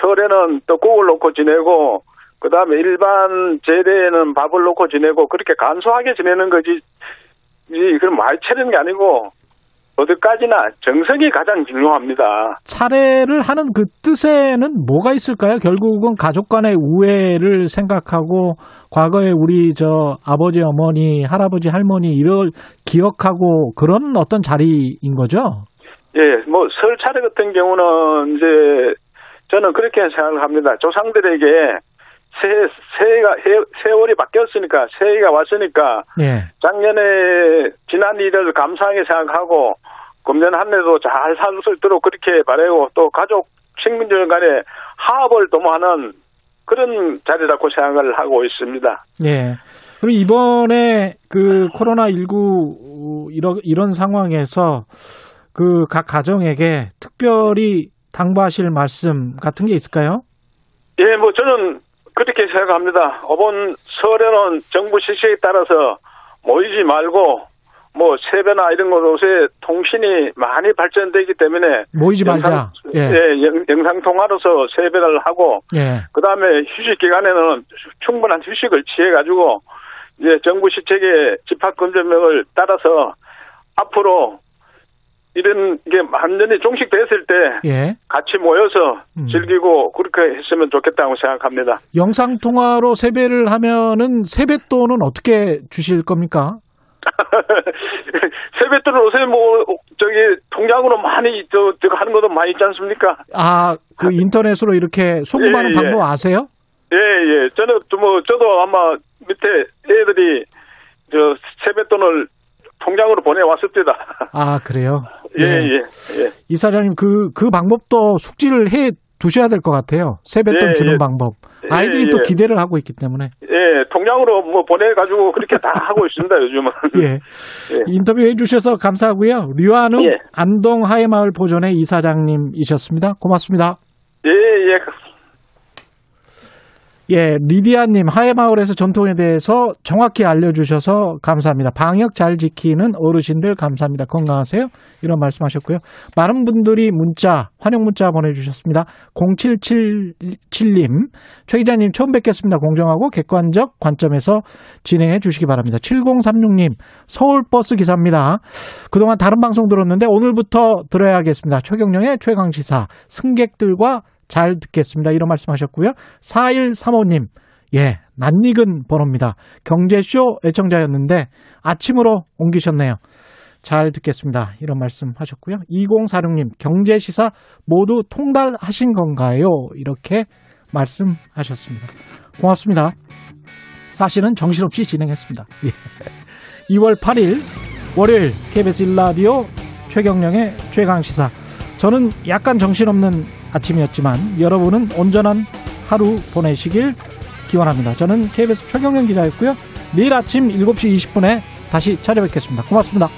설에는 0.00 0.60
떡국을 0.66 1.06
넣고 1.06 1.32
지내고 1.32 2.02
그 2.38 2.50
다음에 2.50 2.76
일반 2.76 3.60
제대에는 3.64 4.34
밥을 4.34 4.62
넣고 4.64 4.88
지내고 4.88 5.26
그렇게 5.28 5.54
간소하게 5.54 6.14
지내는 6.14 6.50
거지 6.50 6.80
이 7.70 7.98
그럼 7.98 8.16
많이 8.16 8.38
차리는 8.46 8.70
게 8.70 8.76
아니고 8.76 9.32
어디까지나 9.96 10.68
정성이 10.80 11.30
가장 11.30 11.64
중요합니다. 11.64 12.58
차례를 12.64 13.40
하는 13.40 13.72
그 13.74 13.84
뜻에는 14.04 14.84
뭐가 14.86 15.12
있을까요? 15.12 15.56
결국은 15.58 16.14
가족 16.20 16.48
간의 16.50 16.74
우애를 16.78 17.68
생각하고 17.68 18.56
과거에 18.90 19.32
우리 19.34 19.72
저 19.74 20.16
아버지, 20.26 20.62
어머니, 20.62 21.24
할아버지, 21.24 21.68
할머니 21.70 22.14
이를 22.14 22.50
기억하고 22.84 23.72
그런 23.74 24.16
어떤 24.16 24.42
자리인 24.42 25.14
거죠? 25.16 25.38
예, 26.16 26.20
뭐 26.50 26.66
설 26.80 26.96
차례 27.04 27.20
같은 27.20 27.52
경우는 27.52 28.36
이제 28.36 28.46
저는 29.48 29.72
그렇게 29.72 30.00
생각을 30.14 30.42
합니다. 30.42 30.70
조상들에게 30.80 31.44
새 32.40 32.48
새해가 32.98 33.36
해- 33.36 33.64
세월이 33.82 34.14
바뀌었으니까 34.14 34.86
새해가 34.98 35.30
왔으니까 35.30 36.02
예. 36.20 36.50
작년에 36.62 37.70
지난 37.90 38.16
일을 38.20 38.52
감사하게 38.52 39.04
생각하고 39.04 39.74
금년 40.24 40.54
한 40.54 40.66
해도 40.68 40.98
잘 40.98 41.36
살 41.36 41.60
수 41.62 41.72
있도록 41.76 42.02
그렇게 42.02 42.42
바라고 42.46 42.88
또 42.94 43.10
가족 43.10 43.48
친구들 43.82 44.26
간의 44.28 44.62
화합을 44.98 45.48
도모하는 45.50 46.12
그런 46.66 47.20
자리라고 47.26 47.68
생각을 47.70 48.18
하고 48.18 48.44
있습니다. 48.44 49.04
예. 49.24 49.54
그리고 50.00 50.18
이번에 50.20 51.14
그 51.30 51.68
코로나19 51.74 53.28
이런, 53.32 53.58
이런 53.62 53.92
상황에서 53.92 54.84
그 55.52 55.86
각 55.88 56.06
가정에게 56.06 56.90
특별히 57.00 57.88
당부하실 58.12 58.70
말씀 58.70 59.36
같은 59.36 59.66
게 59.66 59.72
있을까요? 59.74 60.20
예, 60.98 61.16
뭐 61.16 61.32
저는 61.32 61.80
그렇게 62.16 62.46
생각합니다. 62.46 63.20
이번 63.24 63.74
설에는 63.76 64.60
정부 64.70 64.98
지시에 65.00 65.36
따라서 65.42 65.98
모이지 66.44 66.82
말고 66.82 67.42
뭐 67.94 68.16
세배나 68.30 68.72
이런 68.72 68.90
것 68.90 69.02
요새 69.04 69.52
통신이 69.60 70.30
많이 70.34 70.72
발전되기 70.72 71.34
때문에 71.34 71.84
모이지 71.92 72.24
말자. 72.24 72.72
예. 72.94 73.00
예, 73.00 73.42
영, 73.42 73.82
상 73.84 74.00
통화로서 74.00 74.66
세배를 74.74 75.18
하고 75.20 75.60
예. 75.74 76.00
그다음에 76.12 76.60
휴식 76.60 76.98
기간에는 76.98 77.64
충분한 78.00 78.40
휴식을 78.42 78.84
취해 78.84 79.10
가지고 79.10 79.60
이제 80.18 80.38
정부 80.42 80.70
시책의 80.70 81.36
집합 81.48 81.76
금전명을 81.76 82.46
따라서 82.54 83.12
앞으로 83.76 84.38
이런 85.36 85.76
게 85.84 85.98
완전히 86.10 86.58
종식됐을 86.60 87.26
때 87.28 87.34
예. 87.68 87.96
같이 88.08 88.38
모여서 88.40 89.02
음. 89.18 89.28
즐기고 89.28 89.92
그렇게 89.92 90.38
했으면 90.38 90.70
좋겠다고 90.70 91.14
생각합니다. 91.20 91.74
영상 91.94 92.38
통화로 92.38 92.94
세배를 92.94 93.44
하면은 93.52 94.24
세뱃돈은 94.24 95.02
어떻게 95.02 95.60
주실 95.68 96.02
겁니까? 96.02 96.56
세뱃돈을 98.58 99.00
요새 99.04 99.26
뭐 99.26 99.64
저기 99.98 100.40
통장으로 100.50 100.96
많이 101.02 101.44
저, 101.52 101.74
저 101.82 101.94
하는 101.94 102.14
것도 102.14 102.30
많이 102.30 102.52
있지 102.52 102.64
않습니까? 102.64 103.18
아, 103.34 103.76
그 103.98 104.08
인터넷으로 104.10 104.72
이렇게 104.72 105.22
송금하는 105.22 105.70
예, 105.70 105.74
예. 105.76 105.82
방법 105.82 106.02
아세요? 106.02 106.48
예, 106.92 106.96
예. 106.96 107.48
저는 107.50 107.80
또뭐 107.90 108.22
저도 108.22 108.62
아마 108.62 108.96
밑에 109.28 109.46
애들이 109.84 110.46
저 111.12 111.36
세뱃돈을 111.62 112.28
통장으로 112.84 113.22
보내왔습니다. 113.22 113.92
아, 114.32 114.58
그래요? 114.64 115.02
예, 115.38 115.44
예, 115.44 115.56
예. 116.22 116.28
이사장님, 116.48 116.94
그, 116.96 117.30
그 117.34 117.50
방법도 117.50 118.16
숙지를 118.18 118.72
해 118.72 118.90
두셔야 119.18 119.48
될 119.48 119.60
것 119.60 119.70
같아요. 119.70 120.18
세뱃돈 120.24 120.68
예, 120.68 120.72
주는 120.74 120.92
예. 120.92 120.96
방법. 120.98 121.32
예, 121.64 121.68
아이들이 121.74 122.04
예. 122.04 122.08
또 122.10 122.18
기대를 122.18 122.58
하고 122.58 122.76
있기 122.78 122.92
때문에. 122.92 123.30
예, 123.42 123.84
통장으로 123.90 124.42
뭐 124.42 124.64
보내가지고 124.64 125.32
그렇게 125.32 125.56
다 125.58 125.70
하고 125.74 126.06
있습니다, 126.06 126.34
요즘은. 126.36 126.70
예. 127.02 127.18
인터뷰 127.86 128.20
해 128.20 128.34
주셔서 128.34 128.76
감사하고요. 128.76 129.52
류한웅 129.56 130.04
예. 130.04 130.18
안동 130.32 130.84
하회마을 130.84 131.30
보존의 131.36 131.72
이사장님이셨습니다. 131.74 133.14
고맙습니다. 133.20 133.76
예, 134.26 134.30
예. 134.30 134.78
예, 137.08 137.36
리디아님 137.40 138.08
하회마을에서 138.08 138.74
전통에 138.74 139.14
대해서 139.14 139.68
정확히 139.84 140.24
알려주셔서 140.24 141.18
감사합니다. 141.22 141.70
방역 141.70 142.16
잘 142.16 142.36
지키는 142.36 142.94
어르신들 142.96 143.54
감사합니다. 143.54 144.06
건강하세요. 144.06 144.66
이런 145.02 145.20
말씀하셨고요. 145.20 145.78
많은 146.16 146.44
분들이 146.44 146.90
문자 146.90 147.50
환영 147.60 147.84
문자 147.84 148.10
보내주셨습니다. 148.10 148.86
0777님 149.14 151.08
최 151.46 151.58
기자님 151.58 151.92
처음 151.92 152.10
뵙겠습니다. 152.10 152.58
공정하고 152.58 153.10
객관적 153.10 153.78
관점에서 153.78 154.40
진행해 154.82 155.20
주시기 155.20 155.46
바랍니다. 155.46 155.78
7036님 155.78 156.74
서울 157.06 157.42
버스 157.48 157.76
기사입니다. 157.76 158.38
그동안 158.90 159.16
다른 159.16 159.38
방송 159.40 159.68
들었는데 159.68 160.06
오늘부터 160.08 160.82
들어야겠습니다. 160.90 161.60
최경령의 161.60 162.18
최강시사 162.18 162.88
승객들과 163.08 164.02
잘 164.28 164.58
듣겠습니다. 164.60 165.12
이런 165.12 165.28
말씀 165.28 165.52
하셨고요. 165.52 165.92
4135님, 166.20 167.28
예, 167.74 168.00
낯익은 168.16 168.84
번호입니다. 168.88 169.36
경제쇼 169.64 170.38
애청자였는데 170.44 171.28
아침으로 171.62 172.24
옮기셨네요. 172.38 172.96
잘 173.62 173.90
듣겠습니다. 173.90 174.52
이런 174.60 174.78
말씀 174.78 175.12
하셨고요. 175.16 175.56
2046님, 175.70 176.50
경제시사 176.58 177.32
모두 177.64 178.02
통달하신 178.08 178.92
건가요? 178.92 179.46
이렇게 179.74 180.26
말씀하셨습니다. 180.72 181.86
고맙습니다. 182.40 182.92
사실은 183.90 184.36
정신없이 184.36 184.84
진행했습니다. 184.84 185.46
예. 185.64 185.70
2월 186.74 187.00
8일 187.00 187.40
월요일 187.96 188.30
KBS 188.52 188.84
1라디오 188.84 189.46
최경령의 189.88 190.56
최강시사. 190.72 191.30
저는 191.78 192.10
약간 192.28 192.58
정신없는 192.58 193.24
아침이었지만 193.52 194.40
여러분은 194.40 194.90
온전한 194.96 195.46
하루 195.88 196.16
보내시길 196.32 196.94
기원합니다. 197.48 197.94
저는 197.96 198.30
KBS 198.32 198.66
최경영 198.66 199.06
기자였고요. 199.06 199.56
내일 199.94 200.12
아침 200.14 200.48
7시 200.48 200.96
20분에 200.96 201.40
다시 201.70 202.00
찾아뵙겠습니다. 202.02 202.64
고맙습니다. 202.64 203.08